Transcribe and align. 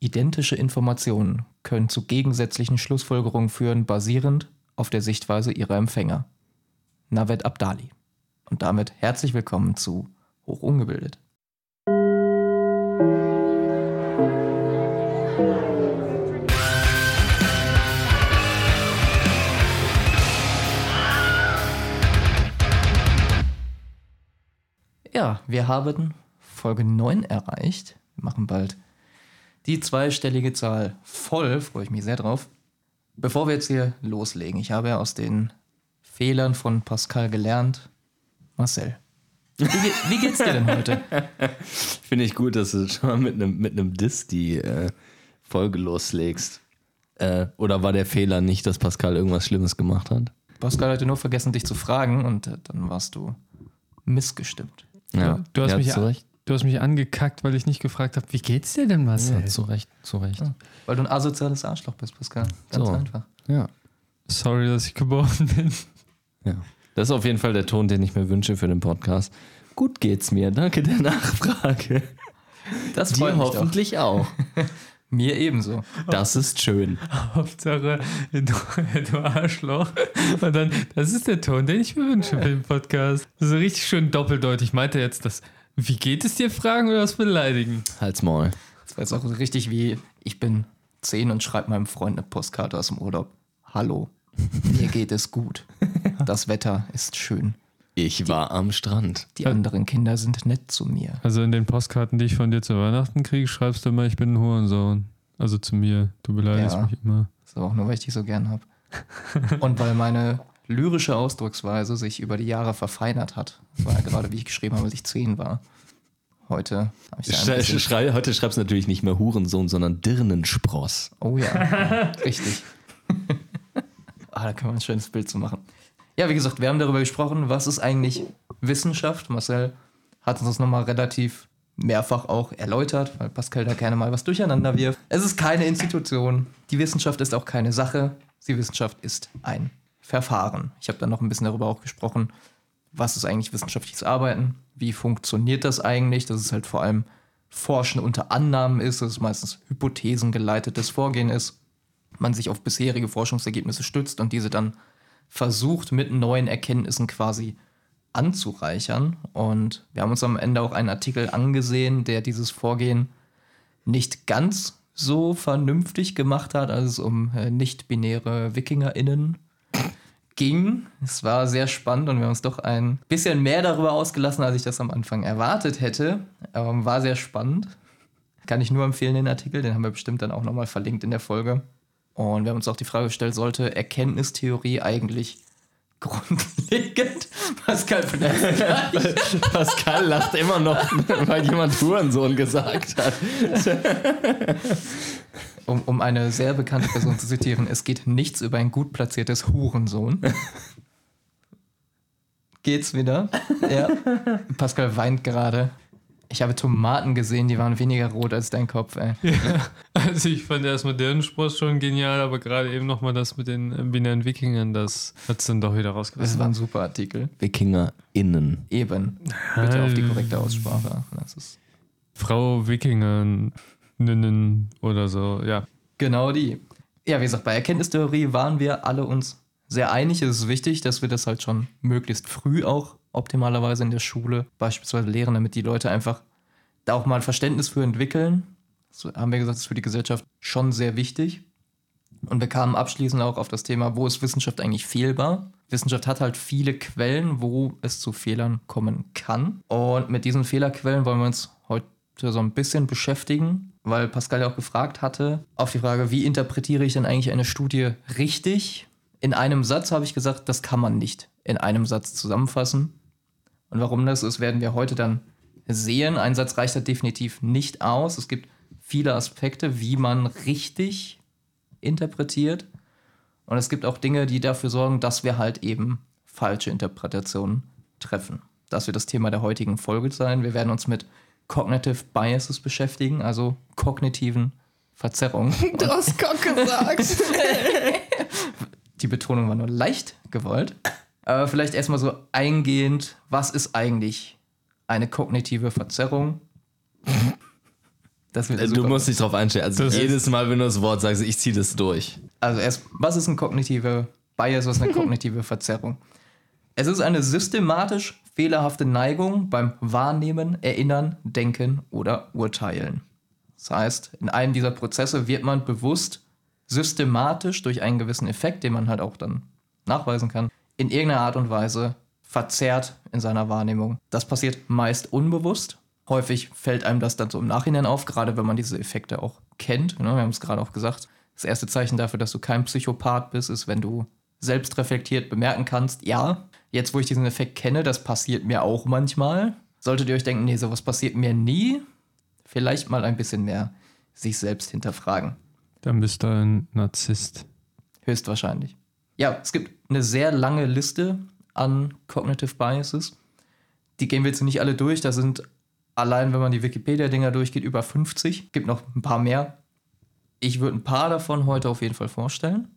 Identische 0.00 0.54
Informationen 0.54 1.44
können 1.64 1.88
zu 1.88 2.06
gegensätzlichen 2.06 2.78
Schlussfolgerungen 2.78 3.48
führen, 3.48 3.84
basierend 3.84 4.48
auf 4.76 4.90
der 4.90 5.02
Sichtweise 5.02 5.50
ihrer 5.50 5.76
Empfänger. 5.76 6.24
Navet 7.10 7.44
Abdali. 7.44 7.90
Und 8.48 8.62
damit 8.62 8.92
herzlich 8.98 9.34
willkommen 9.34 9.74
zu 9.74 10.08
Hochungebildet. 10.46 11.18
Ja, 25.12 25.40
wir 25.48 25.66
haben 25.66 26.14
Folge 26.38 26.84
9 26.84 27.24
erreicht. 27.24 27.98
Wir 28.14 28.24
machen 28.24 28.46
bald 28.46 28.76
die 29.68 29.80
zweistellige 29.80 30.52
Zahl 30.54 30.96
voll, 31.02 31.60
freue 31.60 31.84
ich 31.84 31.90
mich 31.90 32.02
sehr 32.02 32.16
drauf. 32.16 32.48
Bevor 33.16 33.46
wir 33.46 33.54
jetzt 33.54 33.66
hier 33.66 33.92
loslegen, 34.00 34.60
ich 34.60 34.72
habe 34.72 34.88
ja 34.88 34.98
aus 34.98 35.14
den 35.14 35.52
Fehlern 36.00 36.54
von 36.54 36.82
Pascal 36.82 37.28
gelernt. 37.28 37.90
Marcel, 38.56 38.96
wie, 39.58 39.66
wie 39.66 40.18
geht's 40.18 40.38
dir 40.38 40.52
denn 40.52 40.66
heute? 40.66 41.02
Finde 41.60 42.24
ich 42.24 42.34
gut, 42.34 42.56
dass 42.56 42.70
du 42.70 42.88
schon 42.88 43.08
mal 43.10 43.18
mit 43.18 43.34
einem 43.34 43.58
mit 43.58 44.00
Diss 44.00 44.26
die 44.26 44.56
äh, 44.56 44.88
Folge 45.42 45.78
loslegst. 45.78 46.60
Äh, 47.16 47.48
oder 47.56 47.82
war 47.82 47.92
der 47.92 48.06
Fehler 48.06 48.40
nicht, 48.40 48.66
dass 48.66 48.78
Pascal 48.78 49.16
irgendwas 49.16 49.44
Schlimmes 49.44 49.76
gemacht 49.76 50.10
hat? 50.10 50.32
Pascal 50.60 50.92
hatte 50.92 51.06
nur 51.06 51.16
vergessen, 51.16 51.52
dich 51.52 51.66
zu 51.66 51.74
fragen 51.74 52.24
und 52.24 52.46
äh, 52.46 52.56
dann 52.64 52.88
warst 52.88 53.16
du 53.16 53.34
missgestimmt. 54.04 54.86
Ja, 55.12 55.44
Du 55.52 55.62
hast, 55.62 55.72
ja, 55.72 55.76
mich, 55.76 55.90
zu 55.90 56.04
Recht. 56.04 56.27
Du 56.48 56.54
hast 56.54 56.64
mich 56.64 56.80
angekackt, 56.80 57.44
weil 57.44 57.54
ich 57.54 57.66
nicht 57.66 57.80
gefragt 57.80 58.16
habe, 58.16 58.26
wie 58.30 58.38
geht's 58.38 58.72
dir 58.74 58.86
denn, 58.88 59.04
Marcel? 59.04 59.40
Ja, 59.40 59.46
zu 59.46 59.62
Recht, 59.62 59.88
zu 60.02 60.18
Recht. 60.18 60.42
Weil 60.86 60.96
du 60.96 61.02
ein 61.02 61.06
asoziales 61.06 61.64
Arschloch 61.64 61.94
bist, 61.94 62.16
Pascal. 62.16 62.48
Ganz 62.70 62.86
So. 62.86 62.92
einfach. 62.92 63.22
Ja. 63.46 63.68
Sorry, 64.28 64.66
dass 64.66 64.86
ich 64.86 64.94
geboren 64.94 65.28
bin. 65.56 65.72
ja. 66.44 66.56
Das 66.94 67.08
ist 67.08 67.12
auf 67.12 67.24
jeden 67.24 67.38
Fall 67.38 67.52
der 67.52 67.64
Ton, 67.66 67.86
den 67.86 68.02
ich 68.02 68.14
mir 68.14 68.28
wünsche 68.28 68.56
für 68.56 68.66
den 68.66 68.80
Podcast. 68.80 69.32
Gut 69.76 70.00
geht's 70.00 70.32
mir, 70.32 70.50
danke 70.50 70.82
der 70.82 71.00
Nachfrage. 71.00 72.02
Das 72.94 73.10
Dir 73.12 73.18
freut 73.18 73.36
mich 73.36 73.44
doch. 73.46 73.54
hoffentlich 73.54 73.98
auch. 73.98 74.26
Mir 75.10 75.38
ebenso. 75.38 75.84
Das 76.06 76.36
ist 76.36 76.60
schön. 76.60 76.98
Hauptsache, 77.34 78.00
du, 78.30 78.42
du 79.10 79.18
Arschloch. 79.24 79.88
Und 80.42 80.54
dann, 80.54 80.70
das 80.94 81.12
ist 81.14 81.26
der 81.28 81.40
Ton, 81.40 81.64
den 81.64 81.80
ich 81.80 81.96
mir 81.96 82.10
wünsche 82.10 82.36
für 82.38 82.46
den 82.46 82.60
Podcast. 82.62 83.26
So 83.40 83.56
richtig 83.56 83.86
schön 83.86 84.10
doppeldeutig. 84.10 84.74
Meint 84.74 84.94
er 84.94 85.00
jetzt 85.00 85.24
das, 85.24 85.40
wie 85.80 85.96
geht 85.96 86.24
es 86.24 86.34
dir 86.34 86.50
fragen 86.50 86.88
oder 86.88 86.98
das 87.00 87.14
beleidigen? 87.14 87.84
Halt's 88.00 88.22
Maul. 88.22 88.50
Das 88.86 88.96
war 88.96 89.02
jetzt 89.02 89.12
auch 89.12 89.38
richtig 89.38 89.70
wie, 89.70 89.96
ich 90.24 90.40
bin 90.40 90.64
10 91.02 91.30
und 91.30 91.42
schreibe 91.42 91.70
meinem 91.70 91.86
Freund 91.86 92.18
eine 92.18 92.26
Postkarte 92.26 92.76
aus 92.76 92.88
dem 92.88 92.98
Urlaub. 92.98 93.30
Hallo, 93.64 94.08
mir 94.78 94.88
geht 94.88 95.12
es 95.12 95.30
gut. 95.30 95.64
Das 96.24 96.48
Wetter 96.48 96.86
ist 96.92 97.14
schön. 97.16 97.54
Ich 97.94 98.28
war 98.28 98.50
am 98.50 98.72
Strand. 98.72 99.26
Die 99.38 99.46
anderen 99.46 99.86
Kinder 99.86 100.16
sind 100.16 100.46
nett 100.46 100.70
zu 100.70 100.84
mir. 100.84 101.14
Also 101.22 101.42
in 101.42 101.52
den 101.52 101.66
Postkarten, 101.66 102.18
die 102.18 102.24
ich 102.26 102.34
von 102.36 102.50
dir 102.50 102.62
zu 102.62 102.74
Weihnachten 102.76 103.22
kriege, 103.22 103.46
schreibst 103.48 103.84
du 103.84 103.90
immer, 103.90 104.04
ich 104.06 104.16
bin 104.16 104.34
ein 104.34 104.38
Hurensohn. 104.38 105.06
Also 105.36 105.58
zu 105.58 105.76
mir. 105.76 106.10
Du 106.24 106.34
beleidigst 106.34 106.74
Ja. 106.76 106.82
mich 106.82 106.96
immer. 107.04 107.28
Das 107.42 107.50
ist 107.52 107.56
aber 107.56 107.66
auch 107.66 107.74
nur, 107.74 107.86
weil 107.86 107.94
ich 107.94 108.00
dich 108.00 108.14
so 108.14 108.24
gern 108.24 108.48
habe. 108.48 108.62
Und 109.60 109.78
weil 109.78 109.94
meine 109.94 110.40
lyrische 110.68 111.16
Ausdrucksweise 111.16 111.96
sich 111.96 112.20
über 112.20 112.36
die 112.36 112.46
Jahre 112.46 112.74
verfeinert 112.74 113.36
hat. 113.36 113.60
Das 113.76 113.86
war 113.86 113.94
ja 113.94 114.00
gerade, 114.00 114.30
wie 114.30 114.36
ich 114.36 114.44
geschrieben 114.44 114.76
habe, 114.76 114.84
als 114.84 114.94
ich 114.94 115.04
10 115.04 115.38
war. 115.38 115.60
Heute 116.48 116.92
habe 117.12 117.22
ich 117.60 117.82
Schrei, 117.82 118.12
heute 118.12 118.32
schreibst 118.32 118.56
du 118.56 118.62
natürlich 118.62 118.86
nicht 118.86 119.02
mehr 119.02 119.18
Hurensohn, 119.18 119.68
sondern 119.68 120.00
Dirnenspross. 120.00 121.10
Oh 121.20 121.36
ja, 121.36 122.12
richtig. 122.24 122.62
ah, 124.30 124.44
da 124.44 124.52
können 124.54 124.70
wir 124.70 124.76
ein 124.76 124.80
schönes 124.80 125.10
Bild 125.10 125.28
zu 125.28 125.38
machen. 125.38 125.58
Ja, 126.16 126.28
wie 126.28 126.34
gesagt, 126.34 126.60
wir 126.60 126.68
haben 126.68 126.78
darüber 126.78 127.00
gesprochen, 127.00 127.48
was 127.48 127.66
ist 127.66 127.78
eigentlich 127.78 128.24
Wissenschaft. 128.60 129.28
Marcel 129.30 129.74
hat 130.22 130.38
uns 130.40 130.48
das 130.48 130.58
nochmal 130.58 130.84
relativ 130.84 131.48
mehrfach 131.76 132.24
auch 132.24 132.52
erläutert, 132.52 133.12
weil 133.18 133.28
Pascal 133.28 133.64
da 133.64 133.74
gerne 133.74 133.94
mal 133.94 134.10
was 134.10 134.24
durcheinander 134.24 134.76
wirft. 134.76 134.98
Es 135.10 135.24
ist 135.24 135.36
keine 135.36 135.66
Institution. 135.66 136.46
Die 136.70 136.78
Wissenschaft 136.78 137.20
ist 137.20 137.34
auch 137.34 137.44
keine 137.44 137.72
Sache. 137.72 138.16
Die 138.46 138.56
Wissenschaft 138.56 138.96
ist 139.02 139.28
ein 139.42 139.70
Verfahren. 140.08 140.72
Ich 140.80 140.88
habe 140.88 140.98
dann 140.98 141.10
noch 141.10 141.20
ein 141.20 141.28
bisschen 141.28 141.44
darüber 141.44 141.66
auch 141.66 141.82
gesprochen, 141.82 142.32
was 142.92 143.18
ist 143.18 143.26
eigentlich 143.26 143.52
wissenschaftliches 143.52 144.02
Arbeiten, 144.02 144.54
wie 144.74 144.94
funktioniert 144.94 145.64
das 145.64 145.80
eigentlich, 145.80 146.24
dass 146.24 146.40
es 146.40 146.50
halt 146.50 146.66
vor 146.66 146.80
allem 146.80 147.04
Forschen 147.50 148.00
unter 148.00 148.32
Annahmen 148.32 148.80
ist, 148.80 149.02
dass 149.02 149.10
es 149.10 149.20
meistens 149.20 149.58
hypothesengeleitetes 149.68 150.88
Vorgehen 150.88 151.28
ist, 151.28 151.60
man 152.18 152.32
sich 152.32 152.48
auf 152.48 152.62
bisherige 152.62 153.06
Forschungsergebnisse 153.06 153.82
stützt 153.82 154.18
und 154.20 154.32
diese 154.32 154.48
dann 154.48 154.78
versucht 155.28 155.92
mit 155.92 156.10
neuen 156.10 156.48
Erkenntnissen 156.48 157.06
quasi 157.06 157.58
anzureichern. 158.14 159.18
Und 159.34 159.86
wir 159.92 160.00
haben 160.00 160.10
uns 160.10 160.24
am 160.24 160.38
Ende 160.38 160.62
auch 160.62 160.72
einen 160.72 160.88
Artikel 160.88 161.28
angesehen, 161.28 162.04
der 162.04 162.22
dieses 162.22 162.50
Vorgehen 162.50 163.10
nicht 163.84 164.26
ganz 164.26 164.78
so 164.94 165.34
vernünftig 165.34 166.14
gemacht 166.14 166.54
hat, 166.54 166.70
als 166.70 166.92
es 166.92 166.98
um 166.98 167.30
äh, 167.36 167.50
nicht-binäre 167.50 168.56
WikingerInnen 168.56 169.36
ging. 170.38 170.86
Es 171.02 171.24
war 171.24 171.46
sehr 171.48 171.66
spannend 171.66 172.08
und 172.08 172.16
wir 172.16 172.22
haben 172.22 172.30
uns 172.30 172.42
doch 172.42 172.60
ein 172.60 172.98
bisschen 173.08 173.42
mehr 173.42 173.60
darüber 173.60 173.92
ausgelassen, 173.92 174.44
als 174.44 174.54
ich 174.54 174.62
das 174.62 174.80
am 174.80 174.90
Anfang 174.90 175.24
erwartet 175.24 175.80
hätte. 175.80 176.20
Ähm, 176.54 176.84
war 176.84 177.02
sehr 177.02 177.16
spannend. 177.16 177.66
Kann 178.46 178.60
ich 178.60 178.70
nur 178.70 178.84
empfehlen, 178.84 179.14
den 179.14 179.28
Artikel. 179.28 179.60
Den 179.62 179.74
haben 179.74 179.82
wir 179.82 179.90
bestimmt 179.90 180.22
dann 180.22 180.30
auch 180.30 180.44
nochmal 180.44 180.66
verlinkt 180.66 181.02
in 181.04 181.10
der 181.10 181.20
Folge. 181.20 181.62
Und 182.14 182.44
wir 182.44 182.50
haben 182.50 182.56
uns 182.56 182.68
auch 182.68 182.76
die 182.76 182.84
Frage 182.84 183.06
gestellt, 183.06 183.34
sollte 183.34 183.74
Erkenntnistheorie 183.74 184.80
eigentlich 184.80 185.38
grundlegend? 186.00 187.28
Pascal. 187.66 188.02
Pascal 189.52 190.06
lacht 190.06 190.34
immer 190.36 190.60
noch, 190.60 190.78
weil 191.26 191.44
jemand 191.44 191.80
Hurensohn 191.80 192.36
gesagt 192.36 192.96
hat. 192.96 193.12
Um, 195.68 195.82
um 195.84 196.00
eine 196.00 196.32
sehr 196.32 196.54
bekannte 196.54 196.88
Person 196.88 197.18
zu 197.18 197.26
zitieren, 197.26 197.66
es 197.70 197.84
geht 197.84 198.06
nichts 198.06 198.40
über 198.40 198.58
ein 198.58 198.70
gut 198.70 198.92
platziertes 198.92 199.48
Hurensohn. 199.48 200.20
Geht's 202.62 202.94
wieder? 202.94 203.28
Ja. 203.70 203.88
Pascal 204.56 204.96
weint 204.96 205.24
gerade. 205.24 205.70
Ich 206.30 206.42
habe 206.42 206.54
Tomaten 206.54 207.14
gesehen, 207.14 207.48
die 207.48 207.56
waren 207.56 207.78
weniger 207.78 208.08
rot 208.08 208.34
als 208.34 208.50
dein 208.50 208.66
Kopf, 208.66 208.96
ey. 208.96 209.14
Also 209.94 210.28
ich 210.28 210.44
fand 210.44 210.62
erst 210.66 210.84
modernen 210.84 211.22
Sport 211.22 211.52
schon 211.52 211.78
genial, 211.78 212.20
aber 212.20 212.38
gerade 212.38 212.70
eben 212.74 212.84
nochmal 212.84 213.14
das 213.14 213.38
mit 213.38 213.48
den 213.48 213.92
binären 213.92 214.26
Wikingern, 214.26 214.74
das 214.74 215.14
hat 215.26 215.40
es 215.40 215.46
dann 215.46 215.62
doch 215.62 215.72
wieder 215.74 215.84
Das 215.90 215.96
rausgelassen. 215.96 216.38
war 216.38 216.46
ein 216.46 216.54
super 216.54 216.80
Artikel. 216.82 217.30
WikingerInnen. 217.38 218.66
Eben. 218.68 219.16
Bitte 219.54 219.82
auf 219.84 219.94
die 219.94 220.06
korrekte 220.06 220.38
Aussprache. 220.38 221.02
Das 221.18 221.32
ist 221.34 221.58
Frau 222.12 222.66
Wikingerinnen 223.98 224.70
oder 224.80 225.08
so, 225.08 225.42
ja. 225.44 225.66
genau 225.98 226.32
die. 226.32 226.60
Ja, 227.06 227.18
wie 227.20 227.24
gesagt, 227.24 227.44
bei 227.44 227.54
Erkenntnistheorie 227.54 228.32
waren 228.32 228.60
wir 228.60 228.86
alle 228.86 229.04
uns 229.04 229.42
sehr 229.66 229.92
einig. 229.92 230.22
Es 230.22 230.40
ist 230.40 230.48
wichtig, 230.48 230.80
dass 230.82 231.02
wir 231.02 231.08
das 231.08 231.26
halt 231.26 231.42
schon 231.42 231.68
möglichst 231.80 232.28
früh 232.28 232.64
auch 232.64 232.96
optimalerweise 233.12 233.82
in 233.82 233.90
der 233.90 233.98
Schule 233.98 234.46
beispielsweise 234.58 235.08
lehren, 235.08 235.34
damit 235.34 235.54
die 235.54 235.62
Leute 235.62 235.90
einfach 235.90 236.22
da 236.84 236.94
auch 236.94 237.06
mal 237.06 237.16
ein 237.16 237.22
Verständnis 237.22 237.68
für 237.68 237.82
entwickeln. 237.82 238.46
So 238.90 239.12
haben 239.12 239.32
wir 239.32 239.38
gesagt, 239.38 239.56
das 239.56 239.62
ist 239.62 239.68
für 239.68 239.74
die 239.74 239.82
Gesellschaft 239.82 240.24
schon 240.40 240.72
sehr 240.72 240.96
wichtig. 240.96 241.42
Und 242.26 242.40
wir 242.40 242.48
kamen 242.48 242.74
abschließend 242.74 243.22
auch 243.22 243.38
auf 243.38 243.48
das 243.48 243.62
Thema, 243.62 243.96
wo 243.96 244.06
ist 244.06 244.22
Wissenschaft 244.22 244.60
eigentlich 244.60 244.86
fehlbar? 244.86 245.52
Wissenschaft 245.70 246.06
hat 246.06 246.20
halt 246.20 246.36
viele 246.36 246.74
Quellen, 246.74 247.40
wo 247.40 247.74
es 247.82 248.00
zu 248.00 248.12
Fehlern 248.12 248.60
kommen 248.66 249.04
kann. 249.14 249.60
Und 249.68 250.10
mit 250.10 250.24
diesen 250.24 250.44
Fehlerquellen 250.44 251.04
wollen 251.04 251.18
wir 251.18 251.26
uns 251.26 251.50
so 252.20 252.38
ein 252.40 252.50
bisschen 252.50 252.86
beschäftigen, 252.86 253.72
weil 253.82 254.08
Pascal 254.08 254.40
ja 254.40 254.50
auch 254.50 254.56
gefragt 254.56 255.02
hatte, 255.02 255.44
auf 255.56 255.72
die 255.72 255.78
Frage, 255.78 256.10
wie 256.10 256.26
interpretiere 256.26 256.84
ich 256.84 256.94
denn 256.94 257.06
eigentlich 257.06 257.32
eine 257.32 257.44
Studie 257.44 257.92
richtig? 258.16 258.86
In 259.20 259.34
einem 259.34 259.64
Satz 259.64 259.92
habe 259.92 260.04
ich 260.04 260.14
gesagt, 260.14 260.48
das 260.48 260.62
kann 260.62 260.80
man 260.80 260.98
nicht 260.98 261.28
in 261.44 261.56
einem 261.56 261.86
Satz 261.86 262.14
zusammenfassen. 262.14 262.92
Und 263.70 263.80
warum 263.80 264.06
das 264.06 264.22
ist, 264.22 264.40
werden 264.40 264.60
wir 264.60 264.74
heute 264.74 264.94
dann 264.94 265.20
sehen. 265.66 266.16
Ein 266.16 266.34
Satz 266.34 266.56
reicht 266.56 266.76
da 266.76 266.80
definitiv 266.80 267.42
nicht 267.42 267.82
aus. 267.82 268.18
Es 268.18 268.28
gibt 268.28 268.48
viele 268.80 269.14
Aspekte, 269.14 269.80
wie 269.80 269.96
man 269.96 270.26
richtig 270.26 271.20
interpretiert. 271.80 272.66
Und 273.46 273.58
es 273.58 273.68
gibt 273.68 273.84
auch 273.84 273.98
Dinge, 273.98 274.26
die 274.26 274.40
dafür 274.40 274.70
sorgen, 274.70 275.00
dass 275.00 275.24
wir 275.24 275.38
halt 275.38 275.62
eben 275.62 276.00
falsche 276.24 276.70
Interpretationen 276.70 277.62
treffen. 277.98 278.42
Das 278.70 278.86
wird 278.86 278.96
das 278.96 279.06
Thema 279.06 279.30
der 279.30 279.42
heutigen 279.42 279.78
Folge 279.78 280.10
sein. 280.10 280.42
Wir 280.42 280.54
werden 280.54 280.70
uns 280.70 280.86
mit 280.86 281.06
Cognitive 281.48 282.04
Biases 282.12 282.60
beschäftigen, 282.60 283.22
also 283.22 283.56
kognitiven 283.74 284.52
Verzerrungen. 284.94 285.54
Du 285.78 285.86
hast 285.86 286.18
Cock 286.18 286.42
gesagt. 286.42 287.00
Die 289.00 289.06
Betonung 289.06 289.48
war 289.48 289.54
nur 289.54 289.68
leicht 289.68 290.14
gewollt. 290.30 290.74
Aber 291.22 291.46
vielleicht 291.46 291.74
erstmal 291.74 291.98
so 291.98 292.14
eingehend, 292.32 293.16
was 293.30 293.50
ist 293.50 293.74
eigentlich 293.74 294.38
eine 294.86 295.08
kognitive 295.08 295.70
Verzerrung? 295.70 296.40
Das 298.32 298.48
wird 298.48 298.76
Du 298.76 298.86
musst 298.86 299.08
dich 299.08 299.16
drauf 299.16 299.34
einstellen. 299.34 299.64
Also 299.64 299.84
Das 299.84 299.96
jedes 299.96 300.28
Mal, 300.28 300.50
wenn 300.50 300.58
du 300.58 300.64
das 300.64 300.80
Wort 300.80 301.00
sagst, 301.00 301.22
ich 301.22 301.38
ziehe 301.38 301.54
das 301.54 301.76
durch. 301.76 302.18
Also 302.40 302.60
erst, 302.60 302.82
was 302.92 303.16
ist 303.16 303.28
ein 303.28 303.36
kognitive 303.36 304.08
Bias, 304.36 304.66
was 304.66 304.76
ist 304.76 304.82
eine 304.82 304.92
kognitive 304.92 305.42
Verzerrung? 305.42 305.96
Es 306.74 306.86
ist 306.86 307.00
eine 307.00 307.22
systematisch 307.22 308.20
fehlerhafte 308.38 308.84
Neigung 308.84 309.50
beim 309.50 309.72
Wahrnehmen, 309.80 310.62
Erinnern, 310.62 311.16
Denken 311.24 311.82
oder 311.90 312.32
Urteilen. 312.36 313.00
Das 313.56 313.72
heißt, 313.72 314.14
in 314.20 314.28
einem 314.28 314.52
dieser 314.52 314.70
Prozesse 314.70 315.26
wird 315.26 315.42
man 315.42 315.64
bewusst 315.64 316.24
systematisch 316.68 317.62
durch 317.62 317.82
einen 317.82 317.98
gewissen 317.98 318.28
Effekt, 318.28 318.62
den 318.62 318.74
man 318.74 318.86
halt 318.86 319.00
auch 319.00 319.16
dann 319.16 319.42
nachweisen 319.86 320.28
kann, 320.28 320.50
in 320.76 320.88
irgendeiner 320.88 321.22
Art 321.22 321.34
und 321.34 321.50
Weise 321.50 321.96
verzerrt 322.22 322.94
in 323.10 323.18
seiner 323.18 323.48
Wahrnehmung. 323.48 323.98
Das 324.08 324.28
passiert 324.28 324.70
meist 324.70 325.12
unbewusst. 325.12 325.78
Häufig 326.08 326.50
fällt 326.54 326.84
einem 326.84 327.00
das 327.00 327.16
dann 327.16 327.30
so 327.30 327.40
im 327.40 327.48
Nachhinein 327.48 327.86
auf, 327.86 328.04
gerade 328.04 328.36
wenn 328.36 328.46
man 328.46 328.56
diese 328.56 328.78
Effekte 328.78 329.20
auch 329.20 329.40
kennt. 329.58 329.98
Ne? 329.98 330.14
Wir 330.14 330.22
haben 330.22 330.30
es 330.30 330.38
gerade 330.38 330.62
auch 330.62 330.72
gesagt. 330.72 331.08
Das 331.34 331.42
erste 331.42 331.66
Zeichen 331.66 331.96
dafür, 331.96 332.20
dass 332.20 332.30
du 332.30 332.38
kein 332.38 332.64
Psychopath 332.66 333.32
bist, 333.32 333.50
ist, 333.50 333.66
wenn 333.66 333.80
du 333.80 334.06
selbst 334.38 334.78
reflektiert 334.78 335.28
bemerken 335.28 335.64
kannst, 335.64 336.06
ja, 336.06 336.48
jetzt 336.70 336.94
wo 336.94 337.00
ich 337.00 337.06
diesen 337.06 337.26
Effekt 337.26 337.56
kenne, 337.56 337.82
das 337.82 338.04
passiert 338.04 338.44
mir 338.44 338.62
auch 338.62 338.84
manchmal. 338.84 339.56
Solltet 339.78 340.08
ihr 340.08 340.14
euch 340.14 340.24
denken, 340.24 340.44
nee, 340.44 340.56
sowas 340.56 340.82
passiert 340.82 341.14
mir 341.14 341.34
nie, 341.34 341.82
vielleicht 342.44 342.90
mal 342.90 343.04
ein 343.04 343.16
bisschen 343.16 343.44
mehr 343.44 343.72
sich 344.14 344.38
selbst 344.38 344.70
hinterfragen. 344.70 345.36
Dann 345.80 346.00
bist 346.00 346.22
du 346.22 346.26
ein 346.26 346.66
Narzisst. 346.72 347.46
Höchstwahrscheinlich. 348.02 348.76
Ja, 349.16 349.38
es 349.40 349.52
gibt 349.52 349.70
eine 349.88 350.02
sehr 350.02 350.32
lange 350.32 350.66
Liste 350.66 351.18
an 351.54 351.94
Cognitive 352.06 352.54
Biases. 352.54 353.18
Die 354.00 354.08
gehen 354.08 354.24
wir 354.24 354.30
jetzt 354.30 354.42
nicht 354.42 354.60
alle 354.60 354.74
durch. 354.74 355.00
Da 355.00 355.12
sind 355.12 355.42
allein, 355.94 356.32
wenn 356.32 356.40
man 356.40 356.52
die 356.52 356.62
Wikipedia-Dinger 356.62 357.30
durchgeht, 357.30 357.64
über 357.64 357.82
50. 357.82 358.52
Gibt 358.52 358.66
noch 358.66 358.82
ein 358.94 359.02
paar 359.02 359.18
mehr. 359.18 359.58
Ich 360.40 360.60
würde 360.60 360.76
ein 360.78 360.84
paar 360.84 361.10
davon 361.10 361.46
heute 361.46 361.68
auf 361.68 361.82
jeden 361.82 361.94
Fall 361.94 362.08
vorstellen. 362.08 362.68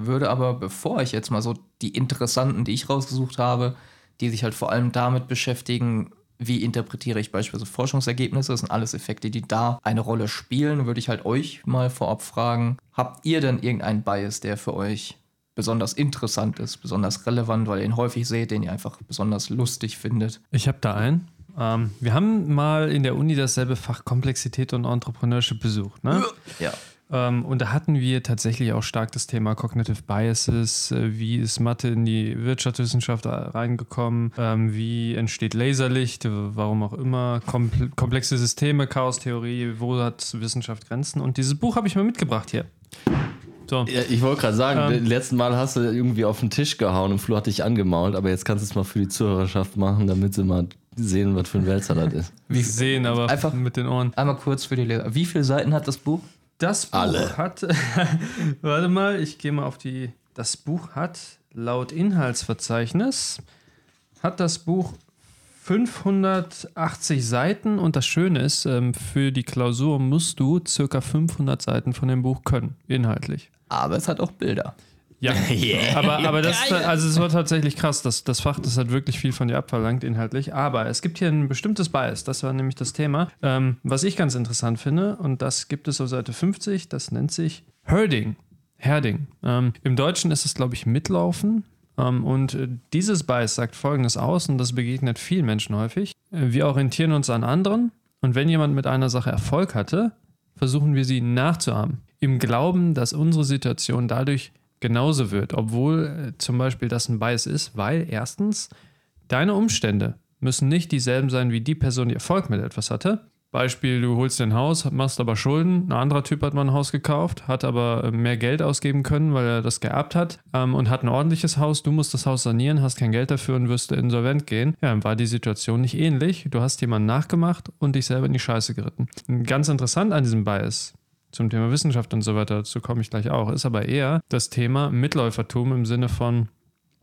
Würde 0.00 0.30
aber, 0.30 0.54
bevor 0.54 1.02
ich 1.02 1.10
jetzt 1.10 1.30
mal 1.30 1.42
so 1.42 1.54
die 1.82 1.90
interessanten, 1.90 2.64
die 2.64 2.72
ich 2.72 2.88
rausgesucht 2.88 3.38
habe, 3.38 3.74
die 4.20 4.30
sich 4.30 4.44
halt 4.44 4.54
vor 4.54 4.70
allem 4.70 4.92
damit 4.92 5.26
beschäftigen, 5.26 6.12
wie 6.38 6.62
interpretiere 6.62 7.18
ich 7.18 7.32
beispielsweise 7.32 7.70
Forschungsergebnisse, 7.70 8.52
das 8.52 8.60
sind 8.60 8.70
alles 8.70 8.94
Effekte, 8.94 9.30
die 9.30 9.42
da 9.42 9.80
eine 9.82 10.00
Rolle 10.00 10.28
spielen, 10.28 10.86
würde 10.86 11.00
ich 11.00 11.08
halt 11.08 11.26
euch 11.26 11.62
mal 11.66 11.90
vorab 11.90 12.22
fragen, 12.22 12.78
habt 12.92 13.26
ihr 13.26 13.40
denn 13.40 13.58
irgendeinen 13.58 14.02
Bias, 14.02 14.38
der 14.38 14.56
für 14.56 14.74
euch 14.74 15.16
besonders 15.56 15.94
interessant 15.94 16.60
ist, 16.60 16.76
besonders 16.76 17.26
relevant, 17.26 17.66
weil 17.66 17.80
ihr 17.80 17.84
ihn 17.84 17.96
häufig 17.96 18.28
seht, 18.28 18.52
den 18.52 18.62
ihr 18.62 18.70
einfach 18.70 18.98
besonders 19.02 19.50
lustig 19.50 19.98
findet? 19.98 20.40
Ich 20.52 20.68
habe 20.68 20.78
da 20.80 20.94
einen. 20.94 21.26
Ähm, 21.58 21.90
wir 21.98 22.14
haben 22.14 22.54
mal 22.54 22.88
in 22.88 23.02
der 23.02 23.16
Uni 23.16 23.34
dasselbe 23.34 23.74
Fach 23.74 24.04
Komplexität 24.04 24.72
und 24.72 24.84
Entrepreneurship 24.84 25.58
besucht. 25.58 26.04
Ne? 26.04 26.24
Ja. 26.60 26.72
Ähm, 27.10 27.44
und 27.46 27.62
da 27.62 27.72
hatten 27.72 27.94
wir 28.00 28.22
tatsächlich 28.22 28.72
auch 28.72 28.82
stark 28.82 29.12
das 29.12 29.26
Thema 29.26 29.54
Cognitive 29.54 30.02
Biases. 30.06 30.90
Äh, 30.92 31.18
wie 31.18 31.36
ist 31.36 31.58
Mathe 31.60 31.88
in 31.88 32.04
die 32.04 32.36
Wirtschaftswissenschaft 32.44 33.24
reingekommen? 33.26 34.32
Ähm, 34.36 34.74
wie 34.74 35.14
entsteht 35.14 35.54
Laserlicht? 35.54 36.24
Äh, 36.26 36.30
Warum 36.30 36.82
auch 36.82 36.92
immer? 36.92 37.40
Komple 37.46 37.88
komplexe 37.96 38.36
Systeme, 38.36 38.86
Chaostheorie. 38.86 39.74
Wo 39.78 39.98
hat 39.98 40.34
Wissenschaft 40.38 40.88
Grenzen? 40.88 41.20
Und 41.22 41.36
dieses 41.38 41.54
Buch 41.54 41.76
habe 41.76 41.86
ich 41.86 41.96
mal 41.96 42.04
mitgebracht 42.04 42.50
hier. 42.50 42.66
So. 43.70 43.84
Ja, 43.88 44.00
ich 44.08 44.20
wollte 44.22 44.40
gerade 44.42 44.56
sagen, 44.56 44.94
Ähm. 44.94 45.04
letzten 45.06 45.36
Mal 45.36 45.54
hast 45.56 45.76
du 45.76 45.80
irgendwie 45.80 46.24
auf 46.24 46.40
den 46.40 46.50
Tisch 46.50 46.78
gehauen 46.78 47.12
und 47.12 47.18
Flo 47.18 47.36
hat 47.36 47.46
dich 47.46 47.64
angemault, 47.64 48.16
aber 48.16 48.30
jetzt 48.30 48.44
kannst 48.44 48.62
du 48.64 48.66
es 48.68 48.74
mal 48.74 48.84
für 48.84 48.98
die 49.00 49.08
Zuhörerschaft 49.08 49.76
machen, 49.76 50.06
damit 50.06 50.32
sie 50.34 50.42
mal 50.44 50.66
sehen, 50.96 51.36
was 51.36 51.48
für 51.50 51.58
ein 51.58 51.66
Wälzer 51.66 51.94
das 51.94 52.12
ist. 52.12 52.32
Wie 52.48 52.62
sehen, 52.62 53.04
aber 53.06 53.28
Einfach- 53.28 53.52
mit 53.52 53.76
den 53.76 53.86
Ohren. 53.86 54.12
Einmal 54.16 54.36
kurz 54.36 54.64
für 54.64 54.74
die 54.76 54.84
Leser. 54.84 55.14
Wie 55.14 55.26
viele 55.26 55.44
Seiten 55.44 55.72
hat 55.74 55.86
das 55.86 55.98
Buch? 55.98 56.20
Das 56.58 56.86
Buch 56.86 56.98
Alle. 56.98 57.36
hat, 57.36 57.62
warte 58.62 58.88
mal, 58.88 59.20
ich 59.20 59.38
gehe 59.38 59.52
mal 59.52 59.64
auf 59.64 59.78
die, 59.78 60.10
das 60.34 60.56
Buch 60.56 60.90
hat 60.96 61.20
laut 61.52 61.92
Inhaltsverzeichnis, 61.92 63.40
hat 64.24 64.40
das 64.40 64.58
Buch 64.58 64.94
580 65.62 67.24
Seiten 67.24 67.78
und 67.78 67.94
das 67.94 68.06
Schöne 68.06 68.40
ist, 68.40 68.66
ähm, 68.66 68.92
für 68.92 69.30
die 69.30 69.44
Klausur 69.44 70.00
musst 70.00 70.40
du 70.40 70.60
circa 70.66 71.00
500 71.00 71.62
Seiten 71.62 71.92
von 71.92 72.08
dem 72.08 72.22
Buch 72.22 72.42
können, 72.42 72.74
inhaltlich. 72.88 73.50
Aber 73.68 73.96
es 73.96 74.08
hat 74.08 74.18
auch 74.18 74.32
Bilder. 74.32 74.74
Ja, 75.20 75.32
aber, 75.96 76.18
aber 76.18 76.42
das, 76.42 76.70
also 76.70 77.08
es 77.08 77.18
war 77.18 77.28
tatsächlich 77.28 77.76
krass. 77.76 78.02
Das, 78.02 78.24
das 78.24 78.40
Fach, 78.40 78.60
das 78.60 78.78
hat 78.78 78.90
wirklich 78.90 79.18
viel 79.18 79.32
von 79.32 79.48
dir 79.48 79.58
abverlangt, 79.58 80.04
inhaltlich. 80.04 80.54
Aber 80.54 80.86
es 80.86 81.02
gibt 81.02 81.18
hier 81.18 81.28
ein 81.28 81.48
bestimmtes 81.48 81.88
Bias, 81.88 82.24
das 82.24 82.42
war 82.42 82.52
nämlich 82.52 82.76
das 82.76 82.92
Thema, 82.92 83.28
ähm, 83.42 83.78
was 83.82 84.04
ich 84.04 84.16
ganz 84.16 84.34
interessant 84.34 84.78
finde. 84.78 85.16
Und 85.16 85.42
das 85.42 85.68
gibt 85.68 85.88
es 85.88 86.00
auf 86.00 86.08
Seite 86.08 86.32
50, 86.32 86.88
das 86.88 87.10
nennt 87.10 87.32
sich 87.32 87.64
Herding. 87.82 88.36
Herding. 88.76 89.26
Ähm, 89.42 89.72
Im 89.82 89.96
Deutschen 89.96 90.30
ist 90.30 90.44
es, 90.44 90.54
glaube 90.54 90.74
ich, 90.74 90.86
Mitlaufen. 90.86 91.64
Ähm, 91.96 92.24
und 92.24 92.54
äh, 92.54 92.68
dieses 92.92 93.24
Bias 93.24 93.56
sagt 93.56 93.74
folgendes 93.74 94.16
aus, 94.16 94.48
und 94.48 94.58
das 94.58 94.74
begegnet 94.74 95.18
vielen 95.18 95.46
Menschen 95.46 95.74
häufig. 95.74 96.12
Äh, 96.30 96.52
wir 96.52 96.66
orientieren 96.66 97.12
uns 97.12 97.28
an 97.28 97.42
anderen. 97.42 97.90
Und 98.20 98.34
wenn 98.34 98.48
jemand 98.48 98.74
mit 98.74 98.86
einer 98.86 99.10
Sache 99.10 99.30
Erfolg 99.30 99.74
hatte, 99.74 100.12
versuchen 100.56 100.94
wir 100.94 101.04
sie 101.04 101.20
nachzuahmen. 101.20 101.98
Im 102.20 102.38
Glauben, 102.38 102.94
dass 102.94 103.12
unsere 103.12 103.44
Situation 103.44 104.08
dadurch 104.08 104.52
genauso 104.80 105.30
wird, 105.30 105.54
obwohl 105.54 106.32
äh, 106.34 106.38
zum 106.38 106.58
Beispiel 106.58 106.88
das 106.88 107.08
ein 107.08 107.18
Bias 107.18 107.46
ist, 107.46 107.76
weil 107.76 108.06
erstens 108.08 108.68
deine 109.28 109.54
Umstände 109.54 110.18
müssen 110.40 110.68
nicht 110.68 110.92
dieselben 110.92 111.30
sein 111.30 111.50
wie 111.50 111.60
die 111.60 111.74
Person, 111.74 112.08
die 112.08 112.14
Erfolg 112.14 112.50
mit 112.50 112.62
etwas 112.62 112.90
hatte. 112.90 113.28
Beispiel, 113.50 114.02
du 114.02 114.16
holst 114.16 114.38
dir 114.38 114.44
ein 114.44 114.52
Haus, 114.52 114.90
machst 114.90 115.20
aber 115.20 115.34
Schulden. 115.34 115.86
Ein 115.88 115.92
anderer 115.92 116.22
Typ 116.22 116.42
hat 116.42 116.52
mal 116.52 116.66
ein 116.66 116.74
Haus 116.74 116.92
gekauft, 116.92 117.48
hat 117.48 117.64
aber 117.64 118.04
äh, 118.04 118.10
mehr 118.10 118.36
Geld 118.36 118.60
ausgeben 118.60 119.02
können, 119.02 119.32
weil 119.32 119.46
er 119.46 119.62
das 119.62 119.80
geerbt 119.80 120.14
hat 120.14 120.38
ähm, 120.52 120.74
und 120.74 120.90
hat 120.90 121.02
ein 121.02 121.08
ordentliches 121.08 121.56
Haus. 121.56 121.82
Du 121.82 121.90
musst 121.90 122.12
das 122.12 122.26
Haus 122.26 122.42
sanieren, 122.42 122.82
hast 122.82 122.96
kein 122.96 123.10
Geld 123.10 123.30
dafür 123.30 123.56
und 123.56 123.70
wirst 123.70 123.90
insolvent 123.90 124.46
gehen. 124.46 124.76
Ja, 124.82 124.90
dann 124.90 125.02
war 125.02 125.16
die 125.16 125.26
Situation 125.26 125.80
nicht 125.80 125.96
ähnlich. 125.96 126.46
Du 126.50 126.60
hast 126.60 126.82
jemanden 126.82 127.06
nachgemacht 127.06 127.72
und 127.78 127.96
dich 127.96 128.04
selber 128.04 128.26
in 128.26 128.34
die 128.34 128.38
Scheiße 128.38 128.74
geritten. 128.74 129.08
Ganz 129.44 129.68
interessant 129.68 130.12
an 130.12 130.24
diesem 130.24 130.44
Bias 130.44 130.92
zum 131.30 131.50
Thema 131.50 131.70
Wissenschaft 131.70 132.12
und 132.14 132.22
so 132.22 132.34
weiter, 132.34 132.56
dazu 132.56 132.80
komme 132.80 133.00
ich 133.00 133.10
gleich 133.10 133.30
auch, 133.30 133.50
ist 133.50 133.66
aber 133.66 133.86
eher 133.86 134.20
das 134.28 134.50
Thema 134.50 134.90
Mitläufertum 134.90 135.72
im 135.72 135.86
Sinne 135.86 136.08
von, 136.08 136.48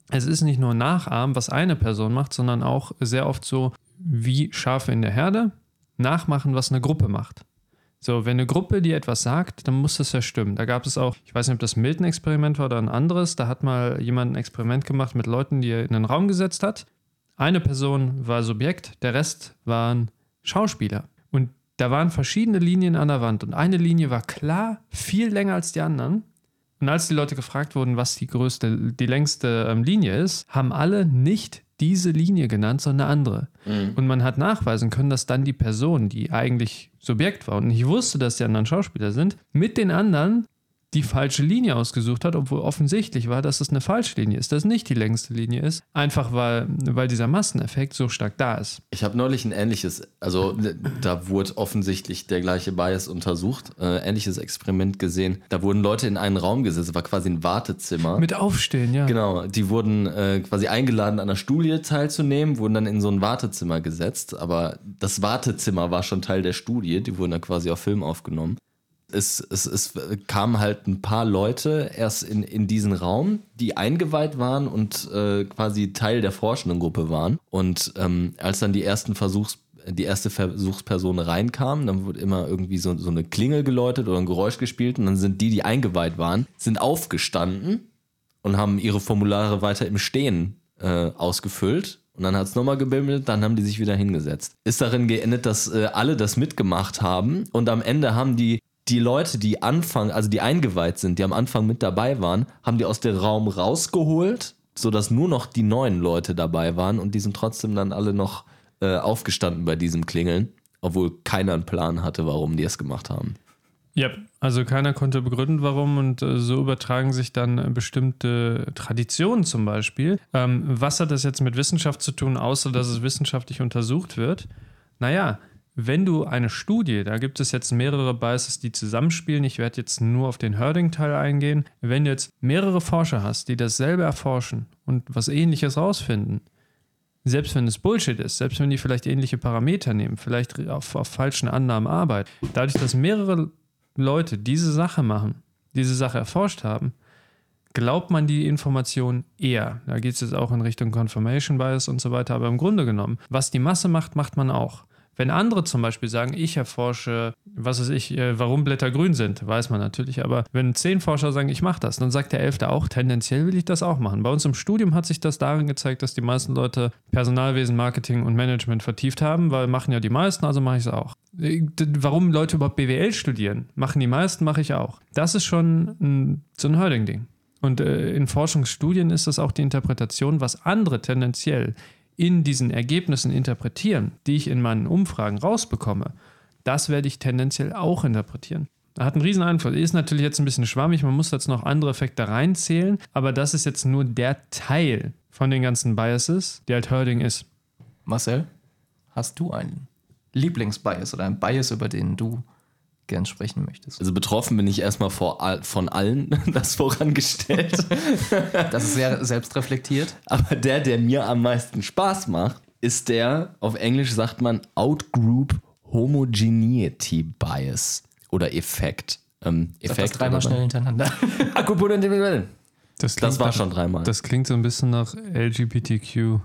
es 0.10 0.26
ist 0.26 0.42
nicht 0.42 0.60
nur 0.60 0.74
Nachahmen, 0.74 1.36
was 1.36 1.50
eine 1.50 1.76
Person 1.76 2.14
macht, 2.14 2.34
sondern 2.34 2.64
auch 2.64 2.92
sehr 3.00 3.28
oft 3.28 3.46
so 3.46 3.74
wie 3.98 4.52
Schafe 4.52 4.92
in 4.92 5.02
der 5.02 5.12
Herde 5.12 5.52
nachmachen, 5.98 6.56
was 6.56 6.72
eine 6.72 6.82
Gruppe 6.82 7.08
macht. 7.08 7.46
So, 8.00 8.26
wenn 8.26 8.38
eine 8.38 8.46
Gruppe 8.46 8.84
dir 8.84 8.98
etwas 8.98 9.24
sagt, 9.24 9.68
dann 9.68 9.76
muss 9.76 9.98
das 9.98 10.12
ja 10.12 10.22
stimmen. 10.22 10.56
Da 10.56 10.66
gab 10.66 10.86
es 10.86 10.98
auch, 10.98 11.16
ich 11.26 11.34
weiß 11.34 11.48
nicht, 11.48 11.56
ob 11.56 11.60
das 11.60 11.76
Milton-Experiment 11.76 12.60
war 12.60 12.68
oder 12.68 12.78
ein 12.78 12.90
anderes, 12.90 13.36
da 13.36 13.48
hat 13.48 13.64
mal 13.64 14.00
jemand 14.00 14.34
ein 14.34 14.36
Experiment 14.36 14.86
gemacht 14.86 15.16
mit 15.16 15.26
Leuten, 15.26 15.62
die 15.62 15.70
er 15.70 15.84
in 15.84 15.96
einen 15.96 16.06
Raum 16.06 16.28
gesetzt 16.28 16.62
hat. 16.62 16.86
Eine 17.36 17.60
Person 17.62 18.28
war 18.28 18.44
Subjekt, 18.44 19.02
der 19.02 19.16
Rest 19.16 19.56
waren 19.66 20.12
Schauspieler. 20.44 21.10
Da 21.78 21.92
waren 21.92 22.10
verschiedene 22.10 22.60
Linien 22.60 22.96
an 22.96 23.10
der 23.10 23.22
Wand 23.22 23.44
und 23.44 23.54
eine 23.54 23.78
Linie 23.78 24.10
war 24.10 24.22
klar 24.22 24.82
viel 24.90 25.30
länger 25.30 25.56
als 25.56 25.72
die 25.72 25.82
anderen. 25.82 26.24
Und 26.80 26.90
als 26.90 27.08
die 27.08 27.14
Leute 27.14 27.36
gefragt 27.36 27.76
wurden, 27.76 27.98
was 27.98 28.16
die 28.16 28.28
größte, 28.28 28.94
die 28.94 29.06
längste 29.06 29.68
ähm, 29.70 29.84
Linie 29.84 30.18
ist, 30.18 30.48
haben 30.50 30.74
alle 30.74 31.06
nicht 31.06 31.64
diese 31.80 32.12
Linie 32.12 32.48
genannt, 32.48 32.82
sondern 32.82 33.08
eine 33.08 33.12
andere. 33.12 33.48
Und 33.96 34.08
man 34.08 34.24
hat 34.24 34.38
nachweisen 34.38 34.90
können, 34.90 35.10
dass 35.10 35.26
dann 35.26 35.44
die 35.44 35.54
Person, 35.54 36.10
die 36.10 36.32
eigentlich 36.32 36.92
Subjekt 37.00 37.48
war 37.48 37.58
und 37.58 37.68
nicht 37.68 37.86
wusste, 37.86 38.18
dass 38.18 38.38
die 38.38 38.46
anderen 38.46 38.66
Schauspieler 38.66 39.12
sind, 39.12 39.38
mit 39.52 39.78
den 39.78 39.92
anderen 39.92 40.46
die 40.96 41.04
falsche 41.04 41.44
Linie 41.44 41.76
ausgesucht 41.76 42.26
hat, 42.26 42.36
obwohl 42.36 42.60
offensichtlich 42.60 43.30
war, 43.30 43.42
dass 43.42 43.62
es 43.62 43.70
eine 43.70 43.82
falsche 43.82 44.20
Linie 44.20 44.40
ist, 44.40 44.52
dass 44.52 44.60
es 44.60 44.66
nicht 44.66 44.90
die 44.90 44.94
längste 44.94 45.34
Linie 45.34 45.62
ist, 45.62 45.84
einfach 45.94 46.32
weil, 46.32 46.68
weil 46.70 47.08
dieser 47.08 47.28
Masseneffekt 47.28 47.94
so 47.94 48.10
stark 48.10 48.38
da 48.38 48.56
ist. 48.56 48.82
Ich 48.92 49.04
habe 49.04 49.18
neulich 49.18 49.46
ein 49.46 49.52
ähnliches, 49.52 50.08
also 50.20 50.58
da 51.02 51.28
wurde 51.28 51.58
offensichtlich 51.58 52.28
der 52.28 52.42
gleiche 52.42 52.72
Bias 52.72 53.08
untersucht, 53.08 53.72
äh, 53.80 54.08
ähnliches 54.08 54.38
Experiment 54.38 54.98
gesehen. 54.98 55.44
Da 55.50 55.62
wurden 55.62 55.82
Leute 55.82 56.08
in 56.08 56.18
einen 56.18 56.38
Raum 56.38 56.64
gesetzt, 56.64 56.96
war 56.96 57.04
quasi 57.04 57.30
ein 57.30 57.44
Wartezimmer. 57.44 58.18
Mit 58.20 58.34
Aufstehen, 58.34 58.94
ja. 58.94 59.06
Genau, 59.06 59.46
die 59.48 59.70
wurden 59.70 60.08
äh, 60.08 60.40
quasi 60.40 60.68
eingeladen, 60.68 61.20
an 61.20 61.28
der 61.28 61.36
Studie 61.36 61.80
teilzunehmen, 61.82 62.58
wurden 62.58 62.74
dann 62.74 62.88
in 62.88 63.02
so 63.02 63.10
ein 63.10 63.20
Wartezimmer 63.20 63.82
gesetzt, 63.82 64.38
aber 64.38 64.80
das 64.84 65.22
Wartezimmer 65.22 65.92
war 65.92 66.04
schon 66.04 66.22
Teil 66.22 66.42
der 66.42 66.54
Studie, 66.54 67.04
die 67.04 67.18
wurden 67.18 67.32
dann 67.32 67.42
quasi 67.42 67.70
auf 67.70 67.80
Film 67.80 68.02
aufgenommen. 68.02 68.58
Es, 69.12 69.40
es, 69.40 69.66
es 69.66 69.94
kamen 70.28 70.60
halt 70.60 70.88
ein 70.88 71.02
paar 71.02 71.26
Leute 71.26 71.92
erst 71.96 72.24
in, 72.24 72.44
in 72.44 72.68
diesen 72.68 72.92
Raum, 72.92 73.40
die 73.56 73.78
eingeweiht 73.78 74.38
waren 74.38 74.68
und 74.68 75.10
äh, 75.14 75.46
quasi 75.46 75.94
Teil 75.94 76.22
der 76.22 76.32
forschenden 76.32 76.80
Gruppe 76.80 77.10
waren. 77.10 77.40
Und 77.50 77.94
ähm, 77.98 78.34
als 78.38 78.60
dann 78.60 78.74
die 78.74 78.84
ersten 78.84 79.16
Versuchs 79.16 79.60
die 79.88 80.04
erste 80.04 80.30
Versuchsperson 80.30 81.20
reinkam, 81.20 81.86
dann 81.86 82.06
wurde 82.06 82.20
immer 82.20 82.48
irgendwie 82.48 82.78
so, 82.78 82.98
so 82.98 83.10
eine 83.10 83.24
Klingel 83.24 83.64
geläutet 83.64 84.08
oder 84.08 84.18
ein 84.18 84.26
Geräusch 84.26 84.58
gespielt 84.58 84.98
und 84.98 85.06
dann 85.06 85.18
sind 85.18 85.42
die, 85.42 85.50
die 85.50 85.64
eingeweiht 85.64 86.18
waren, 86.18 86.48
sind 86.58 86.82
aufgestanden 86.82 87.92
und 88.42 88.58
haben 88.58 88.80
ihre 88.80 89.00
Formulare 89.00 89.62
weiter 89.62 89.86
im 89.86 89.98
Stehen 89.98 90.56
äh, 90.80 91.12
ausgefüllt 91.18 92.00
Und 92.18 92.24
dann 92.24 92.36
hat 92.36 92.48
es 92.48 92.56
nochmal 92.56 92.78
gebimmelt, 92.78 93.28
dann 93.30 93.44
haben 93.44 93.56
die 93.56 93.64
sich 93.64 93.80
wieder 93.80 93.96
hingesetzt. 93.96 94.56
Ist 94.64 94.82
darin 94.82 95.08
geendet, 95.08 95.46
dass 95.46 95.68
äh, 95.68 95.90
alle 95.94 96.16
das 96.16 96.38
mitgemacht 96.38 97.02
haben 97.02 97.46
und 97.52 97.70
am 97.70 97.82
Ende 97.82 98.16
haben 98.16 98.36
die 98.38 98.60
die 98.88 99.00
Leute, 99.00 99.38
die 99.38 99.64
Anfang, 99.64 100.12
also 100.12 100.30
die 100.30 100.42
eingeweiht 100.42 101.00
sind, 101.00 101.18
die 101.18 101.24
am 101.24 101.34
Anfang 101.34 101.66
mit 101.66 101.82
dabei 101.82 102.22
waren, 102.22 102.46
haben 102.64 102.78
die 102.78 102.86
aus 102.86 103.00
dem 103.00 103.18
Raum 103.18 103.48
rausgeholt, 103.48 104.56
sodass 104.76 105.10
nur 105.10 105.28
noch 105.28 105.48
die 105.48 105.64
neuen 105.64 106.00
Leute 106.00 106.36
dabei 106.36 106.76
waren 106.76 107.00
und 107.00 107.16
die 107.16 107.20
sind 107.20 107.36
trotzdem 107.36 107.76
dann 107.76 107.92
alle 107.92 108.14
noch 108.14 108.46
äh, 108.82 108.98
aufgestanden 108.98 109.66
bei 109.66 109.76
diesem 109.76 110.06
Klingeln, 110.06 110.50
obwohl 110.82 111.12
keiner 111.24 111.54
einen 111.54 111.66
Plan 111.66 112.04
hatte, 112.04 112.26
warum 112.28 112.58
die 112.58 112.64
es 112.64 112.78
gemacht 112.78 113.10
haben. 113.10 113.36
Ja, 113.98 114.10
also 114.42 114.66
keiner 114.66 114.94
konnte 114.94 115.22
begründen, 115.22 115.62
warum 115.62 115.98
und 115.98 116.22
äh, 116.22 116.38
so 116.38 116.60
übertragen 116.60 117.14
sich 117.14 117.32
dann 117.32 117.58
äh, 117.58 117.70
bestimmte 117.70 118.68
Traditionen 118.76 119.46
zum 119.46 119.64
Beispiel. 119.64 120.20
Ähm, 120.34 120.64
was 120.66 121.00
hat 121.00 121.12
das 121.12 121.24
jetzt 121.24 121.40
mit 121.40 121.56
Wissenschaft 121.56 122.02
zu 122.02 122.12
tun, 122.12 122.36
außer 122.36 122.74
dass 122.74 122.88
es 122.88 123.02
wissenschaftlich 123.02 123.62
untersucht 123.62 124.18
wird? 124.18 124.50
Naja, 125.00 125.40
wenn 125.76 126.06
du 126.06 126.24
eine 126.24 126.50
Studie, 126.50 127.04
da 127.04 127.18
gibt 127.18 127.40
es 127.40 127.52
jetzt 127.52 127.72
mehrere 127.72 128.14
Biases, 128.14 128.60
die 128.60 128.72
zusammenspielen, 128.72 129.44
ich 129.44 129.58
werde 129.58 129.82
jetzt 129.82 130.00
nur 130.00 130.30
auf 130.30 130.38
den 130.38 130.58
Herding-Teil 130.58 131.14
eingehen, 131.14 131.66
wenn 131.82 132.06
du 132.06 132.12
jetzt 132.12 132.32
mehrere 132.42 132.80
Forscher 132.80 133.22
hast, 133.22 133.50
die 133.50 133.58
dasselbe 133.58 134.04
erforschen 134.04 134.68
und 134.86 135.04
was 135.10 135.28
ähnliches 135.28 135.76
rausfinden, 135.76 136.42
selbst 137.26 137.56
wenn 137.56 137.68
es 137.68 137.80
Bullshit 137.80 138.20
ist, 138.20 138.38
selbst 138.38 138.60
wenn 138.60 138.70
die 138.70 138.78
vielleicht 138.78 139.06
ähnliche 139.06 139.38
Parameter 139.38 139.94
nehmen, 139.94 140.16
vielleicht 140.16 140.68
auf, 140.70 140.96
auf 140.96 141.08
falschen 141.10 141.50
Annahmen 141.50 141.88
arbeiten, 141.88 142.30
dadurch, 142.54 142.80
dass 142.80 142.94
mehrere 142.94 143.52
Leute 143.98 144.38
diese 144.38 144.72
Sache 144.72 145.04
machen, 145.04 145.44
diese 145.74 145.96
Sache 145.96 146.20
erforscht 146.20 146.64
haben, 146.64 146.94
glaubt 147.74 148.12
man 148.12 148.28
die 148.28 148.48
Information 148.48 149.26
eher. 149.38 149.82
Da 149.88 150.00
geht 150.00 150.14
es 150.14 150.22
jetzt 150.22 150.34
auch 150.34 150.52
in 150.52 150.62
Richtung 150.62 150.92
Confirmation 150.92 151.58
Bias 151.58 151.90
und 151.90 152.00
so 152.00 152.12
weiter, 152.12 152.36
aber 152.36 152.48
im 152.48 152.58
Grunde 152.58 152.86
genommen, 152.86 153.18
was 153.30 153.52
die 153.52 153.60
Masse 153.60 153.90
macht, 153.90 154.16
macht 154.16 154.38
man 154.38 154.50
auch. 154.50 154.86
Wenn 155.16 155.30
andere 155.30 155.64
zum 155.64 155.82
Beispiel 155.82 156.10
sagen, 156.10 156.34
ich 156.36 156.58
erforsche, 156.58 157.34
was 157.46 157.80
weiß 157.80 157.90
ich, 157.90 158.18
äh, 158.18 158.38
warum 158.38 158.64
Blätter 158.64 158.92
grün 158.92 159.14
sind, 159.14 159.46
weiß 159.46 159.70
man 159.70 159.80
natürlich, 159.80 160.24
aber 160.24 160.44
wenn 160.52 160.76
zehn 160.76 161.00
Forscher 161.00 161.32
sagen, 161.32 161.50
ich 161.50 161.62
mache 161.62 161.80
das, 161.80 161.98
dann 161.98 162.12
sagt 162.12 162.34
der 162.34 162.42
Elfte 162.42 162.70
auch, 162.70 162.88
tendenziell 162.88 163.46
will 163.48 163.56
ich 163.56 163.66
das 163.66 163.84
auch 163.84 164.00
machen. 164.00 164.24
Bei 164.24 164.32
uns 164.32 164.46
im 164.46 164.54
Studium 164.54 164.94
hat 164.94 165.06
sich 165.06 165.20
das 165.20 165.38
darin 165.38 165.68
gezeigt, 165.68 166.02
dass 166.02 166.14
die 166.14 166.22
meisten 166.22 166.54
Leute 166.54 166.92
Personalwesen, 167.12 167.76
Marketing 167.76 168.24
und 168.24 168.36
Management 168.36 168.84
vertieft 168.84 169.22
haben, 169.22 169.52
weil 169.52 169.68
machen 169.68 169.92
ja 169.92 170.00
die 170.00 170.10
meisten, 170.10 170.46
also 170.46 170.62
mache 170.62 170.78
ich 170.78 170.86
es 170.86 170.92
auch. 170.92 171.16
Äh, 171.40 171.62
warum 171.98 172.32
Leute 172.32 172.58
überhaupt 172.58 172.76
BWL 172.76 173.14
studieren, 173.14 173.70
machen 173.76 174.00
die 174.00 174.08
meisten, 174.08 174.44
mache 174.46 174.62
ich 174.62 174.74
auch. 174.74 175.00
Das 175.14 175.36
ist 175.36 175.46
schon 175.46 175.96
ein, 176.02 176.42
so 176.58 176.68
ein 176.68 176.76
Herding-Ding. 176.76 177.28
Und 177.62 177.80
äh, 177.80 178.14
in 178.14 178.28
Forschungsstudien 178.28 179.10
ist 179.10 179.28
das 179.28 179.40
auch 179.40 179.52
die 179.52 179.64
Interpretation, 179.64 180.40
was 180.40 180.66
andere 180.66 181.02
tendenziell 181.02 181.74
in 182.18 182.44
diesen 182.44 182.72
Ergebnissen 182.72 183.32
interpretieren, 183.32 184.14
die 184.28 184.36
ich 184.36 184.48
in 184.48 184.62
meinen 184.62 184.88
Umfragen 184.88 185.38
rausbekomme, 185.38 186.14
das 186.64 186.90
werde 186.90 187.08
ich 187.08 187.20
tendenziell 187.20 187.74
auch 187.74 188.04
interpretieren. 188.04 188.68
Hat 188.98 189.16
einen 189.16 189.24
riesen 189.24 189.44
Einfluss. 189.44 189.76
Ist 189.76 189.94
natürlich 189.94 190.24
jetzt 190.24 190.40
ein 190.40 190.46
bisschen 190.46 190.66
schwammig, 190.66 191.04
man 191.04 191.14
muss 191.14 191.32
jetzt 191.32 191.48
noch 191.48 191.64
andere 191.64 191.92
Effekte 191.92 192.28
reinzählen, 192.28 192.98
aber 193.14 193.34
das 193.34 193.54
ist 193.54 193.66
jetzt 193.66 193.86
nur 193.86 194.06
der 194.06 194.50
Teil 194.52 195.14
von 195.30 195.52
den 195.52 195.62
ganzen 195.62 195.96
Biases, 195.96 196.62
der 196.68 196.76
halt 196.76 196.90
Herding 196.90 197.20
ist. 197.20 197.46
Marcel, 198.06 198.48
hast 199.12 199.40
du 199.40 199.52
einen 199.52 199.88
Lieblingsbias 200.34 201.14
oder 201.14 201.26
einen 201.26 201.40
Bias, 201.40 201.72
über 201.72 201.90
den 201.90 202.16
du 202.16 202.42
gern 203.08 203.26
sprechen 203.26 203.66
möchtest? 203.66 204.00
Also 204.00 204.14
betroffen 204.14 204.58
bin 204.58 204.68
ich 204.68 204.80
erstmal 204.80 205.10
vor, 205.10 205.60
von 205.64 205.90
allen, 205.90 206.30
das 206.54 206.76
vorangestellt. 206.76 207.86
das 208.52 208.84
ist 208.84 208.94
sehr 208.96 209.24
selbstreflektiert. 209.24 210.16
Aber 210.26 210.56
der, 210.56 210.80
der 210.80 210.98
mir 210.98 211.26
am 211.26 211.42
meisten 211.42 211.82
Spaß 211.82 212.28
macht, 212.28 212.62
ist 212.82 213.10
der, 213.10 213.56
auf 213.60 213.76
Englisch 213.76 214.14
sagt 214.14 214.42
man 214.42 214.62
Outgroup 214.76 215.56
Homogeneity 215.92 217.24
Bias 217.24 218.04
oder 218.32 218.54
Effekt. 218.54 219.20
Ähm, 219.44 219.74
Effekt 219.80 220.00
das 220.00 220.12
dreimal 220.12 220.42
schnell 220.42 220.62
hintereinander. 220.62 221.12
Akupunktur 221.54 221.92
individuell. 221.96 222.48
Das, 222.98 223.16
das 223.16 223.40
war 223.40 223.52
schon 223.52 223.70
dreimal. 223.70 224.04
Das 224.04 224.24
klingt 224.24 224.48
so 224.48 224.54
ein 224.54 224.62
bisschen 224.62 224.90
nach 224.90 225.14
LGBTQ. 225.16 226.40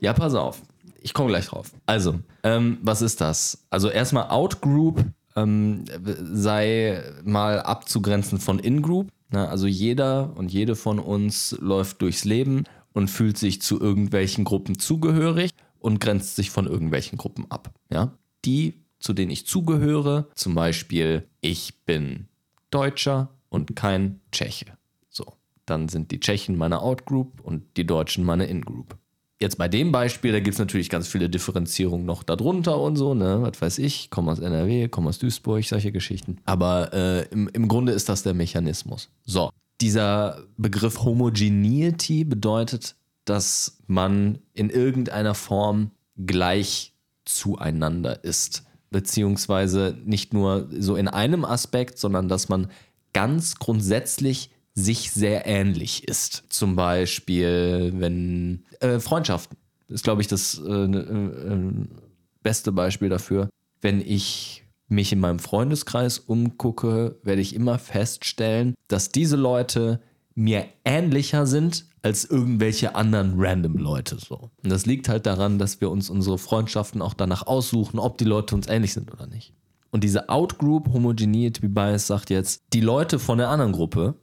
Ja, 0.00 0.12
pass 0.12 0.34
auf. 0.34 0.62
Ich 1.02 1.14
komme 1.14 1.28
gleich 1.28 1.46
drauf. 1.46 1.72
Also, 1.86 2.20
ähm, 2.42 2.78
was 2.82 3.02
ist 3.02 3.20
das? 3.20 3.64
Also 3.70 3.88
erstmal 3.88 4.28
Outgroup 4.28 5.04
ähm, 5.36 5.84
sei 6.32 7.02
mal 7.24 7.60
abzugrenzen 7.60 8.38
von 8.38 8.58
In-Group. 8.58 9.08
Ne? 9.30 9.48
Also 9.48 9.66
jeder 9.66 10.36
und 10.36 10.52
jede 10.52 10.76
von 10.76 10.98
uns 10.98 11.56
läuft 11.60 12.02
durchs 12.02 12.24
Leben 12.24 12.64
und 12.92 13.08
fühlt 13.08 13.38
sich 13.38 13.62
zu 13.62 13.80
irgendwelchen 13.80 14.44
Gruppen 14.44 14.78
zugehörig 14.78 15.50
und 15.78 16.00
grenzt 16.00 16.36
sich 16.36 16.50
von 16.50 16.66
irgendwelchen 16.66 17.18
Gruppen 17.18 17.50
ab. 17.50 17.72
Ja? 17.92 18.18
Die, 18.44 18.84
zu 18.98 19.12
denen 19.12 19.30
ich 19.30 19.46
zugehöre, 19.46 20.28
zum 20.34 20.54
Beispiel, 20.54 21.26
ich 21.40 21.84
bin 21.84 22.28
Deutscher 22.70 23.30
und 23.48 23.74
kein 23.76 24.20
Tscheche. 24.32 24.66
So, 25.08 25.34
dann 25.66 25.88
sind 25.88 26.10
die 26.10 26.20
Tschechen 26.20 26.56
meine 26.56 26.80
Outgroup 26.80 27.40
und 27.40 27.76
die 27.76 27.86
Deutschen 27.86 28.24
meine 28.24 28.46
In-Group. 28.46 28.96
Jetzt 29.42 29.56
bei 29.56 29.68
dem 29.68 29.90
Beispiel, 29.90 30.32
da 30.32 30.40
gibt 30.40 30.54
es 30.54 30.58
natürlich 30.58 30.90
ganz 30.90 31.08
viele 31.08 31.30
Differenzierungen 31.30 32.04
noch 32.04 32.22
darunter 32.22 32.78
und 32.78 32.96
so, 32.96 33.14
ne? 33.14 33.38
Was 33.40 33.62
weiß 33.62 33.78
ich, 33.78 34.10
komme 34.10 34.32
aus 34.32 34.38
NRW, 34.38 34.88
komme 34.88 35.08
aus 35.08 35.18
Duisburg, 35.18 35.64
solche 35.64 35.92
Geschichten. 35.92 36.36
Aber 36.44 36.92
äh, 36.92 37.22
im, 37.30 37.48
im 37.48 37.66
Grunde 37.66 37.92
ist 37.92 38.10
das 38.10 38.22
der 38.22 38.34
Mechanismus. 38.34 39.08
So, 39.24 39.50
dieser 39.80 40.44
Begriff 40.58 41.04
Homogeneity 41.04 42.24
bedeutet, 42.24 42.96
dass 43.24 43.78
man 43.86 44.40
in 44.52 44.68
irgendeiner 44.68 45.34
Form 45.34 45.92
gleich 46.18 46.92
zueinander 47.24 48.24
ist. 48.24 48.64
Beziehungsweise 48.90 49.96
nicht 50.04 50.34
nur 50.34 50.68
so 50.70 50.96
in 50.96 51.08
einem 51.08 51.46
Aspekt, 51.46 51.98
sondern 51.98 52.28
dass 52.28 52.50
man 52.50 52.70
ganz 53.14 53.54
grundsätzlich 53.54 54.50
sich 54.74 55.10
sehr 55.12 55.46
ähnlich 55.46 56.06
ist. 56.08 56.44
Zum 56.48 56.76
Beispiel, 56.76 57.92
wenn 57.96 58.64
äh, 58.80 59.00
Freundschaften 59.00 59.56
ist, 59.88 60.04
glaube 60.04 60.22
ich, 60.22 60.28
das 60.28 60.60
äh, 60.64 60.70
äh, 60.70 61.72
beste 62.42 62.72
Beispiel 62.72 63.08
dafür. 63.08 63.48
Wenn 63.80 64.00
ich 64.00 64.64
mich 64.88 65.12
in 65.12 65.20
meinem 65.20 65.38
Freundeskreis 65.38 66.18
umgucke, 66.18 67.18
werde 67.22 67.40
ich 67.40 67.54
immer 67.54 67.78
feststellen, 67.78 68.74
dass 68.88 69.10
diese 69.10 69.36
Leute 69.36 70.00
mir 70.34 70.66
ähnlicher 70.84 71.46
sind 71.46 71.86
als 72.02 72.24
irgendwelche 72.24 72.94
anderen 72.94 73.34
random 73.36 73.76
Leute 73.76 74.16
so. 74.16 74.50
Und 74.62 74.70
das 74.70 74.86
liegt 74.86 75.08
halt 75.08 75.26
daran, 75.26 75.58
dass 75.58 75.80
wir 75.80 75.90
uns 75.90 76.08
unsere 76.08 76.38
Freundschaften 76.38 77.02
auch 77.02 77.14
danach 77.14 77.46
aussuchen, 77.46 77.98
ob 77.98 78.18
die 78.18 78.24
Leute 78.24 78.54
uns 78.54 78.68
ähnlich 78.68 78.92
sind 78.92 79.12
oder 79.12 79.26
nicht. 79.26 79.52
Und 79.90 80.04
diese 80.04 80.28
Outgroup 80.28 80.92
Homogeneity 80.92 81.68
Bias 81.68 82.06
sagt 82.06 82.30
jetzt, 82.30 82.62
die 82.72 82.80
Leute 82.80 83.18
von 83.18 83.38
der 83.38 83.48
anderen 83.48 83.72
Gruppe 83.72 84.14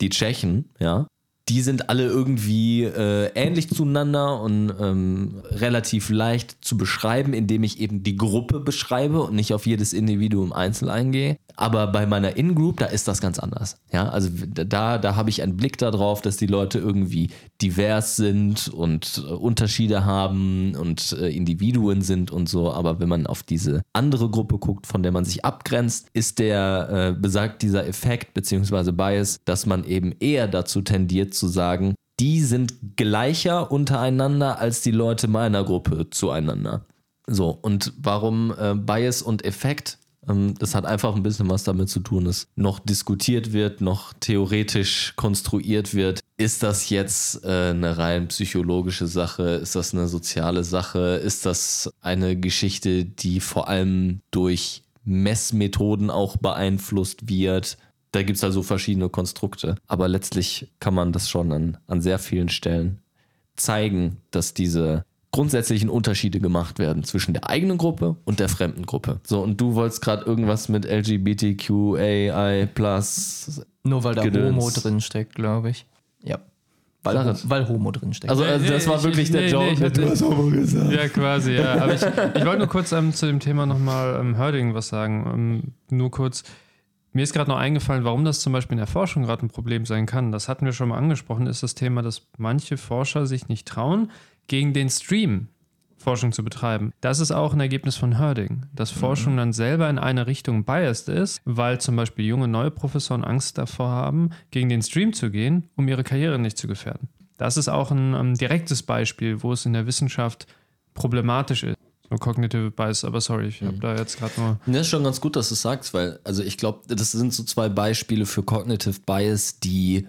die 0.00 0.10
Tschechen, 0.10 0.70
ja, 0.78 1.06
die 1.48 1.62
sind 1.62 1.90
alle 1.90 2.04
irgendwie 2.04 2.82
äh, 2.82 3.30
ähnlich 3.34 3.68
zueinander 3.68 4.40
und 4.40 4.74
ähm, 4.80 5.42
relativ 5.50 6.10
leicht 6.10 6.56
zu 6.64 6.76
beschreiben, 6.76 7.32
indem 7.34 7.62
ich 7.62 7.78
eben 7.78 8.02
die 8.02 8.16
Gruppe 8.16 8.58
beschreibe 8.58 9.22
und 9.22 9.36
nicht 9.36 9.54
auf 9.54 9.66
jedes 9.66 9.92
Individuum 9.92 10.52
einzeln 10.52 10.90
eingehe. 10.90 11.38
Aber 11.56 11.86
bei 11.86 12.06
meiner 12.06 12.36
In-Group, 12.36 12.78
da 12.78 12.86
ist 12.86 13.08
das 13.08 13.20
ganz 13.20 13.38
anders. 13.38 13.78
Ja, 13.90 14.08
also 14.08 14.28
da, 14.30 14.98
da 14.98 15.16
habe 15.16 15.30
ich 15.30 15.42
einen 15.42 15.56
Blick 15.56 15.78
darauf, 15.78 16.20
dass 16.20 16.36
die 16.36 16.46
Leute 16.46 16.78
irgendwie 16.78 17.30
divers 17.62 18.16
sind 18.16 18.68
und 18.68 19.22
äh, 19.26 19.32
Unterschiede 19.32 20.04
haben 20.04 20.76
und 20.76 21.12
äh, 21.12 21.28
Individuen 21.28 22.02
sind 22.02 22.30
und 22.30 22.48
so. 22.48 22.72
Aber 22.72 23.00
wenn 23.00 23.08
man 23.08 23.26
auf 23.26 23.42
diese 23.42 23.82
andere 23.94 24.28
Gruppe 24.28 24.58
guckt, 24.58 24.86
von 24.86 25.02
der 25.02 25.12
man 25.12 25.24
sich 25.24 25.44
abgrenzt, 25.44 26.08
ist 26.12 26.38
der, 26.38 27.14
äh, 27.16 27.20
besagt 27.20 27.62
dieser 27.62 27.86
Effekt 27.86 28.34
bzw. 28.34 28.92
Bias, 28.92 29.38
dass 29.46 29.64
man 29.64 29.84
eben 29.84 30.14
eher 30.20 30.48
dazu 30.48 30.82
tendiert, 30.82 31.32
zu 31.32 31.48
sagen, 31.48 31.94
die 32.20 32.42
sind 32.42 32.96
gleicher 32.96 33.70
untereinander 33.70 34.58
als 34.58 34.82
die 34.82 34.90
Leute 34.90 35.28
meiner 35.28 35.64
Gruppe 35.64 36.08
zueinander. 36.10 36.84
So, 37.26 37.50
und 37.50 37.92
warum 37.98 38.54
äh, 38.58 38.74
Bias 38.74 39.22
und 39.22 39.44
Effekt? 39.44 39.98
Ähm, 40.28 40.54
das 40.58 40.74
hat 40.74 40.86
einfach 40.86 41.14
ein 41.14 41.22
bisschen 41.22 41.48
was 41.50 41.64
damit 41.64 41.88
zu 41.88 42.00
tun, 42.00 42.24
dass 42.24 42.48
noch 42.56 42.78
diskutiert 42.78 43.52
wird, 43.52 43.80
noch 43.80 44.12
theoretisch 44.14 45.14
konstruiert 45.16 45.94
wird. 45.94 46.20
Ist 46.36 46.62
das 46.62 46.90
jetzt 46.90 47.44
äh, 47.44 47.70
eine 47.70 47.98
rein 47.98 48.28
psychologische 48.28 49.06
Sache? 49.06 49.42
Ist 49.42 49.74
das 49.74 49.94
eine 49.94 50.08
soziale 50.08 50.64
Sache? 50.64 51.16
Ist 51.16 51.46
das 51.46 51.90
eine 52.00 52.36
Geschichte, 52.36 53.04
die 53.04 53.40
vor 53.40 53.68
allem 53.68 54.20
durch 54.30 54.82
Messmethoden 55.04 56.10
auch 56.10 56.36
beeinflusst 56.36 57.28
wird? 57.28 57.78
da 58.16 58.22
gibt 58.22 58.38
es 58.38 58.44
also 58.44 58.62
verschiedene 58.62 59.10
Konstrukte. 59.10 59.76
Aber 59.86 60.08
letztlich 60.08 60.72
kann 60.80 60.94
man 60.94 61.12
das 61.12 61.28
schon 61.28 61.52
an, 61.52 61.76
an 61.86 62.00
sehr 62.00 62.18
vielen 62.18 62.48
Stellen 62.48 63.02
zeigen, 63.56 64.18
dass 64.30 64.54
diese 64.54 65.04
grundsätzlichen 65.36 65.90
Unterschiede 65.90 66.40
gemacht 66.40 66.78
werden 66.78 67.04
zwischen 67.04 67.34
der 67.34 67.48
eigenen 67.50 67.76
Gruppe 67.76 68.16
und 68.24 68.40
der 68.40 68.48
fremden 68.48 68.86
Gruppe. 68.86 69.20
So, 69.26 69.42
und 69.42 69.60
du 69.60 69.74
wolltest 69.74 70.00
gerade 70.00 70.24
irgendwas 70.24 70.68
mit 70.70 70.86
LGBTQAI+. 70.86 72.68
Nur 73.84 74.02
weil 74.04 74.14
da 74.14 74.22
Gedöns. 74.22 74.56
Homo 74.56 74.70
drin 74.70 75.00
steckt, 75.00 75.34
glaube 75.34 75.70
ich. 75.70 75.86
Ja. 76.22 76.38
Weil, 77.02 77.36
weil 77.44 77.68
Homo 77.68 77.92
drinsteckt. 77.92 78.30
Also, 78.30 78.42
also 78.42 78.64
Nee, 78.64 78.70
das 78.72 78.88
war 78.88 78.96
ich- 78.96 79.04
wirklich 79.04 79.24
ich- 79.26 79.30
der 79.30 79.42
nee, 79.42 79.48
Joke. 79.50 79.74
nee, 79.78 79.84
hab- 79.84 79.94
du 79.94 80.10
hast 80.10 80.22
Homo 80.22 80.50
gesagt. 80.50 80.90
Ja, 80.90 81.06
quasi, 81.08 81.52
ja. 81.52 81.74
Aber 81.82 81.94
ich, 81.94 82.02
ich 82.02 82.44
wollte 82.44 82.58
nur 82.58 82.66
kurz 82.66 82.90
ähm, 82.92 83.12
zu 83.12 83.26
dem 83.26 83.38
Thema 83.38 83.64
nochmal 83.66 84.18
ähm, 84.20 84.34
Herding 84.34 84.74
was 84.74 84.88
sagen. 84.88 85.24
Ähm, 85.32 85.96
nur 85.96 86.10
kurz. 86.10 86.42
Mir 87.12 87.22
ist 87.22 87.32
gerade 87.32 87.48
noch 87.48 87.58
eingefallen, 87.58 88.02
warum 88.04 88.24
das 88.24 88.40
zum 88.40 88.52
Beispiel 88.52 88.74
in 88.74 88.78
der 88.78 88.86
Forschung 88.88 89.22
gerade 89.22 89.46
ein 89.46 89.48
Problem 89.50 89.86
sein 89.86 90.06
kann. 90.06 90.32
Das 90.32 90.48
hatten 90.48 90.64
wir 90.66 90.72
schon 90.72 90.88
mal 90.88 90.98
angesprochen, 90.98 91.46
ist 91.46 91.62
das 91.62 91.74
Thema, 91.76 92.02
dass 92.02 92.22
manche 92.38 92.76
Forscher 92.76 93.26
sich 93.26 93.48
nicht 93.48 93.66
trauen, 93.68 94.10
gegen 94.46 94.72
den 94.72 94.88
Stream 94.90 95.48
Forschung 95.98 96.30
zu 96.30 96.44
betreiben. 96.44 96.92
Das 97.00 97.18
ist 97.18 97.32
auch 97.32 97.52
ein 97.52 97.58
Ergebnis 97.58 97.96
von 97.96 98.16
Herding, 98.16 98.66
dass 98.72 98.92
Forschung 98.92 99.36
dann 99.36 99.52
selber 99.52 99.90
in 99.90 99.98
eine 99.98 100.28
Richtung 100.28 100.64
biased 100.64 101.08
ist, 101.08 101.40
weil 101.44 101.80
zum 101.80 101.96
Beispiel 101.96 102.26
junge 102.26 102.46
neue 102.46 102.70
Professoren 102.70 103.24
Angst 103.24 103.58
davor 103.58 103.88
haben, 103.88 104.30
gegen 104.52 104.68
den 104.68 104.82
Stream 104.82 105.12
zu 105.12 105.30
gehen, 105.32 105.68
um 105.74 105.88
ihre 105.88 106.04
Karriere 106.04 106.38
nicht 106.38 106.58
zu 106.58 106.68
gefährden. 106.68 107.08
Das 107.38 107.56
ist 107.56 107.68
auch 107.68 107.90
ein 107.90 108.14
ähm, 108.14 108.34
direktes 108.34 108.84
Beispiel, 108.84 109.42
wo 109.42 109.52
es 109.52 109.66
in 109.66 109.72
der 109.72 109.86
Wissenschaft 109.86 110.46
problematisch 110.94 111.64
ist. 111.64 111.76
So 112.08 112.16
Cognitive 112.18 112.70
Bias, 112.70 113.04
aber 113.04 113.20
sorry, 113.20 113.48
ich 113.48 113.62
habe 113.62 113.78
da 113.78 113.96
jetzt 113.96 114.18
gerade 114.18 114.40
nur. 114.40 114.60
Ja, 114.66 114.80
ist 114.80 114.86
schon 114.86 115.02
ganz 115.02 115.20
gut, 115.20 115.34
dass 115.34 115.48
du 115.48 115.54
es 115.54 115.62
sagst, 115.62 115.92
weil, 115.92 116.20
also 116.22 116.44
ich 116.44 116.56
glaube, 116.56 116.82
das 116.86 117.10
sind 117.10 117.34
so 117.34 117.42
zwei 117.42 117.68
Beispiele 117.68 118.26
für 118.26 118.44
Cognitive 118.44 119.00
Bias, 119.04 119.58
die 119.58 120.06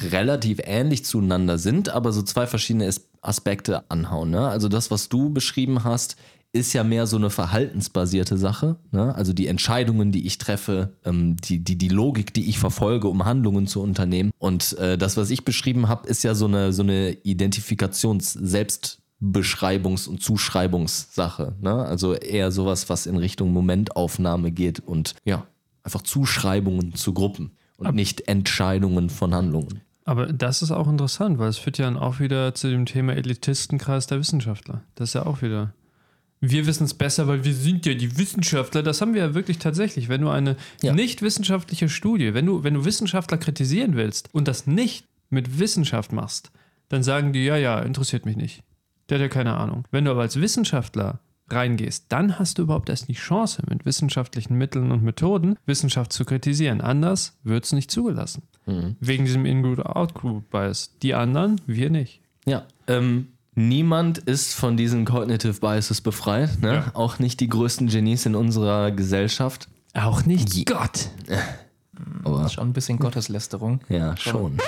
relativ 0.00 0.60
ähnlich 0.62 1.04
zueinander 1.04 1.58
sind, 1.58 1.88
aber 1.88 2.12
so 2.12 2.22
zwei 2.22 2.46
verschiedene 2.46 2.86
As- 2.86 3.09
Aspekte 3.22 3.90
anhauen. 3.90 4.30
Ne? 4.30 4.48
Also 4.48 4.68
das, 4.68 4.90
was 4.90 5.08
du 5.08 5.30
beschrieben 5.30 5.84
hast, 5.84 6.16
ist 6.52 6.72
ja 6.72 6.82
mehr 6.82 7.06
so 7.06 7.16
eine 7.16 7.30
verhaltensbasierte 7.30 8.36
Sache. 8.36 8.74
Ne? 8.90 9.14
Also 9.14 9.32
die 9.32 9.46
Entscheidungen, 9.46 10.10
die 10.10 10.26
ich 10.26 10.38
treffe, 10.38 10.96
ähm, 11.04 11.36
die, 11.36 11.62
die, 11.62 11.78
die 11.78 11.88
Logik, 11.88 12.34
die 12.34 12.48
ich 12.48 12.58
verfolge, 12.58 13.06
um 13.08 13.24
Handlungen 13.24 13.68
zu 13.68 13.80
unternehmen. 13.80 14.32
Und 14.38 14.76
äh, 14.78 14.98
das, 14.98 15.16
was 15.16 15.30
ich 15.30 15.44
beschrieben 15.44 15.86
habe, 15.88 16.08
ist 16.08 16.24
ja 16.24 16.34
so 16.34 16.46
eine, 16.46 16.72
so 16.72 16.82
eine 16.82 17.12
Identifikations-Selbstbeschreibungs- 17.12 20.08
und 20.08 20.20
Zuschreibungssache. 20.22 21.54
Ne? 21.60 21.72
Also 21.72 22.14
eher 22.14 22.50
sowas, 22.50 22.88
was 22.88 23.06
in 23.06 23.16
Richtung 23.16 23.52
Momentaufnahme 23.52 24.50
geht 24.50 24.80
und 24.80 25.14
ja, 25.24 25.46
einfach 25.84 26.02
Zuschreibungen 26.02 26.94
zu 26.94 27.14
Gruppen 27.14 27.52
und 27.76 27.94
nicht 27.94 28.26
Entscheidungen 28.28 29.08
von 29.08 29.34
Handlungen. 29.34 29.82
Aber 30.04 30.26
das 30.32 30.62
ist 30.62 30.70
auch 30.70 30.88
interessant, 30.88 31.38
weil 31.38 31.48
es 31.48 31.58
führt 31.58 31.78
ja 31.78 31.84
dann 31.84 31.96
auch 31.96 32.20
wieder 32.20 32.54
zu 32.54 32.68
dem 32.70 32.86
Thema 32.86 33.14
Elitistenkreis 33.14 34.06
der 34.06 34.18
Wissenschaftler. 34.18 34.82
Das 34.94 35.10
ist 35.10 35.14
ja 35.14 35.26
auch 35.26 35.42
wieder. 35.42 35.74
Wir 36.40 36.66
wissen 36.66 36.84
es 36.84 36.94
besser, 36.94 37.28
weil 37.28 37.44
wir 37.44 37.52
sind 37.54 37.84
ja 37.84 37.92
die 37.92 38.16
Wissenschaftler. 38.16 38.82
Das 38.82 39.00
haben 39.02 39.12
wir 39.12 39.20
ja 39.20 39.34
wirklich 39.34 39.58
tatsächlich. 39.58 40.08
Wenn 40.08 40.22
du 40.22 40.30
eine 40.30 40.56
Ja. 40.82 40.94
nicht 40.94 41.20
wissenschaftliche 41.20 41.90
Studie, 41.90 42.32
wenn 42.32 42.46
du, 42.46 42.64
wenn 42.64 42.74
du 42.74 42.84
Wissenschaftler 42.86 43.36
kritisieren 43.36 43.94
willst 43.94 44.30
und 44.32 44.48
das 44.48 44.66
nicht 44.66 45.06
mit 45.28 45.58
Wissenschaft 45.58 46.12
machst, 46.12 46.50
dann 46.88 47.02
sagen 47.02 47.32
die, 47.34 47.44
ja, 47.44 47.56
ja, 47.56 47.78
interessiert 47.80 48.24
mich 48.24 48.36
nicht. 48.36 48.62
Der 49.10 49.18
hat 49.18 49.22
ja 49.22 49.28
keine 49.28 49.56
Ahnung. 49.56 49.84
Wenn 49.90 50.06
du 50.06 50.10
aber 50.12 50.22
als 50.22 50.40
Wissenschaftler 50.40 51.20
reingehst, 51.52 52.06
dann 52.08 52.38
hast 52.38 52.58
du 52.58 52.62
überhaupt 52.62 52.88
erst 52.88 53.08
die 53.08 53.14
Chance, 53.14 53.62
mit 53.68 53.84
wissenschaftlichen 53.84 54.56
Mitteln 54.56 54.92
und 54.92 55.02
Methoden 55.02 55.56
Wissenschaft 55.66 56.12
zu 56.12 56.24
kritisieren. 56.24 56.80
Anders 56.80 57.38
wird 57.42 57.64
es 57.64 57.72
nicht 57.72 57.90
zugelassen. 57.90 58.42
Wegen 59.00 59.24
diesem 59.24 59.46
In-Group-Out-Group-Bias. 59.46 60.98
Die 61.02 61.14
anderen, 61.14 61.60
wir 61.66 61.90
nicht. 61.90 62.20
Ja. 62.46 62.64
Ähm, 62.86 63.28
niemand 63.56 64.18
ist 64.18 64.54
von 64.54 64.76
diesen 64.76 65.04
Cognitive 65.04 65.54
Biases 65.60 66.00
befreit. 66.00 66.60
Ne? 66.62 66.74
Ja. 66.74 66.90
Auch 66.94 67.18
nicht 67.18 67.40
die 67.40 67.48
größten 67.48 67.88
Genies 67.88 68.26
in 68.26 68.36
unserer 68.36 68.92
Gesellschaft. 68.92 69.68
Auch 69.94 70.24
nicht 70.24 70.66
Gott. 70.66 71.08
Aber 72.22 72.48
Schon 72.48 72.68
ein 72.68 72.72
bisschen 72.72 72.98
Gotteslästerung. 72.98 73.80
ja, 73.88 74.16
schon. 74.16 74.58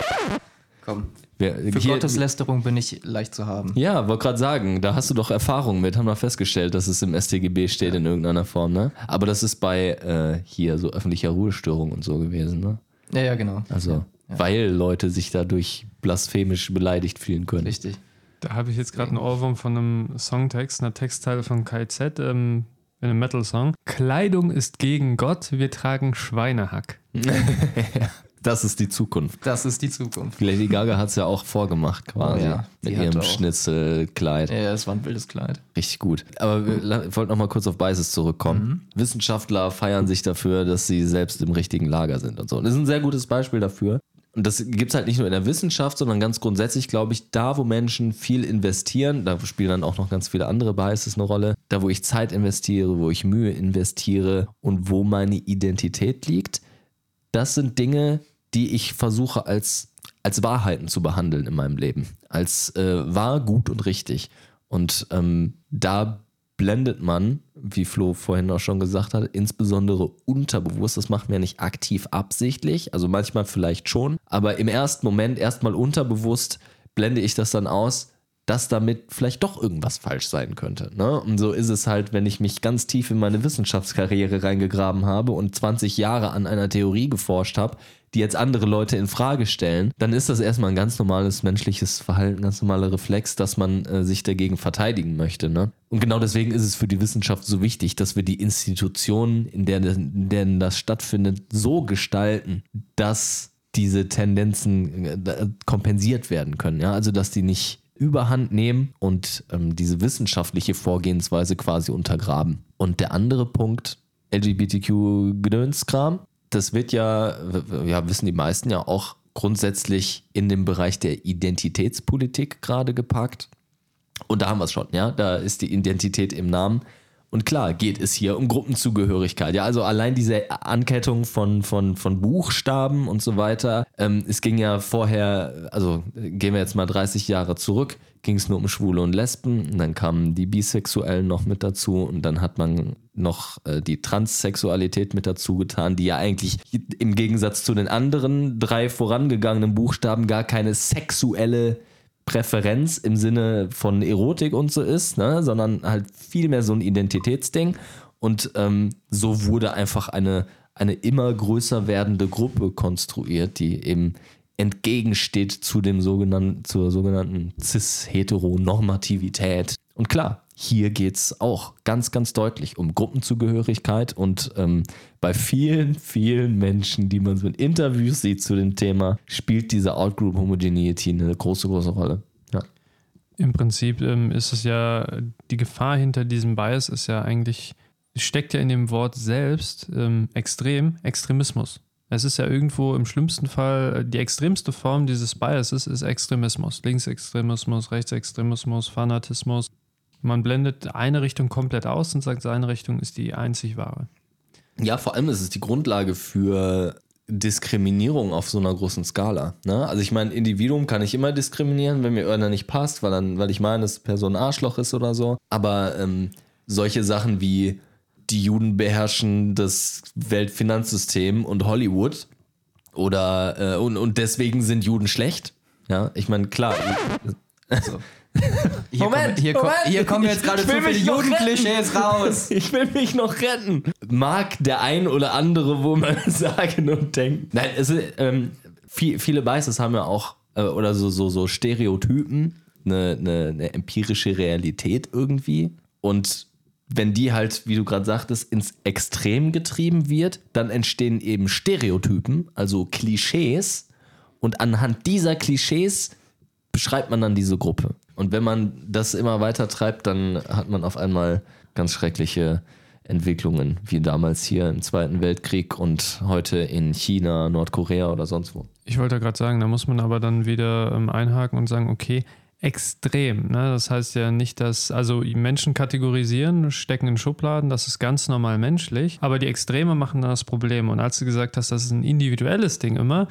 Komm. 0.84 1.04
Wir, 1.42 1.72
Für 1.72 1.78
hier- 1.78 1.92
Gotteslästerung 1.94 2.62
bin 2.62 2.76
ich 2.76 3.00
leicht 3.04 3.34
zu 3.34 3.46
haben. 3.46 3.72
Ja, 3.74 4.06
wollte 4.08 4.22
gerade 4.22 4.38
sagen, 4.38 4.80
da 4.80 4.94
hast 4.94 5.10
du 5.10 5.14
doch 5.14 5.30
Erfahrung 5.30 5.80
mit, 5.80 5.96
haben 5.96 6.06
wir 6.06 6.16
festgestellt, 6.16 6.74
dass 6.74 6.86
es 6.86 7.02
im 7.02 7.18
StGB 7.20 7.68
steht 7.68 7.94
in 7.94 8.06
irgendeiner 8.06 8.44
Form, 8.44 8.72
ne? 8.72 8.92
Aber 9.08 9.26
das 9.26 9.42
ist 9.42 9.56
bei 9.56 9.90
äh, 9.94 10.40
hier 10.44 10.78
so 10.78 10.90
öffentlicher 10.90 11.30
Ruhestörung 11.30 11.92
und 11.92 12.04
so 12.04 12.18
gewesen, 12.18 12.60
ne? 12.60 12.78
Ja, 13.12 13.22
ja, 13.22 13.34
genau. 13.34 13.62
Also, 13.68 14.04
weil 14.28 14.68
Leute 14.70 15.10
sich 15.10 15.30
dadurch 15.30 15.86
blasphemisch 16.00 16.72
beleidigt 16.72 17.18
fühlen 17.18 17.44
können. 17.46 17.66
Richtig. 17.66 17.96
Da 18.40 18.50
habe 18.54 18.70
ich 18.70 18.76
jetzt 18.76 18.92
gerade 18.92 19.10
einen 19.10 19.18
Ohrwurm 19.18 19.56
von 19.56 19.76
einem 19.76 20.18
Songtext, 20.18 20.80
einer 20.80 20.94
Textteile 20.94 21.42
von 21.42 21.64
KZ 21.64 22.18
ähm, 22.20 22.64
in 23.00 23.10
einem 23.10 23.18
Metal-Song. 23.18 23.74
Kleidung 23.84 24.50
ist 24.50 24.78
gegen 24.78 25.16
Gott, 25.16 25.52
wir 25.52 25.70
tragen 25.70 26.14
Schweinehack. 26.14 26.98
Das 28.42 28.64
ist 28.64 28.80
die 28.80 28.88
Zukunft. 28.88 29.38
Das 29.46 29.64
ist 29.64 29.82
die 29.82 29.90
Zukunft. 29.90 30.40
Lady 30.40 30.66
Gaga 30.66 30.96
hat 30.96 31.08
es 31.10 31.14
ja 31.16 31.24
auch 31.26 31.44
vorgemacht 31.44 32.06
quasi. 32.06 32.40
Oh 32.42 32.44
ja, 32.44 32.66
mit 32.82 32.92
ihrem 32.94 33.16
auch- 33.18 33.22
Schnitzelkleid. 33.22 34.50
Ja, 34.50 34.72
es 34.72 34.86
war 34.86 34.94
ein 34.94 35.04
wildes 35.04 35.28
Kleid. 35.28 35.60
Richtig 35.76 35.98
gut. 35.98 36.24
Aber 36.38 36.66
wir 36.66 36.80
la- 36.80 37.04
ich 37.04 37.16
wollte 37.16 37.30
noch 37.30 37.36
mal 37.38 37.48
kurz 37.48 37.66
auf 37.66 37.78
Biases 37.78 38.10
zurückkommen. 38.12 38.88
Wissenschaftler 38.94 39.70
feiern 39.70 40.06
sich 40.06 40.22
dafür, 40.22 40.64
dass 40.64 40.86
sie 40.86 41.04
selbst 41.06 41.40
im 41.42 41.52
richtigen 41.52 41.86
Lager 41.86 42.18
sind 42.18 42.40
und 42.40 42.48
so. 42.50 42.58
Und 42.58 42.64
das 42.64 42.74
ist 42.74 42.80
ein 42.80 42.86
sehr 42.86 43.00
gutes 43.00 43.26
Beispiel 43.26 43.60
dafür. 43.60 44.00
Und 44.34 44.46
das 44.46 44.64
gibt 44.66 44.90
es 44.90 44.94
halt 44.94 45.06
nicht 45.06 45.18
nur 45.18 45.26
in 45.26 45.32
der 45.32 45.44
Wissenschaft, 45.44 45.98
sondern 45.98 46.18
ganz 46.18 46.40
grundsätzlich, 46.40 46.88
glaube 46.88 47.12
ich, 47.12 47.30
da, 47.30 47.58
wo 47.58 47.64
Menschen 47.64 48.14
viel 48.14 48.44
investieren, 48.44 49.26
da 49.26 49.38
spielen 49.40 49.68
dann 49.68 49.84
auch 49.84 49.98
noch 49.98 50.08
ganz 50.08 50.28
viele 50.28 50.46
andere 50.46 50.72
Biases 50.72 51.16
eine 51.16 51.24
Rolle, 51.24 51.54
da, 51.68 51.82
wo 51.82 51.90
ich 51.90 52.02
Zeit 52.02 52.32
investiere, 52.32 52.96
wo 52.98 53.10
ich 53.10 53.24
Mühe 53.24 53.50
investiere 53.50 54.48
und 54.62 54.88
wo 54.88 55.04
meine 55.04 55.34
Identität 55.36 56.26
liegt, 56.28 56.62
das 57.30 57.54
sind 57.54 57.78
Dinge, 57.78 58.20
die 58.54 58.74
ich 58.74 58.92
versuche 58.94 59.46
als, 59.46 59.92
als 60.22 60.42
Wahrheiten 60.42 60.88
zu 60.88 61.02
behandeln 61.02 61.46
in 61.46 61.54
meinem 61.54 61.76
Leben. 61.76 62.08
Als 62.28 62.74
äh, 62.76 63.14
wahr, 63.14 63.40
gut 63.40 63.70
und 63.70 63.86
richtig. 63.86 64.30
Und 64.68 65.06
ähm, 65.10 65.54
da 65.70 66.24
blendet 66.56 67.02
man, 67.02 67.40
wie 67.54 67.84
Flo 67.84 68.14
vorhin 68.14 68.50
auch 68.50 68.60
schon 68.60 68.78
gesagt 68.78 69.14
hat, 69.14 69.28
insbesondere 69.32 70.12
unterbewusst. 70.26 70.96
Das 70.96 71.08
macht 71.08 71.28
man 71.28 71.34
ja 71.34 71.38
nicht 71.40 71.60
aktiv 71.60 72.06
absichtlich, 72.10 72.94
also 72.94 73.08
manchmal 73.08 73.44
vielleicht 73.44 73.88
schon, 73.88 74.16
aber 74.26 74.58
im 74.58 74.68
ersten 74.68 75.06
Moment 75.06 75.38
erstmal 75.38 75.74
unterbewusst 75.74 76.60
blende 76.94 77.20
ich 77.20 77.34
das 77.34 77.50
dann 77.50 77.66
aus, 77.66 78.12
dass 78.46 78.68
damit 78.68 79.04
vielleicht 79.08 79.42
doch 79.42 79.60
irgendwas 79.60 79.98
falsch 79.98 80.28
sein 80.28 80.54
könnte. 80.54 80.90
Ne? 80.94 81.20
Und 81.20 81.38
so 81.38 81.52
ist 81.52 81.68
es 81.68 81.86
halt, 81.86 82.12
wenn 82.12 82.26
ich 82.26 82.40
mich 82.40 82.60
ganz 82.60 82.86
tief 82.86 83.10
in 83.10 83.18
meine 83.18 83.44
Wissenschaftskarriere 83.44 84.42
reingegraben 84.42 85.06
habe 85.06 85.32
und 85.32 85.54
20 85.54 85.96
Jahre 85.96 86.30
an 86.30 86.46
einer 86.46 86.68
Theorie 86.68 87.08
geforscht 87.08 87.56
habe, 87.56 87.76
die 88.14 88.18
jetzt 88.18 88.36
andere 88.36 88.66
Leute 88.66 88.96
in 88.96 89.06
Frage 89.06 89.46
stellen, 89.46 89.92
dann 89.98 90.12
ist 90.12 90.28
das 90.28 90.40
erstmal 90.40 90.70
ein 90.70 90.76
ganz 90.76 90.98
normales 90.98 91.42
menschliches 91.42 92.00
Verhalten, 92.00 92.42
ganz 92.42 92.60
normaler 92.60 92.92
Reflex, 92.92 93.36
dass 93.36 93.56
man 93.56 93.84
äh, 93.86 94.04
sich 94.04 94.22
dagegen 94.22 94.56
verteidigen 94.56 95.16
möchte. 95.16 95.48
Ne? 95.48 95.72
Und 95.88 96.00
genau 96.00 96.18
deswegen 96.18 96.52
ist 96.52 96.62
es 96.62 96.74
für 96.74 96.88
die 96.88 97.00
Wissenschaft 97.00 97.44
so 97.44 97.62
wichtig, 97.62 97.96
dass 97.96 98.14
wir 98.14 98.22
die 98.22 98.34
Institutionen, 98.34 99.46
in 99.46 99.64
denen, 99.64 100.14
in 100.14 100.28
denen 100.28 100.60
das 100.60 100.78
stattfindet, 100.78 101.42
so 101.52 101.82
gestalten, 101.82 102.62
dass 102.96 103.52
diese 103.74 104.08
Tendenzen 104.08 105.26
äh, 105.26 105.48
kompensiert 105.64 106.28
werden 106.28 106.58
können. 106.58 106.80
Ja? 106.80 106.92
Also, 106.92 107.10
dass 107.10 107.30
die 107.30 107.42
nicht 107.42 107.82
überhand 107.94 108.52
nehmen 108.52 108.94
und 108.98 109.44
ähm, 109.52 109.76
diese 109.76 110.00
wissenschaftliche 110.00 110.74
Vorgehensweise 110.74 111.56
quasi 111.56 111.92
untergraben. 111.92 112.64
Und 112.76 113.00
der 113.00 113.12
andere 113.12 113.46
Punkt, 113.46 113.98
LGBTQ-Gedönskram, 114.34 116.20
das 116.54 116.72
wird 116.72 116.92
ja, 116.92 117.34
ja, 117.84 118.08
wissen 118.08 118.26
die 118.26 118.32
meisten 118.32 118.70
ja 118.70 118.86
auch 118.86 119.16
grundsätzlich 119.34 120.24
in 120.32 120.48
dem 120.48 120.64
Bereich 120.64 120.98
der 120.98 121.24
Identitätspolitik 121.24 122.62
gerade 122.62 122.94
geparkt. 122.94 123.48
Und 124.28 124.42
da 124.42 124.48
haben 124.48 124.58
wir 124.58 124.64
es 124.64 124.72
schon, 124.72 124.88
ja. 124.92 125.10
Da 125.10 125.36
ist 125.36 125.62
die 125.62 125.72
Identität 125.72 126.32
im 126.32 126.46
Namen. 126.46 126.82
Und 127.32 127.46
klar, 127.46 127.72
geht 127.72 127.98
es 127.98 128.12
hier 128.12 128.36
um 128.36 128.46
Gruppenzugehörigkeit. 128.46 129.54
Ja, 129.54 129.64
also 129.64 129.82
allein 129.82 130.14
diese 130.14 130.50
Ankettung 130.50 131.24
von, 131.24 131.62
von, 131.62 131.96
von 131.96 132.20
Buchstaben 132.20 133.08
und 133.08 133.22
so 133.22 133.38
weiter. 133.38 133.86
Ähm, 133.96 134.22
es 134.28 134.42
ging 134.42 134.58
ja 134.58 134.80
vorher, 134.80 135.70
also 135.72 136.02
gehen 136.14 136.52
wir 136.52 136.60
jetzt 136.60 136.74
mal 136.74 136.84
30 136.84 137.28
Jahre 137.28 137.54
zurück, 137.54 137.96
ging 138.20 138.36
es 138.36 138.50
nur 138.50 138.58
um 138.58 138.68
Schwule 138.68 139.00
und 139.00 139.14
Lesben. 139.14 139.60
Und 139.60 139.78
dann 139.78 139.94
kamen 139.94 140.34
die 140.34 140.44
Bisexuellen 140.44 141.26
noch 141.26 141.46
mit 141.46 141.62
dazu. 141.62 142.02
Und 142.02 142.20
dann 142.20 142.42
hat 142.42 142.58
man 142.58 142.96
noch 143.14 143.56
äh, 143.64 143.80
die 143.80 144.02
Transsexualität 144.02 145.14
mit 145.14 145.26
dazu 145.26 145.56
getan, 145.56 145.96
die 145.96 146.04
ja 146.04 146.18
eigentlich 146.18 146.58
im 146.98 147.14
Gegensatz 147.14 147.64
zu 147.64 147.74
den 147.74 147.88
anderen 147.88 148.58
drei 148.58 148.90
vorangegangenen 148.90 149.74
Buchstaben 149.74 150.26
gar 150.26 150.44
keine 150.44 150.74
sexuelle 150.74 151.80
Präferenz 152.24 152.98
im 152.98 153.16
Sinne 153.16 153.68
von 153.72 154.02
Erotik 154.02 154.54
und 154.54 154.70
so 154.72 154.82
ist, 154.82 155.18
ne? 155.18 155.42
sondern 155.42 155.82
halt 155.82 156.06
viel 156.16 156.48
mehr 156.48 156.62
so 156.62 156.72
ein 156.72 156.80
Identitätsding. 156.80 157.76
Und 158.20 158.52
ähm, 158.54 158.90
so 159.10 159.46
wurde 159.46 159.74
einfach 159.74 160.08
eine, 160.08 160.46
eine 160.74 160.92
immer 160.92 161.32
größer 161.32 161.86
werdende 161.86 162.28
Gruppe 162.28 162.70
konstruiert, 162.70 163.58
die 163.58 163.82
eben 163.84 164.14
entgegensteht 164.56 165.52
zu 165.52 165.80
dem 165.80 166.00
sogenannten, 166.00 166.64
zur 166.64 166.92
sogenannten 166.92 167.52
Cis-Heteronormativität. 167.60 169.74
Und 169.94 170.08
klar, 170.08 170.41
hier 170.54 170.90
geht 170.90 171.16
es 171.16 171.40
auch 171.40 171.74
ganz, 171.84 172.10
ganz 172.10 172.32
deutlich 172.32 172.78
um 172.78 172.94
Gruppenzugehörigkeit 172.94 174.12
und 174.12 174.52
ähm, 174.56 174.82
bei 175.20 175.34
vielen, 175.34 175.94
vielen 175.94 176.58
Menschen, 176.58 177.08
die 177.08 177.20
man 177.20 177.36
so 177.36 177.46
in 177.46 177.54
Interviews 177.54 178.20
sieht 178.20 178.42
zu 178.42 178.54
dem 178.54 178.76
Thema, 178.76 179.18
spielt 179.26 179.72
diese 179.72 179.94
Outgroup 179.94 180.36
Homogeneity 180.36 181.10
eine 181.10 181.34
große, 181.34 181.68
große 181.68 181.90
Rolle. 181.90 182.22
Ja. 182.52 182.62
Im 183.38 183.52
Prinzip 183.52 184.02
ähm, 184.02 184.30
ist 184.30 184.52
es 184.52 184.62
ja, 184.62 185.06
die 185.50 185.56
Gefahr 185.56 185.96
hinter 185.96 186.24
diesem 186.24 186.54
Bias 186.54 186.88
ist 186.88 187.06
ja 187.06 187.22
eigentlich, 187.22 187.74
steckt 188.14 188.52
ja 188.52 188.60
in 188.60 188.68
dem 188.68 188.90
Wort 188.90 189.14
selbst 189.14 189.90
ähm, 189.94 190.28
extrem, 190.34 190.96
Extremismus. 191.02 191.80
Es 192.10 192.24
ist 192.24 192.36
ja 192.36 192.46
irgendwo 192.46 192.94
im 192.94 193.06
schlimmsten 193.06 193.46
Fall, 193.46 193.96
äh, 193.96 194.04
die 194.04 194.18
extremste 194.18 194.70
Form 194.70 195.06
dieses 195.06 195.34
Biases 195.34 195.86
ist 195.86 196.02
Extremismus. 196.02 196.82
Linksextremismus, 196.84 197.90
Rechtsextremismus, 197.90 198.88
Fanatismus. 198.88 199.70
Man 200.22 200.42
blendet 200.42 200.94
eine 200.94 201.20
Richtung 201.20 201.48
komplett 201.48 201.86
aus 201.86 202.14
und 202.14 202.22
sagt, 202.22 202.42
seine 202.42 202.68
Richtung 202.68 203.00
ist 203.00 203.16
die 203.16 203.34
einzig 203.34 203.76
wahre. 203.76 204.06
Ja, 204.80 204.96
vor 204.96 205.14
allem 205.14 205.28
ist 205.28 205.40
es 205.40 205.50
die 205.50 205.60
Grundlage 205.60 206.14
für 206.14 206.94
Diskriminierung 207.28 208.32
auf 208.32 208.48
so 208.48 208.58
einer 208.58 208.74
großen 208.74 209.04
Skala. 209.04 209.54
Ne? 209.64 209.86
Also 209.86 210.02
ich 210.02 210.12
meine, 210.12 210.32
Individuum 210.32 210.86
kann 210.86 211.02
ich 211.02 211.14
immer 211.14 211.32
diskriminieren, 211.32 212.02
wenn 212.02 212.14
mir 212.14 212.22
irgendwer 212.22 212.50
nicht 212.50 212.66
passt, 212.66 213.02
weil, 213.02 213.10
dann, 213.10 213.38
weil 213.38 213.50
ich 213.50 213.60
meine, 213.60 213.82
dass 213.82 214.00
Person 214.00 214.36
Arschloch 214.36 214.78
ist 214.78 214.94
oder 214.94 215.14
so. 215.14 215.38
Aber 215.50 215.98
ähm, 215.98 216.30
solche 216.66 217.04
Sachen 217.04 217.40
wie 217.40 217.80
die 218.30 218.42
Juden 218.42 218.76
beherrschen 218.76 219.54
das 219.54 220.02
Weltfinanzsystem 220.14 221.44
und 221.44 221.64
Hollywood 221.64 222.28
oder 222.94 223.74
äh, 223.74 223.76
und, 223.76 223.96
und 223.96 224.18
deswegen 224.18 224.62
sind 224.62 224.84
Juden 224.84 225.08
schlecht. 225.08 225.54
Ja, 225.88 226.10
ich 226.14 226.28
meine, 226.28 226.48
klar. 226.48 226.74
Also, 227.72 227.98
hier 228.90 229.04
Moment, 229.04 229.24
kommen, 229.24 229.36
hier, 229.36 229.52
Moment. 229.54 229.74
Kommen, 229.74 229.92
hier 229.92 230.04
kommen 230.04 230.24
jetzt 230.24 230.42
gerade 230.42 230.66
will 230.68 230.82
viele 230.82 230.98
Judenklischees 230.98 231.94
raus. 231.94 232.50
Ich 232.50 232.72
will 232.72 232.86
mich 232.86 233.14
noch 233.14 233.40
retten. 233.40 233.82
Mag 234.08 234.56
der 234.60 234.80
ein 234.80 235.06
oder 235.08 235.34
andere 235.34 235.82
wo 235.82 235.96
man 235.96 236.16
sagen 236.26 236.88
und 236.88 237.16
denken. 237.16 237.48
Nein, 237.52 237.70
es 237.76 237.90
ist, 237.90 238.14
ähm, 238.18 238.52
viel, 238.86 239.18
viele 239.18 239.42
Biases 239.42 239.78
haben 239.80 239.94
ja 239.94 240.04
auch, 240.04 240.36
äh, 240.54 240.62
oder 240.62 240.94
so, 240.94 241.10
so, 241.10 241.28
so 241.28 241.46
Stereotypen, 241.46 242.60
eine, 242.84 243.16
eine, 243.18 243.48
eine 243.48 243.74
empirische 243.74 244.36
Realität 244.36 245.08
irgendwie. 245.12 245.70
Und 246.00 246.46
wenn 246.88 247.14
die 247.14 247.32
halt, 247.32 247.62
wie 247.66 247.76
du 247.76 247.84
gerade 247.84 248.04
sagtest, 248.04 248.52
ins 248.52 248.74
Extrem 248.84 249.52
getrieben 249.52 250.08
wird, 250.08 250.40
dann 250.52 250.70
entstehen 250.70 251.20
eben 251.20 251.48
Stereotypen, 251.48 252.50
also 252.54 252.84
Klischees. 252.84 253.88
Und 254.40 254.60
anhand 254.60 255.06
dieser 255.06 255.36
Klischees 255.36 256.10
beschreibt 256.72 257.10
man 257.10 257.20
dann 257.20 257.34
diese 257.34 257.58
Gruppe. 257.58 257.94
Und 258.14 258.32
wenn 258.32 258.42
man 258.42 258.72
das 258.86 259.14
immer 259.14 259.40
weiter 259.40 259.68
treibt, 259.68 260.06
dann 260.06 260.42
hat 260.48 260.68
man 260.68 260.84
auf 260.84 260.96
einmal 260.96 261.42
ganz 261.74 261.92
schreckliche 261.92 262.62
Entwicklungen, 263.04 263.78
wie 263.84 264.00
damals 264.00 264.44
hier 264.44 264.68
im 264.68 264.80
Zweiten 264.80 265.20
Weltkrieg 265.20 265.78
und 265.78 266.22
heute 266.24 266.58
in 266.58 266.94
China, 266.94 267.48
Nordkorea 267.48 268.10
oder 268.10 268.26
sonst 268.26 268.54
wo. 268.54 268.66
Ich 268.84 268.98
wollte 268.98 269.18
gerade 269.20 269.36
sagen, 269.36 269.60
da 269.60 269.66
muss 269.66 269.86
man 269.86 270.00
aber 270.00 270.20
dann 270.20 270.46
wieder 270.46 270.92
ähm, 270.92 271.10
einhaken 271.10 271.58
und 271.58 271.68
sagen, 271.68 271.90
okay, 271.90 272.24
extrem. 272.60 273.48
Ne? 273.48 273.72
Das 273.72 273.90
heißt 273.90 274.14
ja 274.14 274.30
nicht, 274.30 274.60
dass, 274.60 274.92
also 274.92 275.22
Menschen 275.34 275.74
kategorisieren, 275.74 276.70
stecken 276.70 277.08
in 277.08 277.16
Schubladen, 277.16 277.68
das 277.68 277.88
ist 277.88 277.98
ganz 277.98 278.28
normal 278.28 278.56
menschlich, 278.56 279.18
aber 279.20 279.40
die 279.40 279.48
Extreme 279.48 279.96
machen 279.96 280.22
dann 280.22 280.30
das 280.30 280.44
Problem. 280.44 280.88
Und 280.88 281.00
als 281.00 281.18
du 281.18 281.24
gesagt 281.24 281.56
hast, 281.56 281.72
das 281.72 281.84
ist 281.84 281.90
ein 281.90 282.04
individuelles 282.04 282.78
Ding 282.78 282.96
immer, 282.96 283.26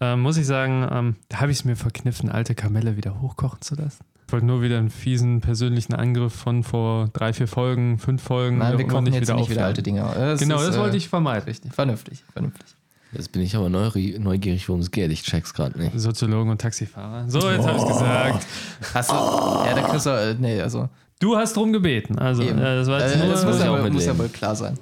äh, 0.00 0.16
muss 0.16 0.36
ich 0.36 0.46
sagen, 0.46 0.86
ähm, 0.90 1.16
da 1.28 1.40
habe 1.40 1.50
ich 1.52 1.58
es 1.58 1.64
mir 1.64 1.76
verkniffen, 1.76 2.30
alte 2.30 2.54
Kamelle 2.54 2.96
wieder 2.96 3.20
hochkochen 3.20 3.60
zu 3.60 3.74
lassen. 3.74 4.04
Ich 4.26 4.32
wollte 4.32 4.46
nur 4.46 4.60
wieder 4.60 4.78
einen 4.78 4.90
fiesen 4.90 5.40
persönlichen 5.40 5.94
Angriff 5.94 6.34
von 6.34 6.64
vor 6.64 7.08
drei, 7.12 7.32
vier 7.32 7.46
Folgen, 7.46 7.98
fünf 7.98 8.22
Folgen. 8.22 8.58
Nein, 8.58 8.76
wir 8.76 8.86
kochen 8.86 9.06
jetzt 9.06 9.20
nicht 9.20 9.30
aufwärmen. 9.30 9.50
wieder 9.50 9.64
alte 9.66 9.82
Dinge. 9.82 10.02
Es 10.16 10.40
Genau, 10.40 10.56
ist, 10.58 10.66
das 10.68 10.76
äh, 10.76 10.80
wollte 10.80 10.96
ich 10.96 11.08
vermeiden. 11.08 11.44
Richtig, 11.44 11.72
vernünftig, 11.72 12.24
vernünftig. 12.32 12.66
Jetzt 13.12 13.30
bin 13.30 13.40
ich 13.42 13.54
aber 13.54 13.68
neugierig, 13.68 14.68
worum 14.68 14.80
es 14.80 14.90
geht. 14.90 15.10
Ich 15.12 15.22
check's 15.22 15.54
gerade 15.54 15.78
nicht. 15.78 15.92
Soziologen 15.98 16.50
und 16.50 16.60
Taxifahrer. 16.60 17.30
So, 17.30 17.48
jetzt 17.50 17.66
habe 17.66 17.78
ich 17.78 17.86
gesagt. 17.86 18.46
Hast 18.94 19.10
du, 19.10 19.14
ja, 19.14 19.74
der 19.74 19.84
Chris, 19.84 20.06
äh, 20.06 20.34
nee, 20.38 20.60
also 20.60 20.88
Du 21.18 21.36
hast 21.36 21.56
drum 21.56 21.72
gebeten. 21.72 22.18
Also, 22.18 22.42
Eben. 22.42 22.58
äh, 22.58 22.76
das 22.76 22.88
war 22.88 23.00
jetzt 23.00 23.14
Äh, 23.14 23.18
nur. 23.20 23.28
das 23.28 23.44
muss, 23.46 23.58
ja, 23.60 23.88
muss 23.90 24.04
ja 24.04 24.18
wohl 24.18 24.28
klar 24.28 24.54
sein. 24.54 24.78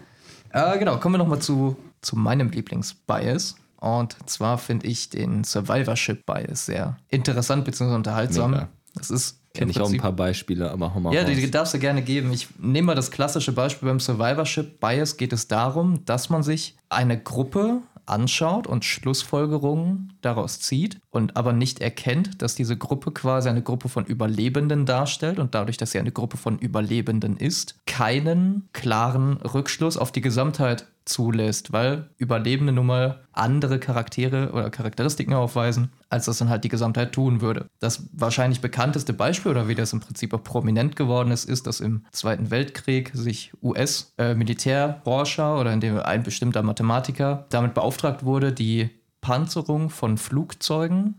Äh, 0.50 0.78
genau, 0.78 0.96
kommen 0.96 1.14
wir 1.14 1.18
nochmal 1.18 1.38
zu, 1.38 1.76
zu 2.00 2.16
meinem 2.16 2.48
Lieblingsbias. 2.50 3.56
Und 3.84 4.16
zwar 4.30 4.56
finde 4.56 4.86
ich 4.86 5.10
den 5.10 5.44
Survivorship-Bias 5.44 6.64
sehr 6.64 6.96
interessant 7.10 7.66
bzw. 7.66 7.94
unterhaltsam. 7.94 8.52
Mega. 8.52 8.68
Das 8.94 9.10
ist 9.10 9.40
Kenne 9.52 9.70
ich 9.70 9.80
auch 9.80 9.90
ein 9.92 9.98
paar 9.98 10.12
Beispiele, 10.12 10.70
aber 10.70 10.94
hau 10.94 11.00
mal 11.00 11.12
Ja, 11.12 11.20
raus. 11.20 11.30
die, 11.30 11.36
die 11.36 11.50
darfst 11.50 11.74
du 11.74 11.78
gerne 11.78 12.00
geben. 12.00 12.32
Ich 12.32 12.48
nehme 12.58 12.86
mal 12.86 12.94
das 12.94 13.10
klassische 13.10 13.52
Beispiel 13.52 13.86
beim 13.88 14.00
Survivorship 14.00 14.80
Bias 14.80 15.18
geht 15.18 15.34
es 15.34 15.46
darum, 15.48 16.02
dass 16.06 16.30
man 16.30 16.42
sich 16.42 16.76
eine 16.88 17.20
Gruppe 17.20 17.82
anschaut 18.06 18.66
und 18.66 18.84
Schlussfolgerungen 18.86 20.13
daraus 20.24 20.60
zieht 20.60 21.00
und 21.10 21.36
aber 21.36 21.52
nicht 21.52 21.80
erkennt, 21.80 22.42
dass 22.42 22.54
diese 22.54 22.76
Gruppe 22.76 23.12
quasi 23.12 23.48
eine 23.48 23.62
Gruppe 23.62 23.88
von 23.88 24.04
Überlebenden 24.04 24.86
darstellt 24.86 25.38
und 25.38 25.54
dadurch, 25.54 25.76
dass 25.76 25.92
sie 25.92 25.98
eine 25.98 26.12
Gruppe 26.12 26.36
von 26.36 26.58
Überlebenden 26.58 27.36
ist, 27.36 27.76
keinen 27.86 28.68
klaren 28.72 29.38
Rückschluss 29.38 29.96
auf 29.96 30.12
die 30.12 30.20
Gesamtheit 30.20 30.86
zulässt, 31.04 31.72
weil 31.72 32.08
Überlebende 32.16 32.72
nun 32.72 32.86
mal 32.86 33.20
andere 33.32 33.78
Charaktere 33.78 34.52
oder 34.52 34.70
Charakteristiken 34.70 35.34
aufweisen, 35.34 35.92
als 36.08 36.24
das 36.26 36.38
dann 36.38 36.48
halt 36.48 36.64
die 36.64 36.68
Gesamtheit 36.68 37.12
tun 37.12 37.40
würde. 37.40 37.66
Das 37.78 38.08
wahrscheinlich 38.12 38.60
bekannteste 38.60 39.12
Beispiel 39.12 39.50
oder 39.50 39.68
wie 39.68 39.74
das 39.74 39.92
im 39.92 40.00
Prinzip 40.00 40.32
auch 40.32 40.42
prominent 40.42 40.96
geworden 40.96 41.30
ist, 41.30 41.44
ist, 41.44 41.66
dass 41.66 41.80
im 41.80 42.04
Zweiten 42.10 42.50
Weltkrieg 42.50 43.10
sich 43.12 43.52
US-Militärforscher 43.62 45.58
oder 45.58 45.72
in 45.72 45.80
dem 45.80 45.98
ein 45.98 46.22
bestimmter 46.22 46.62
Mathematiker 46.62 47.46
damit 47.50 47.74
beauftragt 47.74 48.24
wurde, 48.24 48.52
die 48.52 48.90
Panzerung 49.24 49.88
von 49.88 50.18
Flugzeugen 50.18 51.14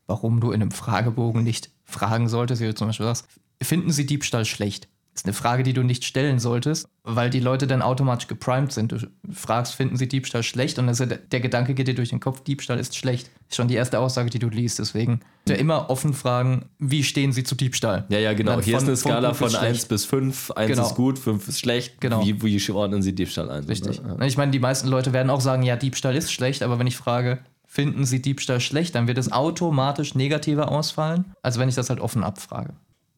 warum 0.08 0.39
du 0.39 0.51
in 0.51 0.62
einem 0.62 0.71
Fragebogen 0.71 1.43
nicht 1.43 1.69
fragen 1.84 2.28
solltest, 2.28 2.62
wie 2.62 2.65
du 2.65 2.75
zum 2.75 2.88
Beispiel 2.88 3.06
sagst, 3.06 3.28
finden 3.62 3.91
sie 3.91 4.06
Diebstahl 4.06 4.45
schlecht? 4.45 4.88
Das 5.15 5.21
ist 5.21 5.28
eine 5.28 5.34
Frage, 5.34 5.63
die 5.63 5.71
du 5.71 5.82
nicht 5.82 6.04
stellen 6.04 6.39
solltest, 6.39 6.89
weil 7.06 7.30
die 7.30 7.39
Leute 7.39 7.67
dann 7.67 7.82
automatisch 7.82 8.28
geprimed 8.28 8.73
sind. 8.73 8.91
Du 8.91 8.97
fragst, 9.32 9.73
finden 9.73 9.95
sie 9.95 10.10
Diebstahl 10.10 10.43
schlecht? 10.43 10.78
Und 10.78 10.89
ja, 10.99 11.06
der 11.06 11.39
Gedanke 11.39 11.73
geht 11.73 11.88
dir 11.88 11.95
durch 11.95 12.10
den 12.10 12.19
Kopf, 12.19 12.41
Diebstahl 12.41 12.78
ist 12.80 12.97
schlecht. 12.97 13.32
Ist 13.49 13.56
schon 13.56 13.69
die 13.69 13.75
erste 13.75 13.99
Aussage, 13.99 14.30
die 14.30 14.39
du 14.39 14.49
liest. 14.49 14.78
Deswegen 14.78 15.21
ja 15.47 15.56
immer 15.56 15.89
offen 15.89 16.13
fragen, 16.13 16.65
wie 16.80 17.01
stehen 17.06 17.32
sie 17.32 17.45
zu 17.45 17.56
Diebstahl? 17.56 18.04
Ja, 18.10 18.19
ja, 18.19 18.34
genau. 18.34 18.56
Dann 18.56 18.63
Hier 18.63 18.73
von- 18.78 18.89
ist 18.89 19.06
eine 19.06 19.13
Skala 19.13 19.34
von 19.34 19.47
bis 19.47 19.56
1 19.56 19.67
schlecht. 19.78 19.88
bis 19.88 20.04
5. 20.06 20.51
1 20.51 20.71
Genau. 20.71 20.86
ist 20.86 20.95
gut, 20.95 21.17
5 21.17 21.47
ist 21.47 21.60
schlecht. 21.62 22.01
Genau. 22.01 22.21
Wie, 22.25 22.43
wie 22.43 22.71
ordnen 22.73 23.01
Sie 23.01 23.15
Diebstahl 23.15 23.49
ein? 23.49 23.63
Richtig. 23.63 24.01
Ja. 24.06 24.21
Ich 24.25 24.36
meine, 24.36 24.51
die 24.51 24.60
meisten 24.60 24.89
Leute 24.89 25.13
werden 25.13 25.30
auch 25.30 25.39
sagen, 25.41 25.63
ja, 25.63 25.78
Diebstahl 25.78 26.15
ist 26.17 26.34
schlecht, 26.34 26.62
aber 26.62 26.78
wenn 26.78 26.88
ich 26.88 26.97
frage, 26.97 27.39
finden 27.65 28.06
sie 28.06 28.21
Diebstahl 28.21 28.60
schlecht, 28.60 28.95
dann 28.95 29.08
wird 29.08 29.17
es 29.17 29.32
automatisch 29.32 30.13
negativer 30.15 30.69
ausfallen, 30.71 31.34
als 31.41 31.58
wenn 31.58 31.69
ich 31.69 31.75
das 31.75 31.89
halt 31.89 31.99
offen 31.99 32.23
abfrage. 32.23 32.73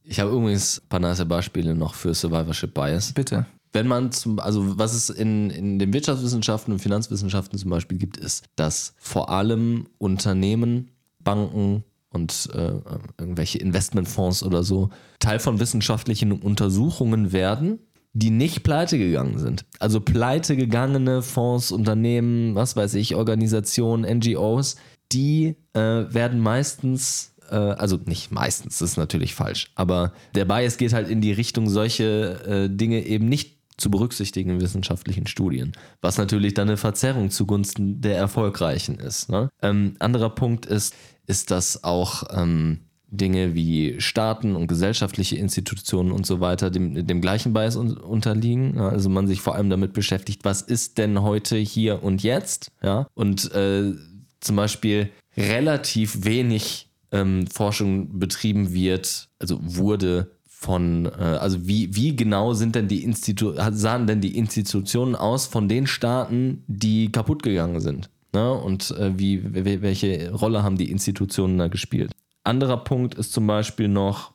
Ich 0.10 0.20
habe 0.20 0.32
übrigens 0.32 0.80
ein 0.80 0.88
paar 0.88 1.00
nice 1.00 1.26
Beispiele 1.26 1.76
noch 1.76 1.94
für 1.94 2.14
Survivorship 2.14 2.74
Bias. 2.74 3.12
Bitte. 3.14 3.46
Wenn 3.74 3.88
man 3.88 4.12
zum, 4.12 4.40
also 4.40 4.78
was 4.78 4.94
es 4.94 5.10
in, 5.10 5.50
in 5.50 5.80
den 5.80 5.92
Wirtschaftswissenschaften 5.92 6.74
und 6.74 6.80
Finanzwissenschaften 6.80 7.60
zum 7.60 7.70
Beispiel 7.70 7.98
gibt, 7.98 8.18
ist, 8.18 8.46
dass 8.56 8.94
vor 8.98 9.30
allem 9.30 9.88
Unternehmen, 9.98 10.92
Banken 11.20 11.84
und 12.10 12.50
äh, 12.54 12.72
irgendwelche 13.20 13.58
Investmentfonds 13.58 14.44
oder 14.44 14.64
so 14.64 14.90
Teil 15.20 15.40
von 15.40 15.60
wissenschaftlichen 15.60 16.32
Untersuchungen 16.32 17.34
werden, 17.34 17.80
die 18.14 18.30
nicht 18.30 18.64
pleite 18.64 18.98
gegangen 18.98 19.38
sind. 19.38 19.66
Also 19.80 20.00
pleite 20.00 20.56
gegangene 20.56 21.22
Fonds, 21.22 21.72
Unternehmen, 21.72 22.56
was 22.56 22.78
weiß 22.78 22.94
ich, 22.94 23.16
Organisationen, 23.16 24.20
NGOs, 24.20 24.78
die 25.12 25.56
äh, 25.74 25.80
werden 25.80 26.40
meistens, 26.40 27.36
also 27.56 28.00
nicht 28.06 28.32
meistens, 28.32 28.80
das 28.80 28.92
ist 28.92 28.98
natürlich 28.98 29.36
falsch, 29.36 29.72
aber 29.76 30.14
der 30.36 30.46
Bias 30.46 30.78
geht 30.78 30.94
halt 30.94 31.10
in 31.10 31.22
die 31.22 31.32
Richtung, 31.32 31.70
solche 31.70 32.68
äh, 32.70 32.76
Dinge 32.76 33.06
eben 33.06 33.28
nicht 33.28 33.58
zu 33.78 33.92
berücksichtigen 33.92 34.50
in 34.50 34.62
wissenschaftlichen 34.62 35.28
Studien, 35.28 35.72
was 36.02 36.18
natürlich 36.18 36.54
dann 36.56 36.68
eine 36.68 36.78
Verzerrung 36.78 37.30
zugunsten 37.30 38.02
der 38.02 38.18
Erfolgreichen 38.18 38.96
ist. 38.96 39.30
Ne? 39.30 39.50
Ähm, 39.62 39.96
anderer 40.00 40.32
Punkt 40.32 40.66
ist, 40.66 40.96
ist, 41.28 41.52
dass 41.52 41.84
auch 41.84 42.24
ähm, 42.32 42.80
Dinge 43.10 43.56
wie 43.56 44.02
Staaten 44.02 44.56
und 44.56 44.68
gesellschaftliche 44.68 45.38
Institutionen 45.38 46.12
und 46.12 46.26
so 46.26 46.40
weiter 46.40 46.70
dem, 46.70 47.08
dem 47.08 47.22
gleichen 47.22 47.54
Bias 47.54 47.76
un 47.76 47.96
unterliegen. 47.98 48.80
Also 48.80 49.10
man 49.10 49.28
sich 49.28 49.42
vor 49.42 49.56
allem 49.56 49.70
damit 49.70 49.94
beschäftigt, 49.94 50.44
was 50.44 50.62
ist 50.62 50.98
denn 50.98 51.22
heute 51.22 51.56
hier 51.56 52.04
und 52.04 52.24
jetzt? 52.24 52.72
Ja, 52.84 53.08
und 53.14 53.52
äh, 53.54 53.94
zum 54.40 54.56
Beispiel 54.56 55.10
relativ 55.38 56.26
wenig 56.26 56.87
ähm, 57.12 57.48
Forschung 57.48 58.20
betrieben 58.20 58.74
wird, 58.74 59.30
also 59.40 59.60
wurde 59.62 60.32
von, 60.46 61.06
äh, 61.06 61.10
also 61.10 61.68
wie, 61.68 61.96
wie 61.96 62.16
genau 62.16 62.54
sind 62.54 62.76
denn 62.76 62.88
die 62.88 63.04
Institu 63.04 63.54
sahen 63.72 64.08
denn 64.08 64.22
die 64.22 64.38
Institutionen 64.38 65.16
aus 65.16 65.46
von 65.46 65.70
den 65.70 65.88
Staaten, 65.88 66.64
die 66.68 67.12
kaputt 67.12 67.44
gegangen 67.44 67.80
sind? 67.80 68.10
Ne? 68.34 68.54
Und 68.54 68.92
äh, 68.92 69.18
wie, 69.18 69.42
welche 69.82 70.32
Rolle 70.32 70.64
haben 70.64 70.78
die 70.78 70.92
Institutionen 70.92 71.58
da 71.58 71.68
gespielt? 71.68 72.12
Anderer 72.44 72.78
Punkt 72.78 73.16
ist 73.16 73.34
zum 73.34 73.46
Beispiel 73.46 73.88
noch 73.88 74.34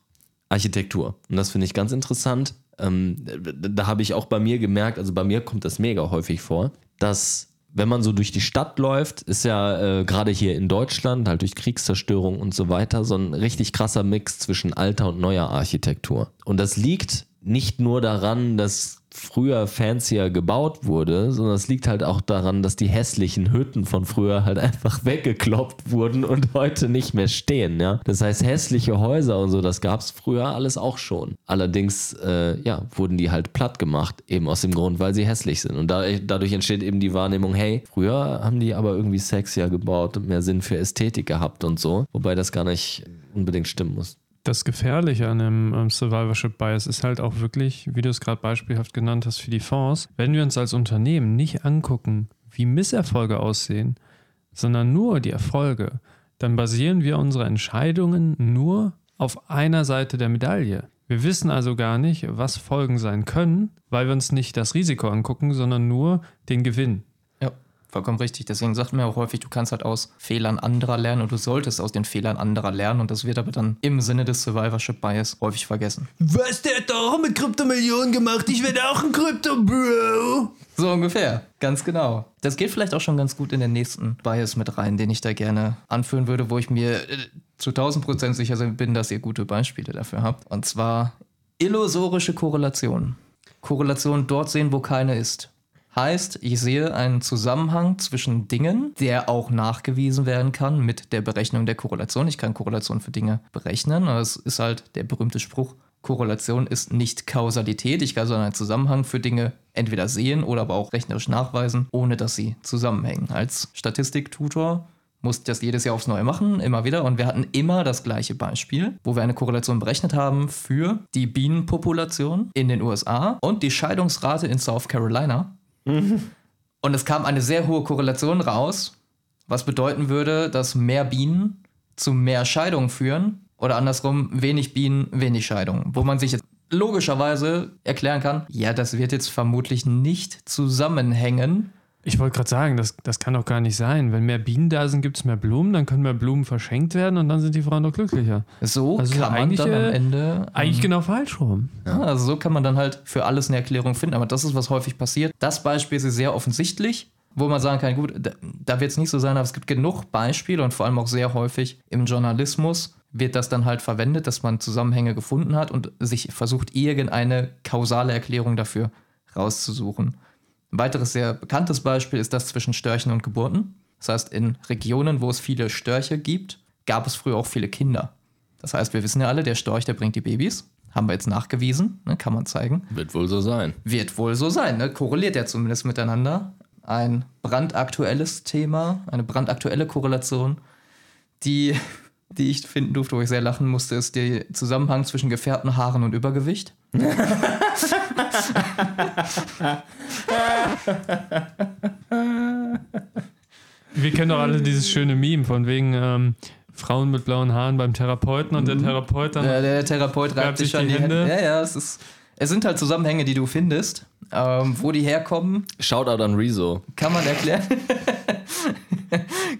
Architektur. 0.48 1.18
Und 1.28 1.36
das 1.36 1.50
finde 1.50 1.64
ich 1.64 1.74
ganz 1.74 1.92
interessant. 1.92 2.54
Ähm, 2.78 3.24
da 3.24 3.86
habe 3.86 4.02
ich 4.02 4.14
auch 4.14 4.26
bei 4.26 4.38
mir 4.38 4.58
gemerkt, 4.58 4.98
also 4.98 5.12
bei 5.12 5.24
mir 5.24 5.40
kommt 5.40 5.64
das 5.64 5.78
mega 5.78 6.10
häufig 6.10 6.40
vor, 6.40 6.72
dass 6.98 7.51
wenn 7.74 7.88
man 7.88 8.02
so 8.02 8.12
durch 8.12 8.32
die 8.32 8.40
Stadt 8.40 8.78
läuft, 8.78 9.22
ist 9.22 9.44
ja 9.44 10.00
äh, 10.00 10.04
gerade 10.04 10.30
hier 10.30 10.54
in 10.54 10.68
Deutschland, 10.68 11.28
halt 11.28 11.42
durch 11.42 11.54
Kriegszerstörung 11.54 12.38
und 12.38 12.54
so 12.54 12.68
weiter, 12.68 13.04
so 13.04 13.16
ein 13.16 13.34
richtig 13.34 13.72
krasser 13.72 14.02
Mix 14.02 14.38
zwischen 14.38 14.72
alter 14.72 15.08
und 15.08 15.20
neuer 15.20 15.48
Architektur. 15.48 16.32
Und 16.44 16.58
das 16.58 16.76
liegt 16.76 17.26
nicht 17.40 17.80
nur 17.80 18.00
daran, 18.00 18.56
dass 18.56 19.01
früher 19.14 19.66
fancier 19.66 20.30
gebaut 20.30 20.86
wurde, 20.86 21.32
sondern 21.32 21.54
es 21.54 21.68
liegt 21.68 21.86
halt 21.86 22.02
auch 22.02 22.20
daran, 22.20 22.62
dass 22.62 22.76
die 22.76 22.88
hässlichen 22.88 23.52
Hütten 23.52 23.84
von 23.84 24.04
früher 24.04 24.44
halt 24.44 24.58
einfach 24.58 25.04
weggekloppt 25.04 25.90
wurden 25.90 26.24
und 26.24 26.48
heute 26.54 26.88
nicht 26.88 27.14
mehr 27.14 27.28
stehen, 27.28 27.80
ja. 27.80 28.00
Das 28.04 28.20
heißt, 28.20 28.44
hässliche 28.44 28.98
Häuser 28.98 29.38
und 29.38 29.50
so, 29.50 29.60
das 29.60 29.80
gab 29.80 30.00
es 30.00 30.10
früher 30.10 30.46
alles 30.46 30.78
auch 30.78 30.98
schon. 30.98 31.34
Allerdings, 31.46 32.14
äh, 32.14 32.60
ja, 32.62 32.86
wurden 32.94 33.18
die 33.18 33.30
halt 33.30 33.52
platt 33.52 33.78
gemacht, 33.78 34.22
eben 34.28 34.48
aus 34.48 34.62
dem 34.62 34.72
Grund, 34.72 34.98
weil 34.98 35.14
sie 35.14 35.26
hässlich 35.26 35.60
sind. 35.60 35.76
Und 35.76 35.90
da, 35.90 36.04
dadurch 36.24 36.52
entsteht 36.52 36.82
eben 36.82 37.00
die 37.00 37.14
Wahrnehmung, 37.14 37.54
hey, 37.54 37.82
früher 37.92 38.40
haben 38.42 38.60
die 38.60 38.74
aber 38.74 38.94
irgendwie 38.94 39.18
sexier 39.18 39.68
gebaut 39.68 40.16
und 40.16 40.28
mehr 40.28 40.42
Sinn 40.42 40.62
für 40.62 40.76
Ästhetik 40.76 41.26
gehabt 41.26 41.64
und 41.64 41.78
so, 41.78 42.06
wobei 42.12 42.34
das 42.34 42.52
gar 42.52 42.64
nicht 42.64 43.04
unbedingt 43.34 43.68
stimmen 43.68 43.94
muss 43.94 44.21
das 44.44 44.64
Gefährliche 44.64 45.28
an 45.28 45.38
dem 45.38 45.74
ähm, 45.74 45.90
Survivorship 45.90 46.58
Bias 46.58 46.86
ist 46.86 47.04
halt 47.04 47.20
auch 47.20 47.38
wirklich, 47.38 47.88
wie 47.94 48.02
du 48.02 48.08
es 48.08 48.20
gerade 48.20 48.40
beispielhaft 48.40 48.92
genannt 48.92 49.26
hast, 49.26 49.38
für 49.38 49.50
die 49.50 49.60
Fonds, 49.60 50.08
wenn 50.16 50.32
wir 50.32 50.42
uns 50.42 50.58
als 50.58 50.74
Unternehmen 50.74 51.36
nicht 51.36 51.64
angucken, 51.64 52.28
wie 52.50 52.66
Misserfolge 52.66 53.38
aussehen, 53.40 53.96
sondern 54.52 54.92
nur 54.92 55.20
die 55.20 55.30
Erfolge, 55.30 56.00
dann 56.38 56.56
basieren 56.56 57.02
wir 57.02 57.18
unsere 57.18 57.44
Entscheidungen 57.44 58.34
nur 58.38 58.94
auf 59.16 59.48
einer 59.48 59.84
Seite 59.84 60.18
der 60.18 60.28
Medaille. 60.28 60.88
Wir 61.06 61.22
wissen 61.22 61.50
also 61.50 61.76
gar 61.76 61.98
nicht, 61.98 62.26
was 62.28 62.56
Folgen 62.56 62.98
sein 62.98 63.24
können, 63.24 63.70
weil 63.90 64.06
wir 64.06 64.12
uns 64.12 64.32
nicht 64.32 64.56
das 64.56 64.74
Risiko 64.74 65.08
angucken, 65.08 65.52
sondern 65.52 65.86
nur 65.86 66.22
den 66.48 66.62
Gewinn. 66.62 67.04
Vollkommen 67.92 68.18
richtig. 68.18 68.46
Deswegen 68.46 68.74
sagt 68.74 68.94
man 68.94 69.00
ja 69.00 69.06
auch 69.06 69.16
häufig, 69.16 69.40
du 69.40 69.50
kannst 69.50 69.70
halt 69.70 69.84
aus 69.84 70.14
Fehlern 70.16 70.58
anderer 70.58 70.96
lernen 70.96 71.20
und 71.20 71.30
du 71.30 71.36
solltest 71.36 71.78
aus 71.78 71.92
den 71.92 72.06
Fehlern 72.06 72.38
anderer 72.38 72.70
lernen. 72.70 73.00
Und 73.00 73.10
das 73.10 73.26
wird 73.26 73.36
aber 73.36 73.52
dann 73.52 73.76
im 73.82 74.00
Sinne 74.00 74.24
des 74.24 74.42
Survivorship 74.42 75.02
Bias 75.02 75.36
häufig 75.42 75.66
vergessen. 75.66 76.08
Was, 76.18 76.62
der 76.62 76.76
hat 76.76 76.88
doch 76.88 77.12
auch 77.12 77.20
mit 77.20 77.34
Kryptomillionen 77.34 78.10
gemacht? 78.10 78.48
Ich 78.48 78.62
werde 78.62 78.82
auch 78.88 79.04
ein 79.04 79.12
Krypto-Bro. 79.12 80.52
So 80.78 80.90
ungefähr. 80.90 81.42
Ganz 81.60 81.84
genau. 81.84 82.24
Das 82.40 82.56
geht 82.56 82.70
vielleicht 82.70 82.94
auch 82.94 83.00
schon 83.02 83.18
ganz 83.18 83.36
gut 83.36 83.52
in 83.52 83.60
den 83.60 83.74
nächsten 83.74 84.16
Bias 84.22 84.56
mit 84.56 84.78
rein, 84.78 84.96
den 84.96 85.10
ich 85.10 85.20
da 85.20 85.34
gerne 85.34 85.76
anführen 85.88 86.26
würde, 86.26 86.48
wo 86.48 86.56
ich 86.56 86.70
mir 86.70 86.94
äh, 87.10 87.18
zu 87.58 87.70
1000 87.70 88.02
Prozent 88.02 88.36
sicher 88.36 88.56
bin, 88.56 88.94
dass 88.94 89.10
ihr 89.10 89.18
gute 89.18 89.44
Beispiele 89.44 89.92
dafür 89.92 90.22
habt. 90.22 90.50
Und 90.50 90.64
zwar 90.64 91.12
illusorische 91.58 92.32
Korrelation. 92.32 93.16
Korrelation 93.60 94.26
dort 94.26 94.48
sehen, 94.48 94.72
wo 94.72 94.80
keine 94.80 95.16
ist. 95.16 95.51
Heißt, 95.94 96.38
ich 96.40 96.58
sehe 96.60 96.94
einen 96.94 97.20
Zusammenhang 97.20 97.98
zwischen 97.98 98.48
Dingen, 98.48 98.94
der 98.98 99.28
auch 99.28 99.50
nachgewiesen 99.50 100.24
werden 100.24 100.52
kann 100.52 100.80
mit 100.80 101.12
der 101.12 101.20
Berechnung 101.20 101.66
der 101.66 101.74
Korrelation. 101.74 102.28
Ich 102.28 102.38
kann 102.38 102.54
Korrelation 102.54 103.00
für 103.00 103.10
Dinge 103.10 103.40
berechnen. 103.52 104.06
Das 104.06 104.36
ist 104.36 104.58
halt 104.58 104.84
der 104.94 105.04
berühmte 105.04 105.38
Spruch, 105.38 105.74
Korrelation 106.02 106.66
ist 106.66 106.92
nicht 106.92 107.26
Kausalität. 107.26 108.02
Ich 108.02 108.14
kann 108.14 108.26
so 108.26 108.34
einen 108.34 108.52
Zusammenhang 108.52 109.04
für 109.04 109.20
Dinge 109.20 109.52
entweder 109.72 110.08
sehen 110.08 110.44
oder 110.44 110.62
aber 110.62 110.74
auch 110.74 110.92
rechnerisch 110.92 111.28
nachweisen, 111.28 111.86
ohne 111.92 112.16
dass 112.16 112.34
sie 112.34 112.56
zusammenhängen. 112.62 113.30
Als 113.30 113.70
Statistiktutor 113.72 114.88
musste 115.22 115.44
das 115.44 115.62
jedes 115.62 115.84
Jahr 115.84 115.94
aufs 115.94 116.08
Neue 116.08 116.24
machen, 116.24 116.58
immer 116.58 116.84
wieder. 116.84 117.04
Und 117.04 117.16
wir 117.16 117.26
hatten 117.26 117.46
immer 117.52 117.84
das 117.84 118.02
gleiche 118.02 118.34
Beispiel, 118.34 118.98
wo 119.04 119.14
wir 119.14 119.22
eine 119.22 119.34
Korrelation 119.34 119.78
berechnet 119.78 120.14
haben 120.14 120.48
für 120.48 120.98
die 121.14 121.28
Bienenpopulation 121.28 122.50
in 122.54 122.68
den 122.68 122.82
USA 122.82 123.38
und 123.40 123.62
die 123.62 123.70
Scheidungsrate 123.70 124.48
in 124.48 124.58
South 124.58 124.88
Carolina. 124.88 125.56
Und 125.84 126.94
es 126.94 127.04
kam 127.04 127.24
eine 127.24 127.40
sehr 127.40 127.66
hohe 127.66 127.84
Korrelation 127.84 128.40
raus, 128.40 128.98
was 129.46 129.64
bedeuten 129.64 130.08
würde, 130.08 130.50
dass 130.50 130.74
mehr 130.74 131.04
Bienen 131.04 131.62
zu 131.96 132.12
mehr 132.12 132.44
Scheidungen 132.44 132.88
führen 132.88 133.46
oder 133.56 133.76
andersrum 133.76 134.30
wenig 134.32 134.74
Bienen, 134.74 135.08
wenig 135.12 135.46
Scheidungen. 135.46 135.84
Wo 135.94 136.02
man 136.02 136.18
sich 136.18 136.32
jetzt 136.32 136.44
logischerweise 136.70 137.72
erklären 137.84 138.20
kann, 138.20 138.46
ja, 138.48 138.72
das 138.72 138.98
wird 138.98 139.12
jetzt 139.12 139.28
vermutlich 139.28 139.86
nicht 139.86 140.48
zusammenhängen 140.48 141.72
ich 142.04 142.18
wollte 142.18 142.36
gerade 142.36 142.48
sagen, 142.48 142.76
das, 142.76 142.96
das 143.04 143.18
kann 143.20 143.34
doch 143.34 143.44
gar 143.44 143.60
nicht 143.60 143.76
sein. 143.76 144.12
Wenn 144.12 144.24
mehr 144.24 144.38
Bienen 144.38 144.68
da 144.68 144.88
sind, 144.88 145.02
gibt 145.02 145.18
es 145.18 145.24
mehr 145.24 145.36
Blumen, 145.36 145.72
dann 145.72 145.86
können 145.86 146.02
mehr 146.02 146.14
Blumen 146.14 146.44
verschenkt 146.44 146.94
werden 146.94 147.16
und 147.16 147.28
dann 147.28 147.40
sind 147.40 147.54
die 147.54 147.62
Frauen 147.62 147.84
doch 147.84 147.92
glücklicher. 147.92 148.44
So 148.60 148.98
also 148.98 149.20
kann 149.20 149.32
man 149.32 149.54
dann 149.54 149.72
am 149.72 149.92
Ende. 149.92 150.46
Eigentlich 150.52 150.78
ähm, 150.78 150.82
genau 150.82 151.00
falsch 151.00 151.40
rum. 151.40 151.68
Ja, 151.86 152.00
also 152.00 152.24
so 152.24 152.36
kann 152.36 152.52
man 152.52 152.64
dann 152.64 152.76
halt 152.76 153.00
für 153.04 153.24
alles 153.24 153.48
eine 153.48 153.58
Erklärung 153.58 153.94
finden. 153.94 154.14
Aber 154.14 154.26
das 154.26 154.42
ist, 154.42 154.54
was 154.54 154.68
häufig 154.68 154.98
passiert. 154.98 155.32
Das 155.38 155.62
Beispiel 155.62 155.96
ist 155.96 156.02
sehr 156.02 156.34
offensichtlich, 156.34 157.12
wo 157.36 157.48
man 157.48 157.60
sagen 157.60 157.80
kann, 157.80 157.94
gut, 157.94 158.14
da, 158.18 158.32
da 158.42 158.80
wird 158.80 158.90
es 158.90 158.96
nicht 158.96 159.10
so 159.10 159.20
sein, 159.20 159.36
aber 159.36 159.44
es 159.44 159.52
gibt 159.52 159.68
genug 159.68 160.10
Beispiele 160.10 160.62
und 160.64 160.74
vor 160.74 160.86
allem 160.86 160.98
auch 160.98 161.06
sehr 161.06 161.34
häufig 161.34 161.78
im 161.88 162.06
Journalismus 162.06 162.96
wird 163.12 163.36
das 163.36 163.48
dann 163.48 163.64
halt 163.64 163.82
verwendet, 163.82 164.26
dass 164.26 164.42
man 164.42 164.58
Zusammenhänge 164.58 165.14
gefunden 165.14 165.54
hat 165.54 165.70
und 165.70 165.92
sich 166.00 166.28
versucht, 166.32 166.74
irgendeine 166.74 167.50
kausale 167.62 168.12
Erklärung 168.12 168.56
dafür 168.56 168.90
rauszusuchen. 169.36 170.16
Ein 170.72 170.78
weiteres 170.78 171.12
sehr 171.12 171.34
bekanntes 171.34 171.80
Beispiel 171.80 172.18
ist 172.18 172.32
das 172.32 172.46
zwischen 172.46 172.72
Störchen 172.72 173.12
und 173.12 173.22
Geburten. 173.22 173.74
Das 173.98 174.08
heißt, 174.08 174.32
in 174.32 174.56
Regionen, 174.68 175.20
wo 175.20 175.28
es 175.30 175.38
viele 175.38 175.68
Störche 175.70 176.18
gibt, 176.18 176.58
gab 176.86 177.06
es 177.06 177.14
früher 177.14 177.36
auch 177.36 177.46
viele 177.46 177.68
Kinder. 177.68 178.14
Das 178.58 178.74
heißt, 178.74 178.94
wir 178.94 179.02
wissen 179.02 179.20
ja 179.20 179.28
alle, 179.28 179.42
der 179.42 179.54
Storch, 179.54 179.84
der 179.84 179.94
bringt 179.94 180.16
die 180.16 180.20
Babys. 180.20 180.70
Haben 180.90 181.08
wir 181.08 181.12
jetzt 181.12 181.26
nachgewiesen, 181.26 182.00
ne, 182.04 182.16
kann 182.16 182.32
man 182.32 182.46
zeigen. 182.46 182.82
Wird 182.90 183.14
wohl 183.14 183.28
so 183.28 183.40
sein. 183.40 183.74
Wird 183.84 184.16
wohl 184.18 184.34
so 184.34 184.50
sein, 184.50 184.78
ne? 184.78 184.92
korreliert 184.92 185.36
ja 185.36 185.46
zumindest 185.46 185.84
miteinander. 185.84 186.54
Ein 186.82 187.24
brandaktuelles 187.42 188.44
Thema, 188.44 189.02
eine 189.06 189.22
brandaktuelle 189.22 189.86
Korrelation, 189.86 190.58
die, 191.44 191.74
die 192.38 192.50
ich 192.50 192.66
finden 192.66 192.92
durfte, 192.94 193.16
wo 193.16 193.20
ich 193.20 193.28
sehr 193.28 193.40
lachen 193.40 193.68
musste, 193.68 193.94
ist 193.94 194.16
der 194.16 194.52
Zusammenhang 194.52 195.04
zwischen 195.04 195.30
gefärbten 195.30 195.76
Haaren 195.76 196.02
und 196.02 196.14
Übergewicht. 196.14 196.74
Wir 203.94 204.10
kennen 204.10 204.30
doch 204.30 204.38
alle 204.38 204.62
dieses 204.62 204.88
schöne 204.88 205.14
Meme 205.14 205.44
von 205.44 205.66
wegen 205.66 205.92
ähm, 205.94 206.34
Frauen 206.72 207.10
mit 207.10 207.24
blauen 207.24 207.52
Haaren 207.52 207.76
beim 207.76 207.92
Therapeuten 207.92 208.56
und 208.56 208.66
der 208.66 208.76
mhm. 208.76 208.84
Therapeut 208.84 209.36
dann. 209.36 209.44
Ja, 209.44 209.60
der 209.60 209.84
Therapeut 209.84 210.36
reibt 210.36 210.58
sich 210.58 210.70
schon 210.70 210.88
die 210.88 210.94
Hände. 210.94 211.20
Hände. 211.20 211.34
Ja, 211.34 211.42
ja, 211.42 211.60
es 211.60 211.76
ist. 211.76 212.00
Es 212.36 212.48
sind 212.48 212.64
halt 212.64 212.78
Zusammenhänge, 212.78 213.24
die 213.24 213.34
du 213.34 213.46
findest, 213.46 214.06
ähm, 214.32 214.74
wo 214.78 214.92
die 214.92 215.02
herkommen. 215.02 215.66
Shoutout 215.78 216.22
an 216.22 216.34
Rezo. 216.34 216.82
Kann 216.96 217.12
man 217.12 217.26
erklären. 217.26 217.62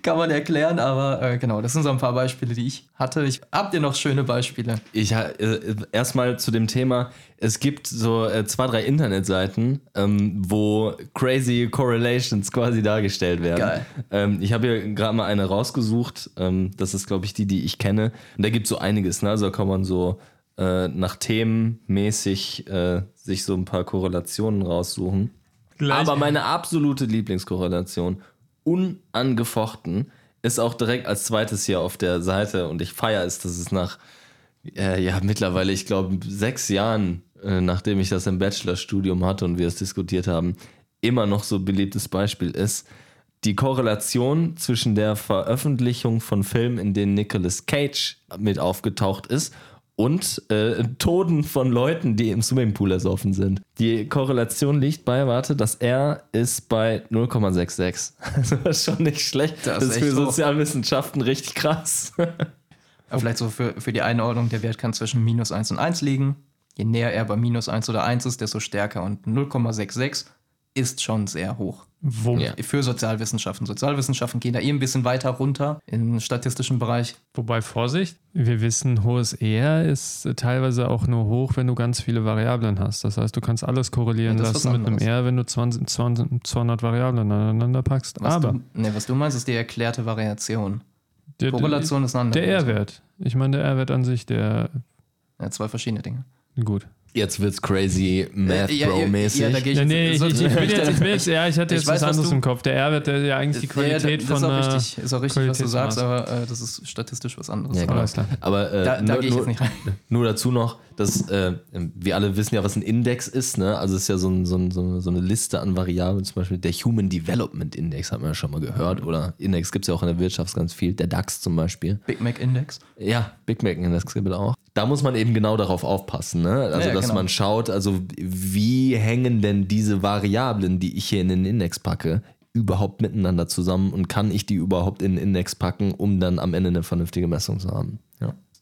kann 0.03 0.17
man 0.17 0.31
erklären, 0.31 0.79
aber 0.79 1.23
äh, 1.23 1.39
genau, 1.39 1.61
das 1.61 1.73
sind 1.73 1.83
so 1.83 1.91
ein 1.91 1.99
paar 1.99 2.13
Beispiele, 2.13 2.55
die 2.55 2.67
ich 2.67 2.89
hatte. 2.95 3.25
Ich, 3.25 3.41
habt 3.53 3.75
ihr 3.75 3.81
noch 3.81 3.95
schöne 3.95 4.25
Beispiele? 4.25 4.77
Ich 4.93 5.13
äh, 5.13 5.59
erstmal 5.93 6.39
zu 6.39 6.51
dem 6.51 6.67
Thema. 6.67 7.11
Es 7.37 7.61
gibt 7.61 7.87
so 7.87 8.27
äh, 8.27 8.45
zwei, 8.47 8.67
drei 8.67 8.85
Internetseiten, 8.85 9.81
ähm, 9.95 10.43
wo 10.47 10.95
crazy 11.15 11.69
Correlations 11.71 12.51
quasi 12.53 12.83
dargestellt 12.83 13.43
werden. 13.43 13.59
Geil. 13.59 13.87
Ähm, 14.11 14.39
ich 14.41 14.53
habe 14.53 14.69
hier 14.69 14.95
gerade 14.95 15.17
mal 15.17 15.27
eine 15.27 15.45
rausgesucht. 15.45 16.31
Ähm, 16.37 16.71
das 16.77 16.95
ist, 16.95 17.07
glaube 17.07 17.27
ich, 17.27 17.35
die, 17.35 17.47
die 17.47 17.65
ich 17.65 17.79
kenne. 17.79 18.13
Und 18.37 18.45
da 18.45 18.51
gibt 18.51 18.67
es 18.67 18.71
so 18.71 18.79
einiges. 18.79 19.23
Ne? 19.23 19.31
Also 19.31 19.51
kann 19.51 19.69
man 19.69 19.85
so 19.85 20.21
äh, 20.57 20.89
nach 20.89 21.17
Themen 21.17 21.81
mäßig 21.87 22.69
äh, 22.69 23.03
sich 23.23 23.45
so 23.45 23.55
ein 23.55 23.65
paar 23.65 23.85
Korrelationen 23.85 24.63
raussuchen. 24.63 25.31
Gleich. 25.79 25.99
Aber 25.99 26.17
meine 26.17 26.45
absolute 26.45 27.05
Lieblingskorrelation 27.07 28.23
unangefochten 28.65 30.11
ist 30.43 30.59
auch 30.59 30.75
direkt 30.75 31.07
als 31.07 31.25
zweites 31.25 31.65
hier 31.65 31.81
auf 31.81 31.97
der 31.97 32.21
Seite 32.21 32.69
und 32.69 32.83
ich 32.83 32.93
feiere 32.93 33.25
es, 33.25 33.39
dass 33.39 33.59
es 33.59 33.71
nach, 33.73 33.99
äh, 34.77 35.03
ja, 35.03 35.21
mittlerweile, 35.23 35.73
ich 35.73 35.87
glaube, 35.87 36.19
sechs 36.27 36.69
Jahren, 36.69 37.23
äh, 37.43 37.61
nachdem 37.61 38.01
ich 38.01 38.09
das 38.09 38.27
im 38.27 38.39
Bachelorstudium 38.39 39.25
hatte 39.25 39.45
und 39.45 39.59
wir 39.59 39.69
es 39.69 39.77
diskutiert 39.77 40.27
haben, 40.27 40.57
immer 41.01 41.27
noch 41.27 41.45
so 41.45 41.61
beliebtes 41.61 42.09
Beispiel 42.09 42.51
ist. 42.51 42.89
Die 43.45 43.57
Korrelation 43.57 44.57
zwischen 44.57 44.95
der 44.95 45.17
Veröffentlichung 45.17 46.21
von 46.21 46.45
Filmen, 46.45 46.79
in 46.79 46.95
denen 46.95 47.15
Nicolas 47.15 47.67
Cage 47.67 48.19
mit 48.39 48.61
aufgetaucht 48.61 49.27
ist, 49.27 49.53
und 50.03 50.43
äh, 50.51 50.83
Toten 50.99 51.45
von 51.45 51.71
Leuten, 51.71 52.17
die 52.17 52.31
im 52.31 52.43
Swimmingpool 52.43 52.91
ersoffen 52.91 53.35
sind. 53.35 53.63
Die 53.79 54.09
Korrelation 54.09 54.81
liegt 54.81 55.05
bei, 55.05 55.29
warte, 55.29 55.55
das 55.55 55.77
R 55.77 56.25
ist 56.33 56.69
bei 56.69 57.05
0,66. 57.13 58.15
Also 58.35 58.57
das 58.65 58.79
ist 58.79 58.85
schon 58.85 59.05
nicht 59.05 59.21
schlecht. 59.21 59.59
Das 59.65 59.79
Das, 59.79 59.85
ist 59.85 59.99
für 59.99 60.11
hoch. 60.11 60.27
Sozialwissenschaften 60.27 61.23
richtig 61.23 61.55
krass. 61.55 62.15
Aber 63.11 63.21
vielleicht 63.21 63.39
so 63.39 63.49
für, 63.49 63.81
für 63.81 63.93
die 63.93 64.03
Einordnung, 64.03 64.49
der 64.49 64.65
Wert 64.65 64.77
kann 64.77 64.93
zwischen 64.93 65.23
minus 65.23 65.53
1 65.53 65.71
und 65.71 65.79
1 65.79 66.01
liegen. 66.01 66.35
Je 66.77 66.85
näher 66.85 67.13
er 67.13 67.25
bei 67.25 67.37
minus 67.37 67.69
1 67.69 67.89
oder 67.89 68.03
1 68.03 68.27
ist, 68.27 68.41
desto 68.41 68.59
stärker. 68.59 69.05
Und 69.05 69.29
0,66 69.29 70.25
ist 70.75 71.03
schon 71.03 71.27
sehr 71.27 71.59
hoch. 71.59 71.87
Wo, 72.05 72.37
Ja. 72.37 72.55
Für 72.63 72.83
Sozialwissenschaften. 72.83 73.65
Sozialwissenschaften 73.65 74.41
gehen 74.41 74.55
da 74.55 74.59
eh 74.59 74.69
ein 74.71 74.81
bisschen 74.81 75.05
weiter 75.05 75.31
runter 75.31 75.79
im 75.87 76.19
statistischen 76.19 76.81
Bereich. 76.81 77.15
Wobei, 77.35 77.63
Vorsicht, 77.63 78.17
wir 78.33 78.61
wissen, 78.61 79.05
hohes 79.05 79.35
R 79.35 79.85
ist 79.85 80.27
teilweise 80.37 80.89
auch 80.89 81.07
nur 81.07 81.27
hoch, 81.27 81.53
wenn 81.55 81.69
du 81.69 81.77
ganz 81.77 82.01
viele 82.01 82.25
Variablen 82.25 82.81
hast. 82.81 83.05
Das 83.05 83.19
heißt, 83.19 83.37
du 83.37 83.41
kannst 83.41 83.63
alles 83.63 83.93
korrelieren 83.93 84.37
Ja, 84.39 84.45
lassen 84.45 84.73
mit 84.73 84.77
einem 84.79 84.87
anderes. 84.95 85.07
R, 85.07 85.25
wenn 85.25 85.37
du 85.37 85.47
20, 85.47 85.87
20, 85.89 86.45
200 86.45 86.83
Variablen 86.83 87.31
aneinander 87.31 87.83
packst. 87.83 88.21
Was 88.21 88.35
Aber 88.35 88.53
du, 88.55 88.61
nee, 88.75 88.91
was 88.93 89.07
du 89.07 89.15
meinst, 89.15 89.37
ist 89.37 89.47
die 89.47 89.53
erklärte 89.55 90.05
Variation. 90.05 90.81
der, 91.39 91.53
Korrelation 91.53 92.03
ist 92.03 92.17
eine 92.17 92.23
andere. 92.23 92.43
der 92.43 92.53
R-Wert. 92.53 93.01
Ich 93.21 93.37
meine, 93.37 93.59
der 93.59 93.67
R-Wert 93.67 93.93
an 93.93 94.03
sich, 94.03 94.27
der. 94.27 94.71
Ja, 95.41 95.51
zwei 95.53 95.69
verschiedene 95.69 96.03
Dinge. 96.03 96.25
Gut. 96.65 96.89
Jetzt 97.15 97.41
wird's 97.41 97.61
crazy 97.61 98.27
Math 98.35 98.71
Äh, 98.71 98.75
ja, 98.75 98.87
ja, 98.89 98.95
Bro-mäßig. 98.95 99.41
ja, 99.43 99.51
da 99.51 99.61
gehe 99.61 99.73
ich 99.73 99.79
Ja, 99.79 99.85
nee, 99.85 100.13
ich, 100.13 100.19
so- 100.19 100.27
ich, 100.29 100.41
ich, 100.41 100.55
bin 100.55 100.69
jetzt, 100.71 100.89
ich 100.91 100.99
bin 100.99 101.09
jetzt, 101.09 101.27
ja, 101.27 101.47
ich 101.47 101.59
hatte 101.59 101.75
Ich 101.75 101.83
jetzt 101.83 101.87
weiß, 101.89 102.01
was 102.01 102.09
anderes 102.09 102.29
du- 102.31 102.35
im 102.37 102.41
Kopf. 102.41 102.63
Der 102.63 102.75
R-Wert, 102.75 103.07
der 103.07 103.19
ja 103.21 103.37
eigentlich 103.37 103.61
die 103.61 103.67
Qualität 103.67 104.23
ja, 104.23 104.27
von. 104.29 104.41
das 104.43 104.43
ist 104.43 104.45
auch 104.49 104.67
richtig, 104.77 105.05
ist 105.05 105.13
auch 105.13 105.23
richtig 105.23 105.49
was 105.49 105.59
du 105.59 105.67
sagst, 105.67 105.99
aber 105.99 106.27
äh, 106.27 106.47
das 106.49 106.61
ist 106.63 106.89
statistisch 106.89 107.37
was 107.37 107.51
anderes. 107.51 107.77
Ja, 107.77 107.85
genau. 107.85 107.99
Alles 107.99 108.15
klar. 108.15 108.27
Aber 108.41 108.73
äh, 108.73 108.85
Da, 108.85 109.03
da 109.03 109.17
gehe 109.17 109.29
ich 109.29 109.35
jetzt 109.37 109.47
nicht 109.47 109.61
rein. 109.61 109.71
nur 110.09 110.25
dazu 110.25 110.51
noch, 110.51 110.79
dass 110.97 111.29
äh, 111.29 111.55
wir 111.73 112.17
alle 112.17 112.37
wissen 112.37 112.55
ja, 112.55 112.65
was 112.65 112.77
ein 112.77 112.83
Index 112.83 113.29
ist. 113.29 113.59
Ne? 113.59 113.77
Also 113.77 113.97
es 113.97 114.03
ist 114.03 114.09
ja 114.09 114.19
so, 114.19 114.29
ein, 114.29 114.47
so, 114.47 114.57
ein, 114.57 114.71
so, 114.71 115.11
eine, 115.11 115.21
Liste 115.21 115.61
an 115.61 115.77
Variablen, 115.77 116.25
zum 116.25 116.35
Beispiel 116.35 116.59
der 116.59 116.73
Human 116.73 117.09
Development 117.09 117.75
Index, 117.75 118.13
hat 118.13 118.21
man 118.21 118.31
ja 118.31 118.35
schon 118.35 118.51
mal 118.51 118.61
gehört. 118.61 119.05
Oder 119.05 119.35
Index 119.39 119.73
gibt 119.73 119.85
es 119.85 119.89
ja 119.89 119.95
auch 119.95 120.03
in 120.03 120.09
der 120.09 120.19
Wirtschaft 120.19 120.55
ganz 120.55 120.73
viel. 120.73 120.95
Der 120.95 121.07
DAX 121.07 121.41
zum 121.41 121.57
Beispiel. 121.57 122.01
Big 122.07 122.21
Mac 122.21 122.41
Index. 122.41 122.81
Ja, 122.99 123.33
Big 123.47 123.63
Mac 123.63 123.77
Index 123.77 124.13
gibt 124.13 124.29
es 124.29 124.35
auch. 124.35 124.55
Da 124.75 124.87
muss 124.87 125.03
man 125.03 125.15
eben 125.15 125.35
genau 125.35 125.57
darauf 125.57 125.85
aufpassen. 125.85 126.43
Ne? 126.43 126.53
Also 126.53 126.89
Ja, 126.89 126.95
dass 126.95 127.05
genau. 127.05 127.15
man 127.15 127.29
schaut, 127.29 127.69
also 127.69 128.01
wie 128.17 128.97
hängen 128.97 129.43
denn 129.43 129.69
diese 129.69 130.03
Variablen, 130.03 130.81
die 130.81 130.97
ich 130.97 131.07
hier 131.07 131.21
in 131.21 131.29
den 131.29 131.45
Index 131.45 131.79
packe, 131.79 132.23
überhaupt 132.55 133.01
miteinander 133.01 133.49
zusammen 133.49 133.93
und 133.93 134.09
kann 134.09 134.31
ich 134.31 134.47
die 134.47 134.55
überhaupt 134.55 135.03
in 135.03 135.17
den 135.17 135.23
Index 135.23 135.55
packen, 135.55 135.93
um 135.93 136.21
dann 136.21 136.39
am 136.39 136.55
Ende 136.55 136.69
eine 136.69 136.83
vernünftige 136.83 137.27
Messung 137.27 137.61
zu 137.61 137.71
haben. 137.71 137.99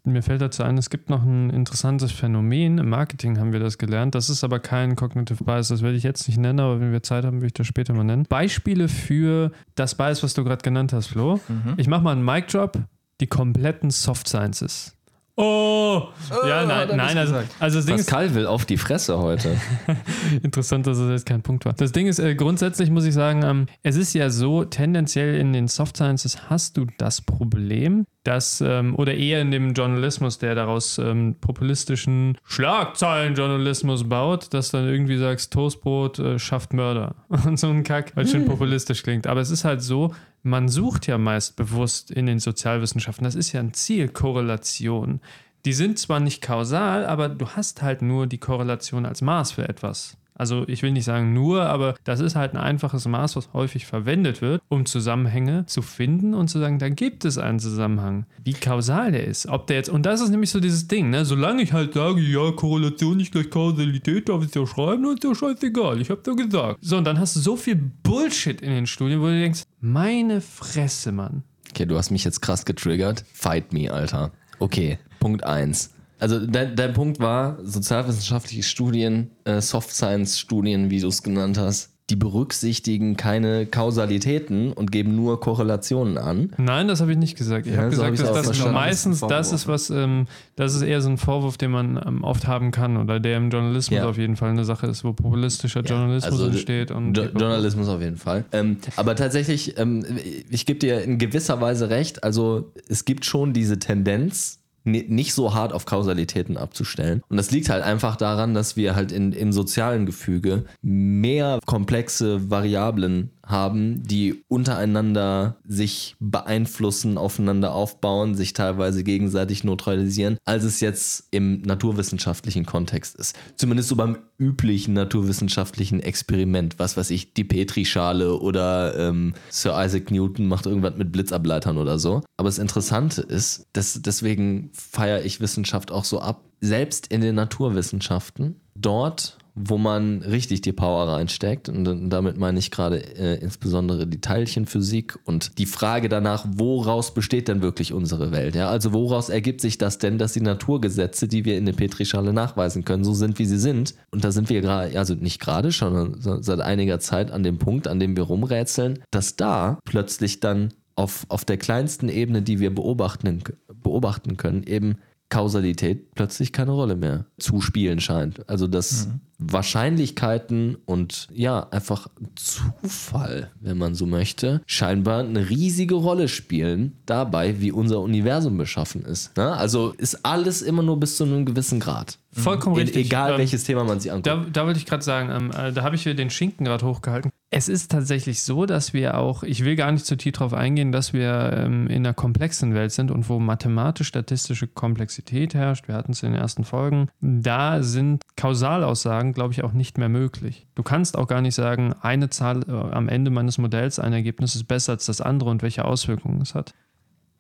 Mir 0.05 0.22
fällt 0.22 0.40
dazu 0.40 0.62
ein, 0.62 0.78
es 0.78 0.88
gibt 0.88 1.11
noch 1.11 1.22
ein 1.22 1.51
interessantes 1.51 2.11
Phänomen. 2.11 2.78
Im 2.78 2.88
Marketing 2.88 3.38
haben 3.38 3.53
wir 3.53 3.61
das 3.61 3.76
gelernt. 3.76 4.14
Das 4.14 4.30
ist 4.30 4.44
aber 4.44 4.59
kein 4.59 4.96
Cognitive 4.96 5.44
Bias. 5.44 5.68
Das 5.68 5.82
werde 5.82 5.96
ich 5.96 6.03
jetzt 6.03 6.26
nicht 6.26 6.38
nennen, 6.38 6.61
aber 6.61 6.80
wenn 6.80 6.92
wir 6.92 7.03
Zeit 7.03 7.24
haben, 7.24 7.40
will 7.40 7.48
ich 7.48 7.55
das 7.55 7.66
später 7.66 7.92
mal 7.92 8.05
nennen. 8.05 8.24
Beispiele 8.28 8.88
für 8.88 9.53
das 9.74 9.94
Bias, 9.94 10.22
was 10.22 10.34
du 10.34 10.42
gerade 10.42 10.62
genannt 10.62 10.92
hast, 10.92 11.09
Flo. 11.09 11.40
Mhm. 11.48 11.74
Ich 11.76 11.86
mache 11.86 12.03
mal 12.03 12.12
einen 12.12 12.24
Mic 12.24 12.46
Drop. 12.48 12.78
Die 13.20 13.26
kompletten 13.26 13.90
Soft 13.90 14.28
Sciences. 14.28 14.96
Oh! 15.41 16.09
ja, 16.47 16.66
hat 16.66 16.88
nein, 16.88 16.97
nein. 16.97 17.18
Also, 17.18 17.36
also 17.59 17.78
das 17.78 17.86
Ding 17.86 17.97
ist, 17.97 18.07
Pascal 18.11 18.34
will 18.34 18.47
auf 18.47 18.66
die 18.66 18.76
Fresse 18.76 19.18
heute. 19.18 19.57
Interessant, 20.43 20.86
dass 20.86 20.99
es 20.99 21.11
jetzt 21.11 21.26
kein 21.26 21.41
Punkt 21.41 21.64
war. 21.64 21.72
Das 21.72 21.93
Ding 21.93 22.07
ist, 22.07 22.18
äh, 22.18 22.34
grundsätzlich 22.34 22.91
muss 22.91 23.07
ich 23.07 23.14
sagen, 23.14 23.43
ähm, 23.43 23.66
es 23.82 23.97
ist 23.97 24.12
ja 24.12 24.28
so, 24.28 24.64
tendenziell 24.64 25.36
in 25.36 25.55
den 25.55 25.66
Soft 25.66 25.97
Sciences 25.97 26.51
hast 26.51 26.76
du 26.76 26.86
das 26.99 27.22
Problem, 27.22 28.07
dass, 28.22 28.61
ähm, 28.61 28.95
oder 28.97 29.14
eher 29.14 29.41
in 29.41 29.51
dem 29.51 29.72
Journalismus, 29.72 30.38
der 30.38 30.55
daraus 30.55 30.99
ähm, 30.99 31.36
populistischen 31.41 32.36
Schlagzeilenjournalismus 32.45 34.09
baut, 34.09 34.53
dass 34.53 34.70
dann 34.70 34.86
irgendwie 34.86 35.16
sagst, 35.16 35.55
Toastbrot 35.55 36.18
äh, 36.18 36.38
schafft 36.38 36.74
Mörder 36.74 37.14
und 37.28 37.59
so 37.59 37.68
ein 37.68 37.82
Kack, 37.82 38.12
weil 38.14 38.26
schön 38.26 38.45
populistisch 38.45 39.03
klingt. 39.03 39.26
Aber 39.26 39.41
es 39.41 39.51
ist 39.51 39.64
halt 39.64 39.82
so, 39.82 40.12
man 40.43 40.68
sucht 40.68 41.07
ja 41.07 41.18
meist 41.18 41.57
bewusst 41.57 42.11
in 42.11 42.26
den 42.26 42.38
Sozialwissenschaften, 42.38 43.24
das 43.24 43.34
ist 43.34 43.53
ja 43.53 43.61
ein 43.61 43.74
Ziel, 43.74 44.09
Korrelation. 44.09 45.20
Die 45.64 45.72
sind 45.72 45.99
zwar 45.99 46.20
nicht 46.20 46.43
kausal, 46.43 47.05
aber 47.05 47.28
du 47.28 47.49
hast 47.49 47.82
halt 47.82 48.03
nur 48.03 48.26
die 48.26 48.38
Korrelation 48.38 49.05
als 49.05 49.20
Maß 49.20 49.53
für 49.53 49.68
etwas. 49.68 50.16
Also 50.41 50.64
ich 50.68 50.82
will 50.82 50.93
nicht 50.93 51.05
sagen 51.05 51.34
nur, 51.34 51.66
aber 51.66 51.97
das 52.05 52.20
ist 52.20 52.34
halt 52.34 52.55
ein 52.55 52.57
einfaches 52.57 53.07
Maß, 53.07 53.36
was 53.36 53.53
häufig 53.53 53.84
verwendet 53.84 54.41
wird, 54.41 54.62
um 54.70 54.86
Zusammenhänge 54.86 55.66
zu 55.66 55.82
finden 55.82 56.32
und 56.32 56.49
zu 56.49 56.59
sagen, 56.59 56.78
da 56.78 56.88
gibt 56.88 57.26
es 57.26 57.36
einen 57.36 57.59
Zusammenhang. 57.59 58.24
Wie 58.43 58.55
kausal 58.55 59.12
der 59.12 59.26
ist. 59.26 59.47
Ob 59.49 59.66
der 59.66 59.76
jetzt, 59.76 59.91
und 59.91 60.07
das 60.07 60.22
ist 60.22 60.30
nämlich 60.30 60.49
so 60.49 60.59
dieses 60.59 60.88
Ding, 60.88 61.11
ne? 61.11 61.26
Solange 61.26 61.61
ich 61.61 61.74
halt 61.74 61.93
sage, 61.93 62.22
ja, 62.22 62.53
Korrelation 62.53 63.18
nicht 63.18 63.32
gleich 63.32 63.51
Kausalität, 63.51 64.30
darf 64.30 64.41
ich 64.41 64.49
es 64.49 64.55
ja 64.55 64.66
schreiben, 64.66 65.03
dann 65.03 65.16
ist 65.16 65.24
ja 65.24 65.34
scheißegal. 65.34 66.01
Ich 66.01 66.09
hab 66.09 66.26
ja 66.26 66.32
gesagt. 66.32 66.78
So, 66.80 66.97
und 66.97 67.05
dann 67.05 67.18
hast 67.20 67.36
du 67.36 67.41
so 67.41 67.57
viel 67.57 67.76
Bullshit 68.03 68.62
in 68.62 68.70
den 68.70 68.86
Studien, 68.86 69.20
wo 69.20 69.26
du 69.26 69.38
denkst, 69.38 69.64
meine 69.82 70.41
Fresse, 70.41 71.12
Mann. 71.12 71.43
Okay, 71.68 71.84
du 71.84 71.99
hast 71.99 72.11
mich 72.11 72.24
jetzt 72.24 72.41
krass 72.41 72.64
getriggert. 72.64 73.26
Fight 73.34 73.74
me, 73.74 73.93
Alter. 73.93 74.32
Okay, 74.59 74.99
Punkt 75.18 75.45
1. 75.45 75.91
Also 76.21 76.47
dein, 76.47 76.77
dein 76.77 76.93
Punkt 76.93 77.18
war, 77.18 77.59
sozialwissenschaftliche 77.62 78.62
Studien, 78.62 79.31
äh, 79.45 79.61
Soft 79.61 79.91
Science 79.93 80.39
Studien, 80.39 80.91
wie 80.91 81.01
du 81.01 81.09
es 81.09 81.23
genannt 81.23 81.59
hast, 81.59 81.91
die 82.11 82.16
berücksichtigen 82.16 83.16
keine 83.16 83.66
Kausalitäten 83.66 84.73
und 84.73 84.91
geben 84.91 85.14
nur 85.14 85.41
Korrelationen 85.41 86.18
an. 86.18 86.53
Nein, 86.59 86.89
das 86.89 87.01
habe 87.01 87.12
ich 87.12 87.18
nicht 87.18 87.39
gesagt. 87.39 87.66
Ich 87.66 87.73
Ja, 87.73 87.83
habe 87.83 87.95
so 87.95 88.05
hab 88.05 88.11
gesagt, 88.11 88.31
auch 88.31 88.35
dass 88.35 88.47
das 88.49 88.73
meistens 88.73 89.21
Das 89.21 89.53
ist 89.53 89.68
was, 89.68 89.91
ähm, 89.91 90.27
das 90.57 90.75
ist 90.75 90.83
eher 90.83 91.01
so 91.03 91.09
ein 91.09 91.18
Vorwurf, 91.18 91.57
den 91.57 91.71
man 91.71 92.01
ähm, 92.05 92.25
oft 92.25 92.47
haben 92.49 92.73
kann 92.73 92.97
oder 92.97 93.21
der 93.21 93.37
im 93.37 93.51
Journalismus 93.51 93.97
Ja. 93.97 94.09
auf 94.09 94.18
jeden 94.18 94.37
Fall 94.37 94.51
eine 94.51 94.64
Sache 94.64 94.89
ist, 94.89 95.05
wo 95.05 95.12
populistischer 95.12 95.83
Journalismus 95.83 96.33
also, 96.33 96.47
entsteht. 96.47 96.91
Und 96.91 97.16
Jo 97.16 97.25
Journalismus 97.27 97.89
auf 97.89 98.01
jeden 98.01 98.16
Fall. 98.16 98.45
Ähm, 98.53 98.79
aber 98.97 99.14
tatsächlich, 99.14 99.79
ähm, 99.79 100.05
ich 100.51 100.66
gebe 100.66 100.81
dir 100.81 101.03
in 101.03 101.18
gewisser 101.18 101.61
Weise 101.61 101.91
recht, 101.91 102.25
also 102.25 102.73
es 102.89 103.05
gibt 103.05 103.25
schon 103.25 103.53
diese 103.53 103.79
Tendenz, 103.79 104.60
nicht 104.85 105.35
so 105.35 105.55
hart 105.55 105.72
auf 105.72 105.85
Kausalitäten 105.85 106.57
abzustellen. 106.57 107.22
Und 107.28 107.37
das 107.37 107.51
liegt 107.51 107.68
halt 107.68 107.83
einfach 107.83 108.16
daran, 108.16 108.55
dass 108.55 108.76
wir 108.76 108.95
halt 108.95 109.12
in, 109.12 109.33
im 109.33 109.53
sozialen 109.53 110.07
Gefüge 110.07 110.64
mehr 110.83 111.61
komplexe 111.66 112.51
Variablen 112.51 113.31
haben, 113.51 114.03
die 114.03 114.44
untereinander 114.48 115.57
sich 115.66 116.16
beeinflussen, 116.20 117.18
aufeinander 117.18 117.74
aufbauen, 117.74 118.34
sich 118.34 118.53
teilweise 118.53 119.05
gegenseitig 119.05 119.64
neutralisieren, 119.64 120.38
als 120.44 120.64
es 120.64 120.80
jetzt 120.80 121.28
im 121.30 121.62
naturwissenschaftlichen 121.62 122.66
Kontext 122.66 123.16
ist. 123.16 123.36
Zumindest 123.57 123.88
so 123.88 123.96
beim 123.96 124.18
üblichen 124.38 124.94
naturwissenschaftlichen 124.94 126.01
Experiment. 126.01 126.78
Was 126.78 126.96
weiß 126.96 127.11
ich, 127.11 127.34
die 127.34 127.44
Petrischale 127.44 128.38
oder 128.38 128.96
ähm, 128.96 129.34
Sir 129.51 129.74
Isaac 129.84 130.11
Newton 130.11 130.46
macht 130.46 130.66
irgendwas 130.66 130.96
mit 130.96 131.12
Blitzableitern 131.12 131.76
oder 131.76 131.98
so. 131.98 132.22
Aber 132.36 132.48
das 132.48 132.59
Interessante 132.59 133.22
ist, 133.22 133.66
dass 133.72 134.01
deswegen 134.01 134.70
feiere 134.72 135.24
ich 135.24 135.40
Wissenschaft 135.40 135.92
auch 135.92 136.05
so 136.05 136.20
ab. 136.20 136.44
Selbst 136.62 137.07
in 137.07 137.20
den 137.20 137.34
Naturwissenschaften, 137.34 138.61
dort 138.74 139.38
wo 139.55 139.78
man 139.78 140.22
richtig 140.22 140.61
die 140.61 140.72
Power 140.72 141.09
reinsteckt. 141.09 141.68
Und 141.68 142.11
damit 142.11 142.38
meine 142.38 142.59
ich 142.59 142.70
gerade 142.70 142.98
äh, 143.16 143.40
insbesondere 143.40 144.07
die 144.07 144.20
Teilchenphysik 144.20 145.18
und 145.24 145.59
die 145.59 145.66
Frage 145.66 146.09
danach, 146.09 146.46
woraus 146.48 147.14
besteht 147.14 147.48
denn 147.48 147.62
wirklich 147.62 147.92
unsere 147.92 148.32
Welt? 148.32 148.55
Ja? 148.55 148.68
Also 148.68 148.92
woraus 148.92 149.28
ergibt 149.28 149.61
sich 149.61 149.78
das 149.78 149.98
denn, 149.98 150.18
dass 150.18 150.32
die 150.32 150.40
Naturgesetze, 150.40 151.28
die 151.28 151.44
wir 151.44 151.59
in 151.59 151.66
der 151.66 151.72
Petrischale 151.72 152.32
nachweisen 152.32 152.84
können, 152.84 153.05
so 153.05 153.14
sind, 153.14 153.38
wie 153.38 153.46
sie 153.46 153.59
sind? 153.59 153.94
Und 154.11 154.24
da 154.24 154.32
sind 154.32 154.48
wir 154.48 154.61
gerade, 154.61 154.98
also 154.98 155.14
nicht 155.14 155.40
gerade 155.40 155.72
schon 155.72 156.16
seit 156.18 156.61
einiger 156.61 157.01
Zeit 157.01 157.30
an 157.30 157.42
dem 157.42 157.59
Punkt, 157.59 157.88
an 157.88 158.01
dem 158.01 158.16
wir 158.16 158.24
rumrätseln, 158.24 159.01
dass 159.11 159.36
da 159.36 159.78
plötzlich 159.84 160.40
dann 160.40 160.72
auf, 160.96 161.24
auf 161.28 161.44
der 161.44 161.57
kleinsten 161.57 162.09
Ebene, 162.09 162.42
die 162.42 162.61
wir 162.61 162.74
beobachten, 162.74 163.42
beobachten 163.82 164.36
können, 164.36 164.64
eben 164.64 164.96
Kausalität 165.31 166.14
plötzlich 166.14 166.53
keine 166.53 166.72
Rolle 166.72 166.97
mehr 166.97 167.24
zu 167.39 167.61
spielen 167.61 168.01
scheint. 168.01 168.49
Also 168.49 168.66
dass 168.66 169.09
Wahrscheinlichkeiten 169.39 170.76
und 170.85 171.28
ja, 171.33 171.68
einfach 171.70 172.09
Zufall, 172.35 173.51
wenn 173.61 173.78
man 173.78 173.95
so 173.95 174.05
möchte, 174.07 174.61
scheinbar 174.66 175.20
eine 175.20 175.49
riesige 175.49 175.95
Rolle 175.95 176.28
spielen 176.28 176.97
dabei, 177.07 177.61
wie 177.61 177.72
unser 177.72 178.01
Universum 178.01 178.59
beschaffen 178.59 179.03
ist. 179.05 179.37
Ne? 179.37 179.53
Also 179.53 179.93
ist 179.97 180.24
alles 180.26 180.62
immer 180.62 180.83
nur 180.83 180.99
bis 181.01 181.16
zu 181.16 181.24
einem 181.24 181.47
gewissen 181.47 181.81
Grad. 181.81 182.18
Vollkommen 182.33 182.76
E- 182.76 182.81
richtig. 182.81 183.07
Egal 183.07 183.33
Ähm, 183.33 183.39
welches 183.39 183.64
Thema 183.64 183.85
man 183.85 184.01
sich 184.01 184.11
anguckt. 184.11 184.26
Da, 184.26 184.45
da 184.53 184.66
wollte 184.66 184.78
ich 184.78 184.87
gerade 184.87 185.03
sagen, 185.05 185.31
ähm, 185.31 185.51
äh, 185.53 185.72
da 185.72 185.83
habe 185.85 185.95
ich 185.97 186.03
hier 186.03 186.14
den 186.14 186.31
Schinken 186.31 186.64
gerade 186.64 186.85
hochgehalten. 186.85 187.31
Es 187.53 187.68
ist 187.68 187.90
tatsächlich 187.90 188.44
so, 188.44 188.64
dass 188.64 188.92
wir 188.92 189.18
auch, 189.18 189.42
ich 189.42 189.64
will 189.64 189.74
gar 189.74 189.90
nicht 189.90 190.07
zu 190.07 190.16
tief 190.16 190.34
darauf 190.34 190.55
eingehen, 190.55 190.92
dass 190.92 191.12
wir 191.12 191.53
ähm, 191.57 191.88
in 191.88 192.07
einer 192.07 192.14
komplexen 192.14 192.74
Welt 192.74 192.92
sind 192.92 193.11
und 193.11 193.28
wo 193.28 193.40
mathematisch-statistische 193.40 194.68
Komplexität 194.68 195.55
herrscht. 195.55 195.88
Wir 195.88 195.96
hatten 195.96 196.12
es 196.12 196.22
in 196.22 196.30
den 196.30 196.40
ersten 196.40 196.62
Folgen. 196.62 197.09
Da 197.20 197.82
sind 197.82 198.22
Kausalaussagen, 198.36 199.32
glaube 199.32 199.53
ich, 199.53 199.64
auch 199.64 199.72
nicht 199.72 199.98
mehr 199.98 200.09
möglich. 200.09 200.68
Du 200.76 200.84
kannst 200.84 201.18
auch 201.18 201.26
gar 201.26 201.40
nicht 201.40 201.57
sagen, 201.57 201.92
eine 202.01 202.30
Zahl 202.30 202.62
äh, 202.68 202.70
am 202.70 203.09
Ende 203.09 203.32
meines 203.32 203.59
Modells, 203.59 203.98
ein 203.98 204.12
Ergebnis 204.12 204.55
ist 204.55 204.68
besser 204.68 204.92
als 204.92 205.07
das 205.07 205.20
andere 205.20 205.51
und 205.51 205.62
welche 205.62 205.84
Auswirkungen 205.84 206.40
es 206.40 206.55
hat. 206.55 206.74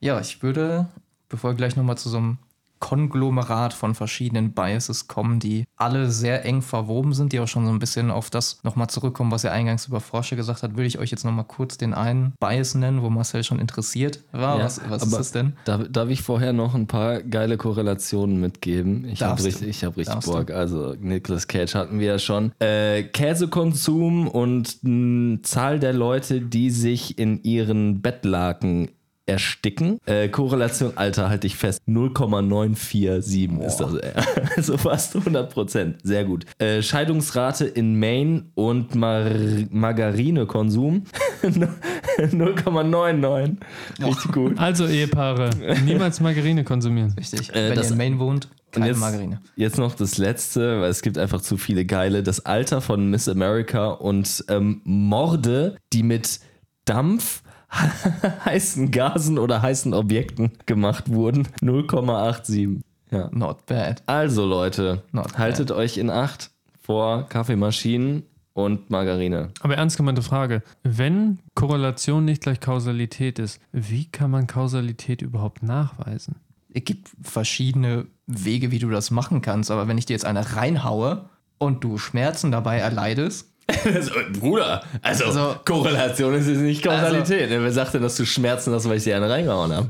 Ja, 0.00 0.18
ich 0.20 0.42
würde, 0.42 0.88
bevor 1.28 1.52
wir 1.52 1.56
gleich 1.56 1.76
nochmal 1.76 1.98
zu 1.98 2.08
so 2.08 2.18
einem 2.18 2.38
Konglomerat 2.80 3.72
von 3.72 3.94
verschiedenen 3.94 4.52
Biases 4.52 5.06
kommen, 5.06 5.38
die 5.38 5.64
alle 5.76 6.10
sehr 6.10 6.44
eng 6.44 6.62
verwoben 6.62 7.12
sind, 7.12 7.32
die 7.32 7.40
auch 7.40 7.48
schon 7.48 7.66
so 7.66 7.72
ein 7.72 7.78
bisschen 7.78 8.10
auf 8.10 8.30
das 8.30 8.58
nochmal 8.64 8.88
zurückkommen, 8.88 9.30
was 9.30 9.44
er 9.44 9.52
eingangs 9.52 9.86
über 9.86 10.00
Forscher 10.00 10.36
gesagt 10.36 10.62
hat, 10.62 10.72
würde 10.72 10.86
ich 10.86 10.98
euch 10.98 11.10
jetzt 11.10 11.24
nochmal 11.24 11.44
kurz 11.44 11.78
den 11.78 11.94
einen 11.94 12.32
Bias 12.40 12.74
nennen, 12.74 13.02
wo 13.02 13.10
Marcel 13.10 13.44
schon 13.44 13.58
interessiert 13.60 14.24
war. 14.32 14.58
Ja, 14.58 14.64
was 14.64 14.80
was 14.88 15.02
aber 15.02 15.12
ist 15.12 15.18
das 15.18 15.32
denn? 15.32 15.52
Darf, 15.64 15.82
darf 15.90 16.08
ich 16.08 16.22
vorher 16.22 16.52
noch 16.52 16.74
ein 16.74 16.86
paar 16.86 17.22
geile 17.22 17.56
Korrelationen 17.56 18.40
mitgeben? 18.40 19.04
Ich 19.04 19.22
habe 19.22 19.42
richtig, 19.44 19.68
ich 19.68 19.84
hab 19.84 19.96
richtig 19.96 20.14
Darfst 20.14 20.28
du. 20.28 20.32
Bock. 20.32 20.50
Also 20.50 20.94
Nicolas 20.98 21.46
Cage 21.46 21.74
hatten 21.74 22.00
wir 22.00 22.06
ja 22.06 22.18
schon. 22.18 22.52
Äh, 22.60 23.04
Käsekonsum 23.04 24.26
und 24.28 24.78
mh, 24.82 25.42
Zahl 25.42 25.78
der 25.78 25.92
Leute, 25.92 26.40
die 26.40 26.70
sich 26.70 27.18
in 27.18 27.42
ihren 27.42 28.00
Bettlaken 28.02 28.90
ersticken. 29.30 29.98
Äh, 30.06 30.28
Korrelation, 30.28 30.92
Alter, 30.96 31.28
halte 31.30 31.46
ich 31.46 31.56
fest, 31.56 31.80
0,947 31.86 33.50
ist 33.60 33.76
das. 33.78 33.94
äh, 33.94 34.12
Also 34.56 34.76
fast 34.76 35.16
100 35.16 35.50
Prozent. 35.52 35.96
Sehr 36.02 36.24
gut. 36.24 36.44
Äh, 36.58 36.82
Scheidungsrate 36.82 37.64
in 37.64 37.98
Maine 37.98 38.44
und 38.54 38.94
Mar 38.94 39.24
Margarinekonsum 39.70 41.04
0,99. 41.42 43.56
Richtig 44.04 44.32
gut. 44.32 44.58
Also 44.58 44.86
Ehepaare, 44.86 45.50
niemals 45.84 46.20
Margarine 46.20 46.64
konsumieren. 46.64 47.14
Richtig. 47.16 47.50
Äh, 47.50 47.70
Wenn 47.70 47.76
das- 47.76 47.86
ihr 47.86 47.92
in 47.92 47.98
Maine 47.98 48.18
wohnt, 48.18 48.48
keine 48.72 48.88
jetzt, 48.88 49.00
Margarine. 49.00 49.40
Jetzt 49.56 49.78
noch 49.78 49.94
das 49.94 50.18
letzte, 50.18 50.80
weil 50.80 50.90
es 50.90 51.02
gibt 51.02 51.18
einfach 51.18 51.40
zu 51.40 51.56
viele 51.56 51.84
geile. 51.84 52.22
Das 52.22 52.46
Alter 52.46 52.80
von 52.80 53.10
Miss 53.10 53.28
America 53.28 53.88
und 53.88 54.44
ähm, 54.48 54.80
Morde, 54.84 55.76
die 55.92 56.02
mit 56.04 56.40
Dampf, 56.84 57.42
heißen 58.44 58.90
Gasen 58.90 59.38
oder 59.38 59.62
heißen 59.62 59.94
Objekten 59.94 60.52
gemacht 60.66 61.10
wurden. 61.10 61.48
0,87. 61.60 62.80
Ja. 63.10 63.28
Not 63.32 63.66
bad. 63.66 64.02
Also 64.06 64.46
Leute, 64.46 65.02
Not 65.12 65.38
haltet 65.38 65.70
euch 65.70 65.98
in 65.98 66.10
Acht 66.10 66.50
vor 66.80 67.26
Kaffeemaschinen 67.28 68.24
und 68.52 68.90
Margarine. 68.90 69.50
Aber 69.60 69.76
ernst 69.76 69.96
gemeinte 69.96 70.22
Frage, 70.22 70.62
wenn 70.82 71.38
Korrelation 71.54 72.24
nicht 72.24 72.42
gleich 72.42 72.60
Kausalität 72.60 73.38
ist, 73.38 73.60
wie 73.72 74.06
kann 74.06 74.30
man 74.30 74.46
Kausalität 74.46 75.22
überhaupt 75.22 75.62
nachweisen? 75.62 76.36
Es 76.72 76.84
gibt 76.84 77.10
verschiedene 77.22 78.06
Wege, 78.26 78.70
wie 78.70 78.78
du 78.78 78.90
das 78.90 79.10
machen 79.10 79.42
kannst, 79.42 79.70
aber 79.70 79.88
wenn 79.88 79.98
ich 79.98 80.06
dir 80.06 80.14
jetzt 80.14 80.24
eine 80.24 80.56
reinhaue 80.56 81.28
und 81.58 81.82
du 81.82 81.98
Schmerzen 81.98 82.52
dabei 82.52 82.78
erleidest, 82.78 83.49
Also, 83.94 84.10
Bruder, 84.38 84.82
also, 85.02 85.24
Also- 85.26 85.54
Korrelation 85.64 86.34
ist 86.34 86.48
jetzt 86.48 86.58
nicht 86.60 86.82
Kausalität. 86.82 87.48
Wer 87.50 87.72
sagt 87.72 87.94
denn, 87.94 88.02
dass 88.02 88.16
du 88.16 88.24
Schmerzen 88.26 88.72
hast, 88.74 88.88
weil 88.88 88.96
ich 88.98 89.04
dir 89.04 89.16
eine 89.16 89.28
reingehauen 89.30 89.72
habe? 89.72 89.88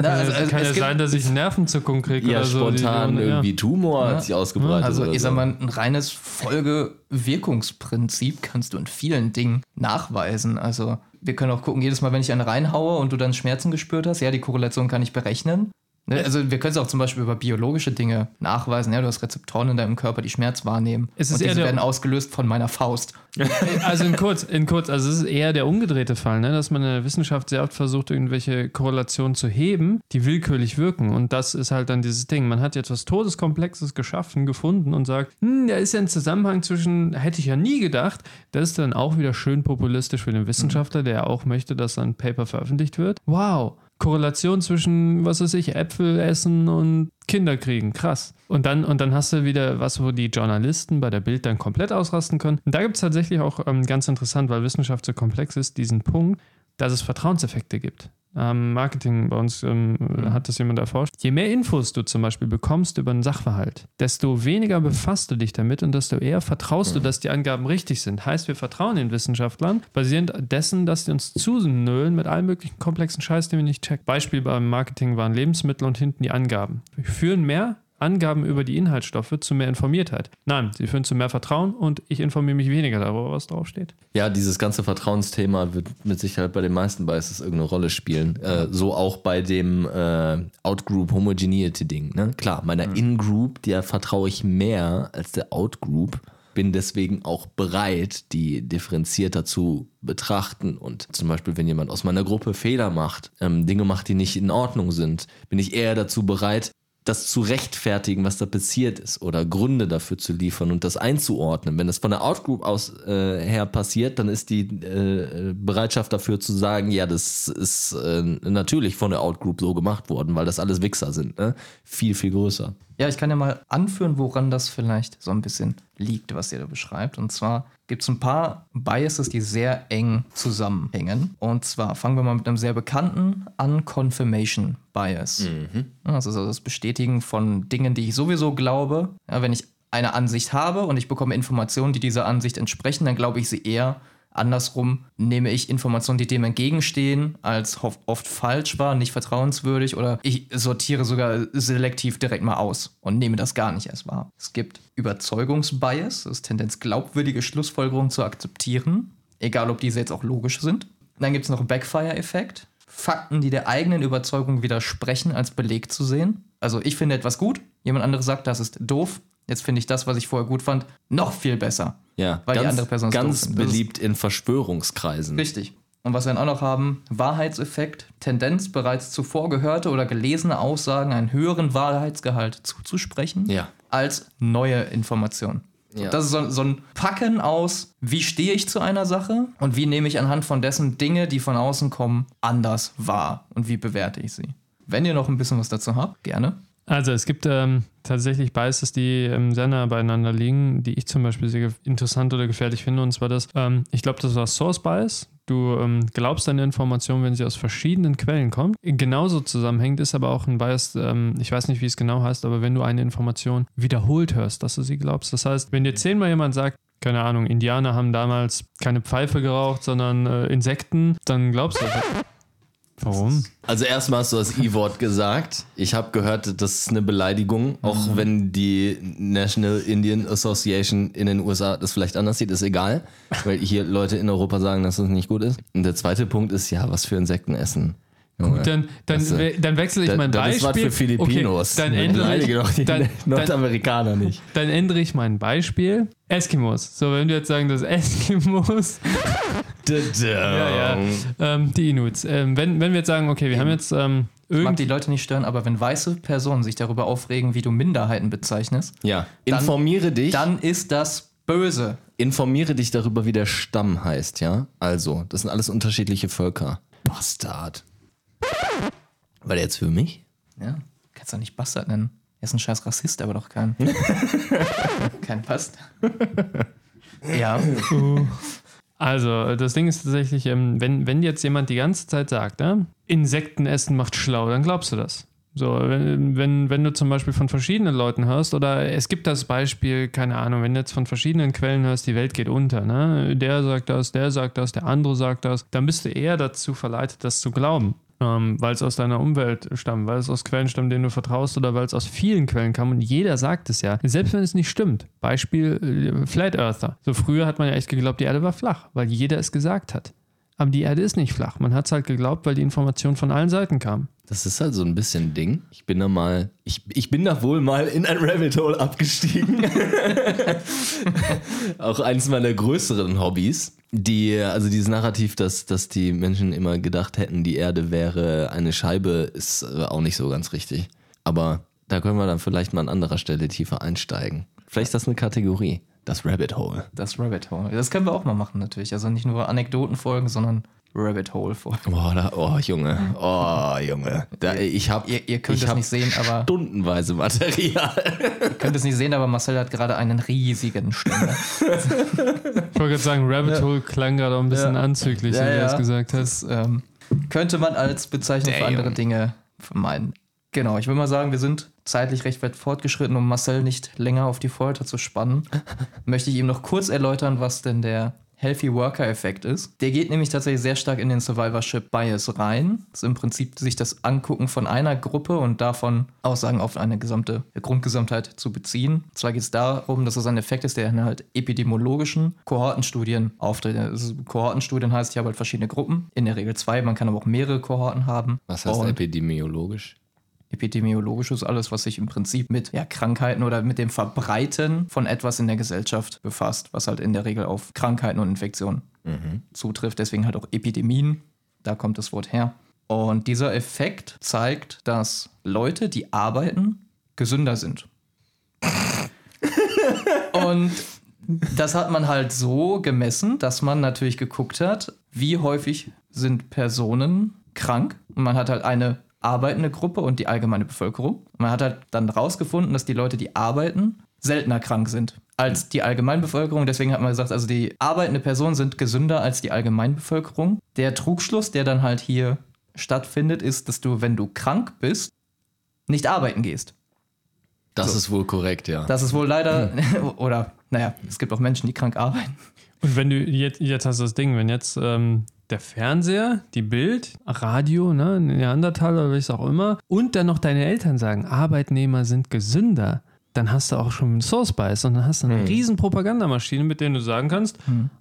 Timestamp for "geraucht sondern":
219.42-220.26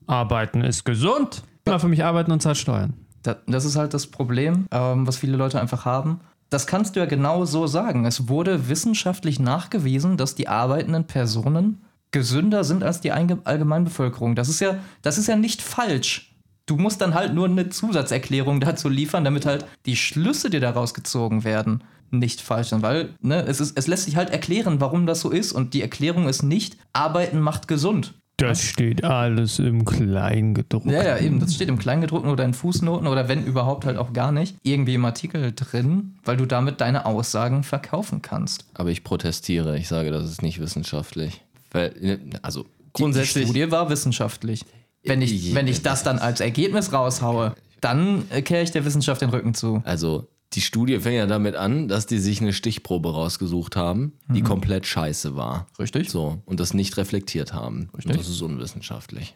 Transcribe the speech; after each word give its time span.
Arbeiten 0.08 0.62
ist 0.62 0.86
gesund. 0.86 1.44
Mal 1.68 1.80
für 1.80 1.88
mich 1.88 2.04
arbeiten 2.04 2.32
und 2.32 2.42
zahlt 2.42 2.58
Steuern. 2.58 2.94
Da- 3.24 3.38
Das 3.48 3.66
ist 3.66 3.76
halt 3.76 3.94
das 3.94 4.08
Problem, 4.08 4.68
ähm, 4.72 5.06
was 5.08 5.18
viele 5.18 5.36
Leute 5.36 5.60
einfach 5.60 5.84
haben. 5.86 6.20
Das 6.52 6.68
kannst 6.68 6.96
du 6.96 7.00
ja 7.00 7.06
genau 7.08 7.44
so 7.46 7.66
sagen. 7.68 8.06
Es 8.06 8.30
wurde 8.30 8.70
wissenschaftlich 8.70 9.40
nachgewiesen, 9.40 10.16
dass 10.16 10.36
die 10.36 10.48
arbeitenden 10.48 11.06
Personen 11.06 11.82
gesünder 12.12 12.64
sind 12.64 12.84
als 12.84 13.02
die 13.02 13.12
Allgemeinbevölkerung. 13.12 14.36
Das 14.36 14.48
ist 14.48 14.60
ja, 14.62 14.76
das 15.02 15.18
ist 15.18 15.28
ja 15.28 15.36
nicht 15.36 15.62
falsch. 15.62 16.35
Du 16.66 16.78
musst 16.78 17.02
dann 17.02 17.14
halt 17.14 17.34
nur 17.34 17.46
eine 17.46 17.70
Zusatzerklärung 17.70 18.60
dazu 18.60 18.90
liefern, 18.90 19.24
damit 19.24 19.46
halt 19.46 19.66
die 19.86 19.96
Schlüsse, 19.96 20.50
die 20.50 20.60
daraus 20.60 20.94
gezogen 20.94 21.44
werden, 21.44 21.84
nicht 22.12 22.42
falsch 22.42 22.70
sind. 22.70 22.82
Weil 22.82 23.10
ne, 23.22 23.46
es, 23.46 23.60
ist, 23.60 23.78
es 23.78 23.88
lässt 23.88 24.06
sich 24.06 24.16
halt 24.16 24.32
erklären, 24.32 24.82
warum 24.82 25.06
das 25.06 25.22
so 25.22 25.30
ist. 25.30 25.52
Und 25.52 25.74
die 25.74 25.82
Erklärung 25.82 26.28
ist 26.28 26.42
nicht, 26.44 26.78
Arbeiten 26.94 27.40
macht 27.40 27.68
gesund. 27.68 28.14
Das 28.38 28.62
steht 28.62 29.04
alles 29.06 29.60
im 29.60 29.86
Kleingedruckten. 29.86 30.92
Ja, 30.92 31.04
ja, 31.04 31.18
eben. 31.20 31.40
Das 31.40 31.56
steht 31.56 31.70
im 31.70 31.78
Kleingedruckten 31.78 32.30
oder 32.30 32.44
in 32.44 32.54
Fußnoten 32.54 33.08
oder 33.08 33.30
wenn 33.30 33.46
überhaupt 33.46 33.86
halt 33.86 33.98
auch 33.98 34.12
gar 34.12 34.34
nicht 34.34 34.58
irgendwie 34.64 34.96
im 34.96 35.06
Artikel 35.06 35.54
drin, 35.56 36.16
weil 36.26 36.36
du 36.36 36.46
damit 36.46 36.82
deine 36.82 37.06
Aussagen 37.06 37.64
verkaufen 37.64 38.22
kannst. 38.22 38.66
Aber 38.74 38.90
ich 38.90 39.06
protestiere. 39.06 39.78
Ich 39.78 39.88
sage, 39.88 40.12
das 40.12 40.26
ist 40.26 40.42
nicht 40.42 40.60
wissenschaftlich. 40.60 41.44
Weil, 41.72 42.20
also 42.42 42.64
Die, 42.64 42.68
die 42.68 42.92
grundsätzlich. 42.92 43.46
Studie 43.46 43.72
war 43.72 43.90
wissenschaftlich. 43.90 44.66
Wenn 45.06 45.22
ich, 45.22 45.54
wenn 45.56 45.68
ich 45.68 45.82
das 45.82 46.04
dann 46.04 46.20
als 46.20 46.40
Ergebnis 46.40 46.92
raushaue, 46.94 47.54
dann 47.82 48.24
kehre 48.44 48.64
ich 48.64 48.72
der 48.72 48.86
Wissenschaft 48.86 49.22
den 49.22 49.30
Rücken 49.30 49.54
zu. 49.54 49.82
Also, 49.86 50.28
die 50.54 50.62
Studie 50.62 51.00
fängt 51.00 51.18
ja 51.18 51.28
damit 51.28 51.56
an, 51.56 51.88
dass 51.88 52.06
die 52.06 52.18
sich 52.20 52.40
eine 52.42 52.54
Stichprobe 52.54 53.12
rausgesucht 53.14 53.76
haben, 53.76 54.14
die 54.30 54.42
Mhm. 54.42 54.46
komplett 54.46 54.86
scheiße 54.86 55.36
war. 55.36 55.68
Richtig? 55.80 56.10
So, 56.10 56.42
und 56.46 56.60
das 56.60 56.74
nicht 56.74 56.96
reflektiert 56.98 57.54
haben. 57.54 57.90
Und 57.92 58.10
das 58.10 58.30
ist 58.30 58.42
unwissenschaftlich. 58.42 59.36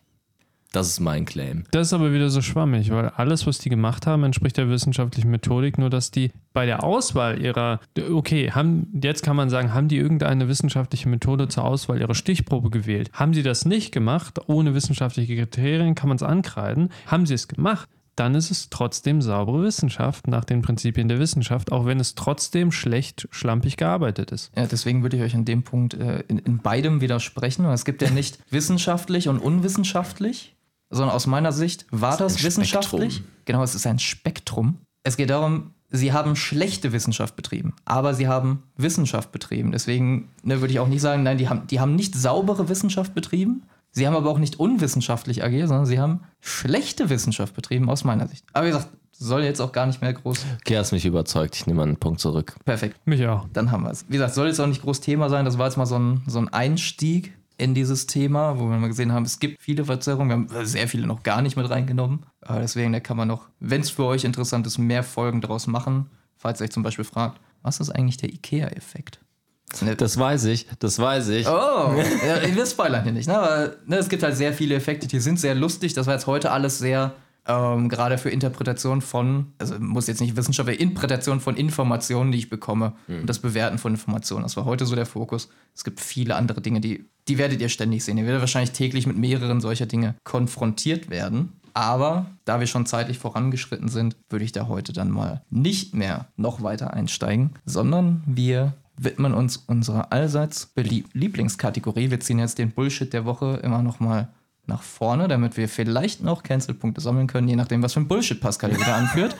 Das 0.71 0.87
ist 0.87 0.99
mein 0.99 1.25
Claim. 1.25 1.63
Das 1.71 1.87
ist 1.87 1.93
aber 1.93 2.13
wieder 2.13 2.29
so 2.29 2.41
schwammig, 2.41 2.91
weil 2.91 3.09
alles, 3.09 3.47
was 3.47 3.57
die 3.57 3.69
gemacht 3.69 4.05
haben, 4.05 4.23
entspricht 4.23 4.57
der 4.57 4.69
wissenschaftlichen 4.69 5.31
Methodik, 5.31 5.77
nur 5.77 5.89
dass 5.89 6.11
die 6.11 6.31
bei 6.53 6.65
der 6.65 6.83
Auswahl 6.83 7.41
ihrer, 7.41 7.79
okay, 8.11 8.51
haben, 8.51 8.87
jetzt 9.01 9.23
kann 9.23 9.35
man 9.35 9.49
sagen, 9.49 9.73
haben 9.73 9.87
die 9.87 9.97
irgendeine 9.97 10.47
wissenschaftliche 10.47 11.09
Methode 11.09 11.47
zur 11.47 11.65
Auswahl 11.65 11.99
ihrer 11.99 12.15
Stichprobe 12.15 12.69
gewählt? 12.69 13.09
Haben 13.13 13.33
sie 13.33 13.43
das 13.43 13.65
nicht 13.65 13.91
gemacht, 13.91 14.39
ohne 14.47 14.75
wissenschaftliche 14.75 15.35
Kriterien, 15.35 15.95
kann 15.95 16.09
man 16.09 16.17
es 16.17 16.23
ankreiden. 16.23 16.89
Haben 17.07 17.25
sie 17.25 17.33
es 17.33 17.47
gemacht, 17.47 17.89
dann 18.19 18.35
ist 18.35 18.51
es 18.51 18.69
trotzdem 18.69 19.21
saubere 19.21 19.63
Wissenschaft 19.63 20.27
nach 20.27 20.43
den 20.43 20.61
Prinzipien 20.61 21.07
der 21.07 21.19
Wissenschaft, 21.19 21.71
auch 21.71 21.85
wenn 21.85 21.99
es 21.99 22.15
trotzdem 22.15 22.71
schlecht, 22.71 23.27
schlampig 23.31 23.77
gearbeitet 23.77 24.31
ist. 24.31 24.51
Ja, 24.57 24.67
deswegen 24.67 25.03
würde 25.03 25.15
ich 25.17 25.23
euch 25.23 25.35
an 25.35 25.45
dem 25.45 25.63
Punkt 25.63 25.93
äh, 25.93 26.23
in, 26.27 26.37
in 26.37 26.57
beidem 26.57 26.99
widersprechen. 26.99 27.65
Es 27.65 27.85
gibt 27.85 28.01
ja 28.01 28.09
nicht 28.09 28.39
wissenschaftlich 28.51 29.29
und 29.29 29.39
unwissenschaftlich, 29.39 30.55
sondern 30.89 31.15
aus 31.15 31.27
meiner 31.27 31.51
Sicht 31.51 31.85
war 31.91 32.17
das, 32.17 32.37
ein 32.37 32.43
wissenschaftlich. 32.43 33.15
Spektrum. 33.15 33.33
Genau, 33.45 33.63
es 33.63 33.75
ist 33.75 33.85
ein 33.87 33.99
Spektrum. 33.99 34.79
Es 35.03 35.17
geht 35.17 35.29
darum, 35.29 35.71
sie 35.89 36.13
haben 36.13 36.35
schlechte 36.35 36.91
Wissenschaft 36.91 37.35
betrieben, 37.35 37.73
aber 37.85 38.13
sie 38.13 38.27
haben 38.27 38.63
Wissenschaft 38.77 39.31
betrieben. 39.31 39.71
Deswegen 39.71 40.29
ne, 40.43 40.61
würde 40.61 40.73
ich 40.73 40.79
auch 40.79 40.87
nicht 40.87 41.01
sagen, 41.01 41.23
nein, 41.23 41.37
die 41.37 41.49
haben, 41.49 41.67
die 41.67 41.79
haben 41.79 41.95
nicht 41.95 42.15
saubere 42.15 42.69
Wissenschaft 42.69 43.13
betrieben. 43.13 43.63
Sie 43.91 44.05
haben 44.05 44.15
aber 44.15 44.29
auch 44.29 44.37
nicht 44.37 44.59
unwissenschaftlich 44.59 45.43
agiert, 45.43 45.67
sondern 45.67 45.87
sie 45.87 45.99
haben 45.99 46.21
schlechte 46.41 47.09
Wissenschaft 47.09 47.55
betrieben, 47.55 47.89
aus 47.89 48.03
meiner 48.03 48.27
Sicht. 48.27 48.45
Aber 48.53 48.67
wie 48.67 48.71
gesagt, 48.71 48.89
soll 49.11 49.43
jetzt 49.43 49.59
auch 49.59 49.71
gar 49.71 49.85
nicht 49.85 50.01
mehr 50.01 50.13
groß. 50.13 50.45
Okay, 50.61 50.77
hast 50.77 50.91
mich 50.91 51.05
überzeugt. 51.05 51.55
Ich 51.55 51.67
nehme 51.67 51.83
einen 51.83 51.97
Punkt 51.97 52.19
zurück. 52.19 52.55
Perfekt. 52.65 53.05
Mich 53.05 53.25
auch. 53.27 53.47
Dann 53.51 53.71
haben 53.71 53.83
wir 53.83 53.91
es. 53.91 54.05
Wie 54.07 54.13
gesagt, 54.13 54.33
soll 54.33 54.47
jetzt 54.47 54.59
auch 54.59 54.67
nicht 54.67 54.81
groß 54.81 55.01
Thema 55.01 55.29
sein. 55.29 55.43
Das 55.43 55.57
war 55.57 55.65
jetzt 55.65 55.75
mal 55.75 55.85
so 55.85 55.97
ein, 55.97 56.21
so 56.27 56.39
ein 56.39 56.47
Einstieg 56.49 57.33
in 57.59 57.73
dieses 57.73 58.07
Thema, 58.07 58.57
wo 58.57 58.69
wir 58.69 58.77
mal 58.77 58.87
gesehen 58.87 59.11
haben, 59.11 59.25
es 59.25 59.39
gibt 59.39 59.61
viele 59.61 59.85
Verzerrungen. 59.85 60.49
Wir 60.49 60.57
haben 60.57 60.65
sehr 60.65 60.87
viele 60.87 61.05
noch 61.05 61.23
gar 61.23 61.41
nicht 61.41 61.57
mit 61.57 61.69
reingenommen. 61.69 62.25
Aber 62.41 62.61
deswegen, 62.61 62.93
da 62.93 62.99
kann 62.99 63.17
man 63.17 63.27
noch, 63.27 63.49
wenn 63.59 63.81
es 63.81 63.89
für 63.89 64.05
euch 64.05 64.23
interessant 64.23 64.65
ist, 64.65 64.77
mehr 64.77 65.03
Folgen 65.03 65.41
daraus 65.41 65.67
machen. 65.67 66.09
Falls 66.37 66.61
ihr 66.61 66.65
euch 66.65 66.71
zum 66.71 66.83
Beispiel 66.83 67.05
fragt, 67.05 67.39
was 67.61 67.81
ist 67.81 67.89
eigentlich 67.89 68.17
der 68.17 68.29
IKEA-Effekt? 68.29 69.19
Das 69.97 70.17
weiß 70.17 70.45
ich, 70.45 70.67
das 70.79 70.97
weiß 70.97 71.27
ich. 71.29 71.47
Oh, 71.47 71.51
ja, 71.51 72.55
wir 72.55 72.65
spoilern 72.65 73.03
hier 73.03 73.11
nicht, 73.11 73.27
ne? 73.27 73.37
Aber 73.37 73.73
ne, 73.85 73.97
es 73.97 74.09
gibt 74.09 74.23
halt 74.23 74.35
sehr 74.35 74.53
viele 74.53 74.73
Effekte, 74.73 75.07
die 75.07 75.19
sind 75.19 75.39
sehr 75.39 75.53
lustig. 75.53 75.93
Das 75.93 76.07
war 76.07 76.15
jetzt 76.15 76.25
heute 76.25 76.51
alles 76.51 76.79
sehr, 76.79 77.13
ähm, 77.49 77.89
gerade 77.89 78.19
für 78.19 78.29
Interpretation 78.29 79.01
von, 79.01 79.47
also 79.57 79.79
muss 79.79 80.05
jetzt 80.05 80.21
nicht 80.21 80.37
Wissenschaft, 80.37 80.69
aber 80.69 80.79
Interpretation 80.79 81.39
von 81.39 81.57
Informationen, 81.57 82.31
die 82.31 82.37
ich 82.37 82.49
bekomme 82.49 82.93
und 83.07 83.27
das 83.27 83.39
Bewerten 83.39 83.79
von 83.79 83.93
Informationen. 83.93 84.43
Das 84.43 84.55
war 84.55 84.65
heute 84.65 84.85
so 84.85 84.95
der 84.95 85.07
Fokus. 85.07 85.49
Es 85.75 85.83
gibt 85.83 85.99
viele 85.99 86.35
andere 86.35 86.61
Dinge, 86.61 86.79
die, 86.79 87.09
die 87.27 87.39
werdet 87.39 87.59
ihr 87.59 87.69
ständig 87.69 88.03
sehen. 88.03 88.19
Ihr 88.19 88.25
werdet 88.25 88.41
wahrscheinlich 88.41 88.71
täglich 88.71 89.07
mit 89.07 89.17
mehreren 89.17 89.61
solcher 89.61 89.87
Dinge 89.87 90.13
konfrontiert 90.23 91.09
werden. 91.09 91.53
Aber 91.73 92.27
da 92.45 92.59
wir 92.59 92.67
schon 92.67 92.85
zeitlich 92.85 93.17
vorangeschritten 93.17 93.89
sind, 93.89 94.15
würde 94.29 94.45
ich 94.45 94.51
da 94.51 94.67
heute 94.67 94.93
dann 94.93 95.09
mal 95.09 95.41
nicht 95.49 95.95
mehr 95.95 96.27
noch 96.35 96.61
weiter 96.61 96.93
einsteigen, 96.93 97.51
sondern 97.65 98.21
wir 98.27 98.73
widmen 98.95 99.33
uns 99.33 99.57
unserer 99.57 100.11
allseits 100.11 100.67
beliebten 100.67 101.17
Lieblingskategorie. 101.17 102.11
Wir 102.11 102.19
ziehen 102.19 102.39
jetzt 102.39 102.59
den 102.59 102.71
Bullshit 102.71 103.11
der 103.11 103.25
Woche 103.25 103.59
immer 103.63 103.81
noch 103.81 103.99
mal 103.99 104.29
nach 104.69 104.83
vorne, 104.83 105.27
damit 105.27 105.57
wir 105.57 105.67
vielleicht 105.67 106.23
noch 106.23 106.43
Cancel-Punkte 106.43 107.01
sammeln 107.01 107.27
können, 107.27 107.49
je 107.49 107.57
nachdem, 107.57 107.83
was 107.83 107.93
für 107.93 107.99
ein 107.99 108.07
Bullshit 108.07 108.39
Pascal 108.39 108.69
hier 108.69 108.79
wieder 108.79 108.95
anführt. 108.95 109.35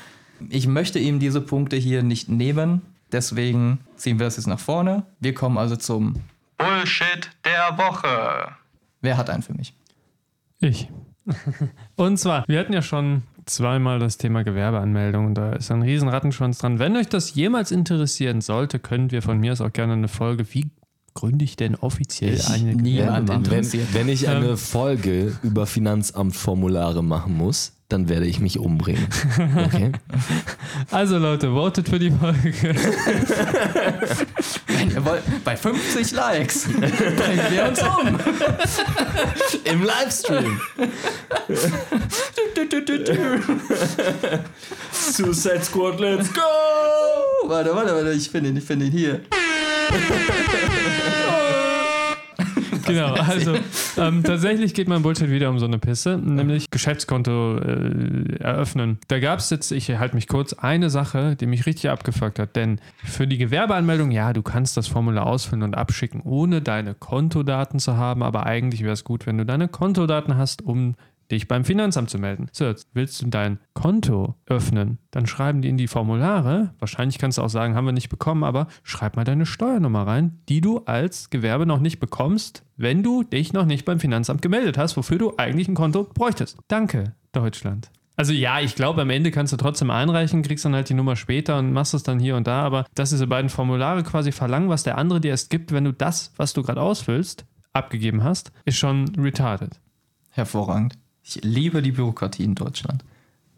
Ich 0.50 0.68
möchte 0.68 1.00
ihm 1.00 1.20
diese 1.20 1.40
Punkte 1.40 1.78
hier 1.78 2.04
nicht 2.04 2.28
nehmen, 2.28 2.82
deswegen 3.12 3.80
ziehen 3.96 4.20
wir 4.20 4.26
das 4.26 4.36
jetzt 4.36 4.48
nach 4.48 4.60
vorne. 4.60 5.04
Wir 5.20 5.34
kommen 5.34 5.58
also 5.58 5.76
zum 5.76 6.16
Bullshit 6.58 7.30
der 7.46 7.78
Woche. 7.78 8.56
Wer 9.02 9.18
hat 9.18 9.30
einen 9.30 9.44
für 9.44 9.54
mich? 9.54 9.74
Ich. 10.60 10.90
Und 11.96 12.18
zwar, 12.18 12.44
wir 12.48 12.60
hatten 12.60 12.74
ja 12.74 12.82
schon 12.82 13.24
zweimal 13.46 14.00
das 14.00 14.18
Thema 14.18 14.44
Gewerbeanmeldung 14.44 15.26
und 15.26 15.36
da 15.36 15.54
ist 15.54 15.72
ein 15.72 15.82
riesen 15.82 16.08
Rattenschwanz 16.08 16.60
dran. 16.60 16.78
Wenn 16.78 16.96
euch 16.96 17.08
das 17.08 17.34
jemals 17.34 17.72
interessieren 17.72 18.42
sollte, 18.42 18.78
können 18.78 19.10
wir 19.10 19.22
von 19.22 19.40
mir 19.40 19.54
aus 19.54 19.62
auch 19.62 19.74
gerne 19.74 19.94
eine 19.94 20.08
Folge, 20.08 20.46
wie 20.54 20.70
gründe 21.14 21.46
ich 21.46 21.56
denn 21.56 21.76
offiziell 21.76 22.34
Ich- 22.36 22.48
eine 22.50 22.76
niemand? 22.76 23.30
Wenn, 23.52 23.68
wenn 23.94 24.10
ich 24.10 24.28
eine 24.28 24.50
Ähm. 24.50 24.58
Folge 24.58 25.38
über 25.44 25.66
Finanzamtformulare 25.66 27.04
machen 27.04 27.36
muss, 27.38 27.74
dann 27.90 28.08
werde 28.08 28.28
ich 28.28 28.40
mich 28.40 28.60
umbringen. 28.60 29.08
Okay? 29.66 29.92
Also 30.92 31.18
Leute, 31.18 31.52
votet 31.52 31.90
für 31.90 32.00
die 32.00 32.10
Folge. 32.12 32.54
Wenn 34.68 34.92
ihr 34.92 35.04
wollt, 35.06 35.22
bei 35.44 35.58
50 35.58 36.12
Likes 36.12 36.66
bringen 36.66 37.42
wir 37.50 37.68
uns 37.68 37.82
um. 37.82 38.18
Im 39.72 39.84
Livestream. 39.84 40.60
Suicide 44.92 45.64
Squad, 45.64 46.00
let's 46.00 46.32
go! 46.34 46.42
Warte, 47.48 47.74
warte, 47.76 47.94
warte, 47.96 48.12
ich 48.14 48.30
finde 48.30 48.50
ihn, 48.50 48.58
ich 48.58 48.64
finde 48.64 48.86
ihn 48.86 48.92
hier. 48.92 49.22
Genau, 52.94 53.14
also 53.14 53.56
ähm, 53.98 54.24
tatsächlich 54.24 54.74
geht 54.74 54.88
mein 54.88 55.02
Bullshit 55.02 55.30
wieder 55.30 55.50
um 55.50 55.60
so 55.60 55.66
eine 55.66 55.80
Pisse, 55.80 56.18
nämlich 56.18 56.70
Geschäftskonto 56.70 57.58
äh, 57.58 58.36
eröffnen. 58.40 59.00
Da 59.08 59.20
gab 59.20 59.40
es 59.40 59.50
jetzt, 59.50 59.72
ich 59.72 59.90
halte 59.98 60.16
mich 60.16 60.28
kurz, 60.28 60.54
eine 60.54 60.90
Sache, 60.90 61.36
die 61.36 61.46
mich 61.46 61.66
richtig 61.66 61.90
abgefuckt 61.90 62.40
hat. 62.40 62.56
Denn 62.56 62.80
für 63.04 63.28
die 63.28 63.38
Gewerbeanmeldung, 63.38 64.12
ja, 64.12 64.34
du 64.34 64.42
kannst 64.42 64.78
das 64.78 64.88
Formular 64.88 65.26
ausfüllen 65.26 65.64
und 65.64 65.76
abschicken, 65.76 66.22
ohne 66.22 66.62
deine 66.62 66.94
Kontodaten 66.94 67.80
zu 67.80 67.98
haben, 67.98 68.24
aber 68.24 68.46
eigentlich 68.46 68.82
wäre 68.82 68.94
es 68.94 69.04
gut, 69.04 69.26
wenn 69.26 69.38
du 69.38 69.46
deine 69.46 69.68
Kontodaten 69.68 70.38
hast, 70.38 70.62
um 70.62 70.96
dich 71.32 71.48
beim 71.48 71.64
Finanzamt 71.64 72.10
zu 72.10 72.18
melden. 72.18 72.48
So, 72.52 72.66
jetzt 72.66 72.88
willst 72.94 73.22
du 73.22 73.28
dein 73.28 73.60
Konto 73.74 74.36
öffnen, 74.46 74.98
dann 75.12 75.28
schreiben 75.28 75.62
die 75.62 75.70
in 75.70 75.78
die 75.78 75.88
Formulare, 75.88 76.74
wahrscheinlich 76.80 77.18
kannst 77.18 77.38
du 77.38 77.42
auch 77.42 77.50
sagen, 77.50 77.76
haben 77.76 77.86
wir 77.86 77.92
nicht 77.92 78.10
bekommen, 78.10 78.44
aber 78.44 78.68
schreib 78.84 79.16
mal 79.16 79.26
deine 79.26 79.46
Steuernummer 79.46 80.08
rein, 80.08 80.40
die 80.50 80.62
du 80.62 80.80
als 80.80 81.30
Gewerbe 81.30 81.66
noch 81.66 81.80
nicht 81.80 82.00
bekommst, 82.00 82.64
wenn 82.78 83.04
du 83.04 83.24
dich 83.24 83.54
noch 83.54 83.66
nicht 83.66 83.86
beim 83.86 84.00
Finanzamt 84.00 84.42
gemeldet 84.42 84.78
hast, 84.78 84.98
wofür 84.98 85.18
du 85.18 85.34
eigentlich 85.38 85.68
ein 85.68 85.76
Konto 85.76 86.04
bräuchtest. 86.04 86.58
Danke, 86.68 87.14
Deutschland. 87.32 87.92
Also 88.20 88.34
ja, 88.34 88.60
ich 88.60 88.76
glaube, 88.76 89.02
am 89.02 89.12
Ende 89.12 89.32
kannst 89.32 89.54
du 89.54 89.58
trotzdem 89.58 89.90
einreichen, 89.92 90.42
kriegst 90.42 90.66
dann 90.66 90.76
halt 90.76 90.90
die 90.90 90.94
Nummer 90.94 91.16
später 91.16 91.58
und 91.58 91.72
machst 91.72 91.94
es 91.94 92.04
dann 92.04 92.20
hier 92.20 92.36
und 92.36 92.48
da, 92.48 92.64
aber 92.64 92.86
dass 92.94 93.12
diese 93.12 93.28
beiden 93.28 93.50
Formulare 93.50 94.04
quasi 94.04 94.34
verlangen, 94.34 94.68
was 94.68 94.84
der 94.84 94.98
andere 94.98 95.22
dir 95.22 95.30
erst 95.30 95.50
gibt, 95.50 95.72
wenn 95.72 95.86
du 95.86 95.94
das, 95.94 96.34
was 96.36 96.52
du 96.52 96.62
gerade 96.62 96.82
ausfüllst, 96.82 97.46
abgegeben 97.72 98.22
hast, 98.22 98.52
ist 98.66 98.78
schon 98.78 99.08
retarded. 99.18 99.80
Hervorragend. 100.32 100.98
Ich 101.30 101.44
liebe 101.44 101.84
die 101.84 101.92
Bürokratie 101.92 102.44
in 102.44 102.56
Deutschland. 102.56 103.06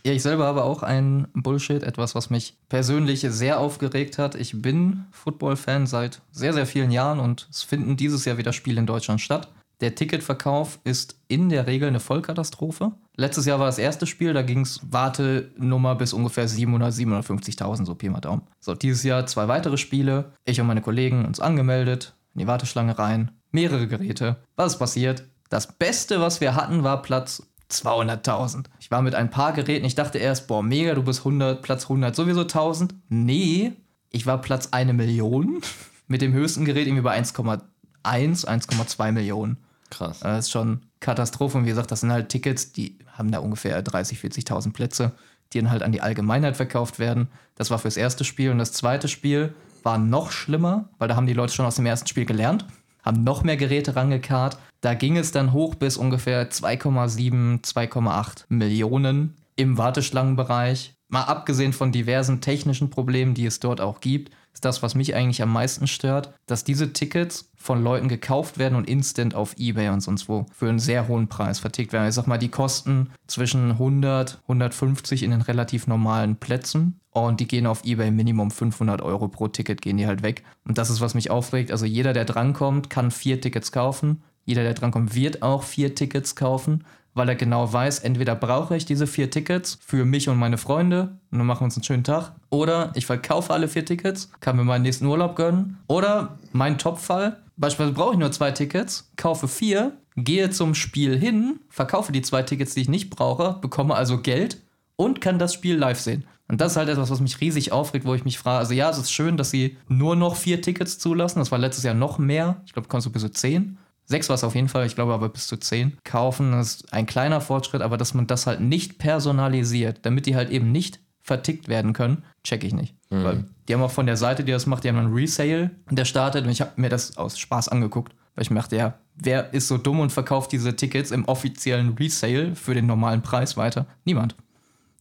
Ja, 0.06 0.12
ich 0.12 0.24
selber 0.24 0.46
habe 0.46 0.64
auch 0.64 0.84
ein 0.84 1.28
Bullshit, 1.34 1.84
etwas, 1.84 2.16
was 2.16 2.30
mich 2.30 2.58
persönlich 2.68 3.22
sehr 3.22 3.60
aufgeregt 3.60 4.18
hat. 4.18 4.36
Ich 4.36 4.62
bin 4.62 5.06
Football-Fan 5.12 5.88
seit 5.88 6.22
sehr, 6.32 6.52
sehr 6.52 6.66
vielen 6.66 6.92
Jahren 6.92 7.22
und 7.22 7.48
es 7.50 7.64
finden 7.64 7.96
dieses 7.96 8.26
Jahr 8.26 8.38
wieder 8.38 8.52
Spiele 8.52 8.80
in 8.80 8.88
Deutschland 8.88 9.22
statt. 9.22 9.54
Der 9.80 9.96
Ticketverkauf 9.96 10.80
ist 10.84 11.16
in 11.30 11.48
der 11.48 11.66
Regel 11.66 11.88
eine 11.88 12.02
Vollkatastrophe. 12.02 12.92
Letztes 13.16 13.46
Jahr 13.46 13.60
war 13.60 13.68
das 13.68 13.78
erste 13.78 14.06
Spiel, 14.06 14.34
da 14.34 14.42
ging 14.42 14.62
es 14.62 14.82
Wartenummer 14.84 15.96
bis 15.96 16.12
ungefähr 16.12 16.50
700, 16.50 16.94
750.000, 16.94 17.86
so 17.86 17.96
Pi 17.96 18.10
mal 18.10 18.20
Daumen. 18.20 18.42
So, 18.60 18.76
dieses 18.76 19.04
Jahr 19.04 19.28
zwei 19.28 19.48
weitere 19.48 19.78
Spiele. 19.78 20.34
Ich 20.44 20.60
und 20.60 20.68
meine 20.68 20.82
Kollegen 20.82 21.26
uns 21.26 21.40
angemeldet, 21.40 22.16
in 22.34 22.40
die 22.40 22.48
Warteschlange 22.48 23.00
rein, 23.00 23.32
mehrere 23.52 23.88
Geräte. 23.88 24.44
Was 24.58 24.74
ist 24.74 24.80
passiert? 24.80 25.24
Das 25.50 25.68
Beste, 25.68 26.22
was 26.22 26.42
wir 26.42 26.56
hatten, 26.56 26.84
war 26.84 27.02
Platz 27.02 27.51
200.000. 27.72 28.66
Ich 28.80 28.92
war 28.92 29.02
mit 29.02 29.16
ein 29.16 29.30
paar 29.30 29.54
Geräten, 29.54 29.86
ich 29.86 29.96
dachte 29.96 30.18
erst, 30.18 30.48
boah, 30.48 30.62
mega, 30.62 30.94
du 30.94 31.04
bist 31.04 31.20
100, 31.20 31.62
Platz 31.62 31.84
100, 31.84 32.16
sowieso 32.16 32.42
1000. 32.42 32.94
Nee, 33.10 33.74
ich 34.10 34.26
war 34.26 34.42
Platz 34.42 34.70
1 34.72 34.94
Million. 34.94 35.62
Mit 36.08 36.22
dem 36.22 36.34
höchsten 36.34 36.66
Gerät 36.66 36.88
irgendwie 36.88 37.04
bei 37.04 37.18
1,1, 37.18 37.62
1,2 38.04 39.12
Millionen. 39.14 39.58
Krass. 39.90 40.20
Das 40.20 40.46
ist 40.46 40.52
schon 40.52 40.82
Katastrophe. 41.00 41.58
Und 41.58 41.66
wie 41.66 41.70
gesagt, 41.70 41.92
das 41.92 42.02
sind 42.02 42.12
halt 42.12 42.30
Tickets, 42.30 42.74
die 42.74 43.00
haben 43.14 43.32
da 43.32 43.40
ungefähr 43.40 43.82
30, 43.82 44.20
40.000 44.20 44.74
Plätze, 44.74 45.14
die 45.54 45.60
dann 45.60 45.72
halt 45.72 45.84
an 45.84 45.92
die 45.92 46.02
Allgemeinheit 46.02 46.58
verkauft 46.58 47.00
werden. 47.00 47.30
Das 47.56 47.72
war 47.72 47.80
fürs 47.80 47.98
erste 47.98 48.24
Spiel. 48.24 48.52
Und 48.52 48.58
das 48.58 48.74
zweite 48.74 49.08
Spiel 49.08 49.54
war 49.84 49.98
noch 49.98 50.32
schlimmer, 50.32 50.90
weil 50.98 51.08
da 51.08 51.16
haben 51.16 51.28
die 51.28 51.34
Leute 51.34 51.54
schon 51.54 51.66
aus 51.66 51.76
dem 51.76 51.86
ersten 51.86 52.08
Spiel 52.08 52.26
gelernt, 52.26 52.66
haben 53.04 53.24
noch 53.24 53.44
mehr 53.44 53.58
Geräte 53.58 53.96
rangekarrt. 53.96 54.58
Da 54.82 54.96
ging 54.96 55.16
es 55.16 55.32
dann 55.32 55.54
hoch 55.54 55.76
bis 55.76 55.96
ungefähr 55.96 56.50
2,7, 56.50 57.64
2,8 57.64 58.46
Millionen 58.50 59.36
im 59.56 59.78
Warteschlangenbereich. 59.78 60.96
Mal 61.08 61.24
abgesehen 61.24 61.74
von 61.74 61.92
diversen 61.92 62.42
technischen 62.42 62.90
Problemen, 62.90 63.34
die 63.36 63.46
es 63.46 63.60
dort 63.60 63.80
auch 63.80 64.00
gibt, 64.00 64.32
ist 64.54 64.66
das, 64.66 64.82
was 64.82 64.96
mich 64.96 65.16
eigentlich 65.16 65.42
am 65.42 65.54
meisten 65.54 65.88
stört, 65.88 66.34
dass 66.46 66.64
diese 66.64 66.94
Tickets 66.94 67.52
von 67.56 67.84
Leuten 67.84 68.08
gekauft 68.08 68.58
werden 68.58 68.76
und 68.76 68.90
instant 68.90 69.36
auf 69.36 69.56
Ebay 69.58 69.90
und 69.90 70.02
sonst 70.02 70.28
wo 70.28 70.46
für 70.52 70.68
einen 70.68 70.80
sehr 70.80 71.08
hohen 71.08 71.28
Preis 71.28 71.60
vertickt 71.60 71.94
werden. 71.94 72.10
Ich 72.10 72.16
sag 72.16 72.28
mal, 72.28 72.38
die 72.38 72.50
kosten 72.50 73.12
zwischen 73.28 73.72
100, 73.72 74.40
150 74.44 75.24
in 75.24 75.32
den 75.32 75.42
relativ 75.42 75.88
normalen 75.88 76.36
Plätzen 76.36 77.00
und 77.12 77.40
die 77.40 77.48
gehen 77.48 77.68
auf 77.68 77.86
Ebay 77.86 78.12
Minimum 78.12 78.52
500 78.52 79.02
Euro 79.02 79.28
pro 79.28 79.48
Ticket 79.48 79.82
gehen 79.82 79.98
die 79.98 80.08
halt 80.08 80.24
weg. 80.24 80.44
Und 80.66 80.78
das 80.78 80.90
ist, 80.90 81.02
was 81.02 81.14
mich 81.14 81.30
aufregt. 81.30 81.72
Also 81.72 81.86
jeder, 81.86 82.14
der 82.14 82.26
drankommt, 82.26 82.90
kann 82.90 83.12
vier 83.12 83.40
Tickets 83.40 83.72
kaufen. 83.72 84.24
Jeder, 84.46 84.64
der 84.64 84.74
drankommt, 84.74 85.16
wird 85.16 85.42
auch 85.42 85.64
vier 85.64 85.96
Tickets 85.96 86.36
kaufen 86.36 86.84
weil 87.14 87.30
er 87.30 87.36
genau 87.36 87.72
weiß, 87.72 88.00
entweder 88.00 88.36
brauche 88.36 88.76
ich 88.76 88.86
diese 88.86 89.08
vier 89.08 89.30
Tickets 89.30 89.78
für 89.82 90.06
mich 90.06 90.30
und 90.30 90.38
meine 90.38 90.58
Freunde 90.58 91.18
und 91.32 91.38
dann 91.38 91.48
machen 91.48 91.62
wir 91.62 91.66
uns 91.66 91.76
einen 91.76 91.84
schönen 91.84 92.04
Tag, 92.04 92.34
oder 92.50 92.92
ich 92.96 93.06
verkaufe 93.06 93.54
alle 93.54 93.68
vier 93.68 93.86
Tickets, 93.86 94.32
kann 94.40 94.56
mir 94.56 94.64
meinen 94.64 94.84
nächsten 94.84 95.06
Urlaub 95.06 95.36
gönnen, 95.36 95.78
oder 95.88 96.38
mein 96.54 96.78
Topfall, 96.78 97.38
beispielsweise 97.58 97.94
brauche 97.94 98.14
ich 98.14 98.20
nur 98.20 98.32
zwei 98.32 98.52
Tickets, 98.52 99.12
kaufe 99.18 99.48
vier, 99.48 99.94
gehe 100.16 100.50
zum 100.50 100.76
Spiel 100.76 101.18
hin, 101.18 101.60
verkaufe 101.70 102.12
die 102.12 102.22
zwei 102.22 102.44
Tickets, 102.44 102.74
die 102.74 102.82
ich 102.82 102.90
nicht 102.90 103.10
brauche, 103.10 103.58
bekomme 103.62 103.96
also 103.96 104.22
Geld 104.22 104.62
und 104.96 105.22
kann 105.22 105.40
das 105.40 105.54
Spiel 105.54 105.78
live 105.78 106.00
sehen. 106.00 106.26
Und 106.48 106.60
das 106.60 106.74
ist 106.74 106.78
halt 106.78 106.90
etwas, 106.90 107.10
was 107.10 107.22
mich 107.22 107.40
riesig 107.40 107.72
aufregt, 107.72 108.06
wo 108.06 108.14
ich 108.14 108.26
mich 108.26 108.38
frage, 108.38 108.60
also 108.60 108.74
ja, 108.74 108.90
es 108.90 108.98
ist 108.98 109.12
schön, 109.12 109.38
dass 109.38 109.52
sie 109.52 109.78
nur 109.88 110.18
noch 110.18 110.36
vier 110.36 110.62
Tickets 110.62 111.00
zulassen, 111.00 111.40
das 111.40 111.52
war 111.52 111.60
letztes 111.60 111.86
Jahr 111.86 111.94
noch 111.94 112.18
mehr, 112.20 112.62
ich 112.66 112.74
glaube, 112.74 112.90
kommst 112.90 113.08
du 113.08 113.12
bis 113.12 113.22
zu 113.22 113.32
zehn. 113.32 113.78
Sechs 114.12 114.28
war 114.28 114.36
es 114.36 114.44
auf 114.44 114.56
jeden 114.56 114.68
Fall, 114.68 114.86
ich 114.86 114.96
glaube 114.96 115.14
aber 115.14 115.30
bis 115.30 115.48
zu 115.48 115.56
zehn. 115.56 115.98
Kaufen 116.04 116.52
ist 116.60 116.92
ein 116.92 117.06
kleiner 117.06 117.40
Fortschritt, 117.40 117.82
aber 117.82 117.96
dass 117.96 118.14
man 118.14 118.28
das 118.28 118.46
halt 118.46 118.60
nicht 118.60 118.98
personalisiert, 118.98 120.00
damit 120.02 120.26
die 120.26 120.36
halt 120.36 120.50
eben 120.50 120.70
nicht 120.70 121.00
vertickt 121.22 121.70
werden 121.70 121.94
können, 121.94 122.26
check 122.44 122.66
ich 122.66 122.74
nicht. 122.74 122.94
Mhm. 123.10 123.24
Weil 123.24 123.46
die 123.68 123.74
haben 123.74 123.82
auch 123.82 123.92
von 123.92 124.08
der 124.08 124.18
Seite, 124.18 124.44
die 124.44 124.52
das 124.52 124.66
macht, 124.66 124.84
die 124.84 124.90
haben 124.90 124.98
einen 124.98 125.14
Resale, 125.14 125.72
der 125.90 126.04
startet 126.04 126.44
und 126.44 126.52
ich 126.52 126.60
habe 126.60 126.72
mir 126.76 126.90
das 126.90 127.16
aus 127.16 127.40
Spaß 127.40 127.70
angeguckt, 127.70 128.14
weil 128.36 128.44
ich 128.44 128.52
mir 128.52 128.60
dachte, 128.60 128.76
ja, 128.76 128.96
wer 129.16 129.54
ist 129.54 129.70
so 129.70 129.78
dumm 129.78 130.02
und 130.02 130.12
verkauft 130.12 130.52
diese 130.52 130.76
Tickets 130.76 131.12
im 131.12 131.24
offiziellen 131.24 131.94
Resale 131.94 132.54
für 132.54 132.74
den 132.74 132.88
normalen 132.88 133.22
Preis 133.22 133.56
weiter? 133.56 133.86
Niemand. 134.04 134.36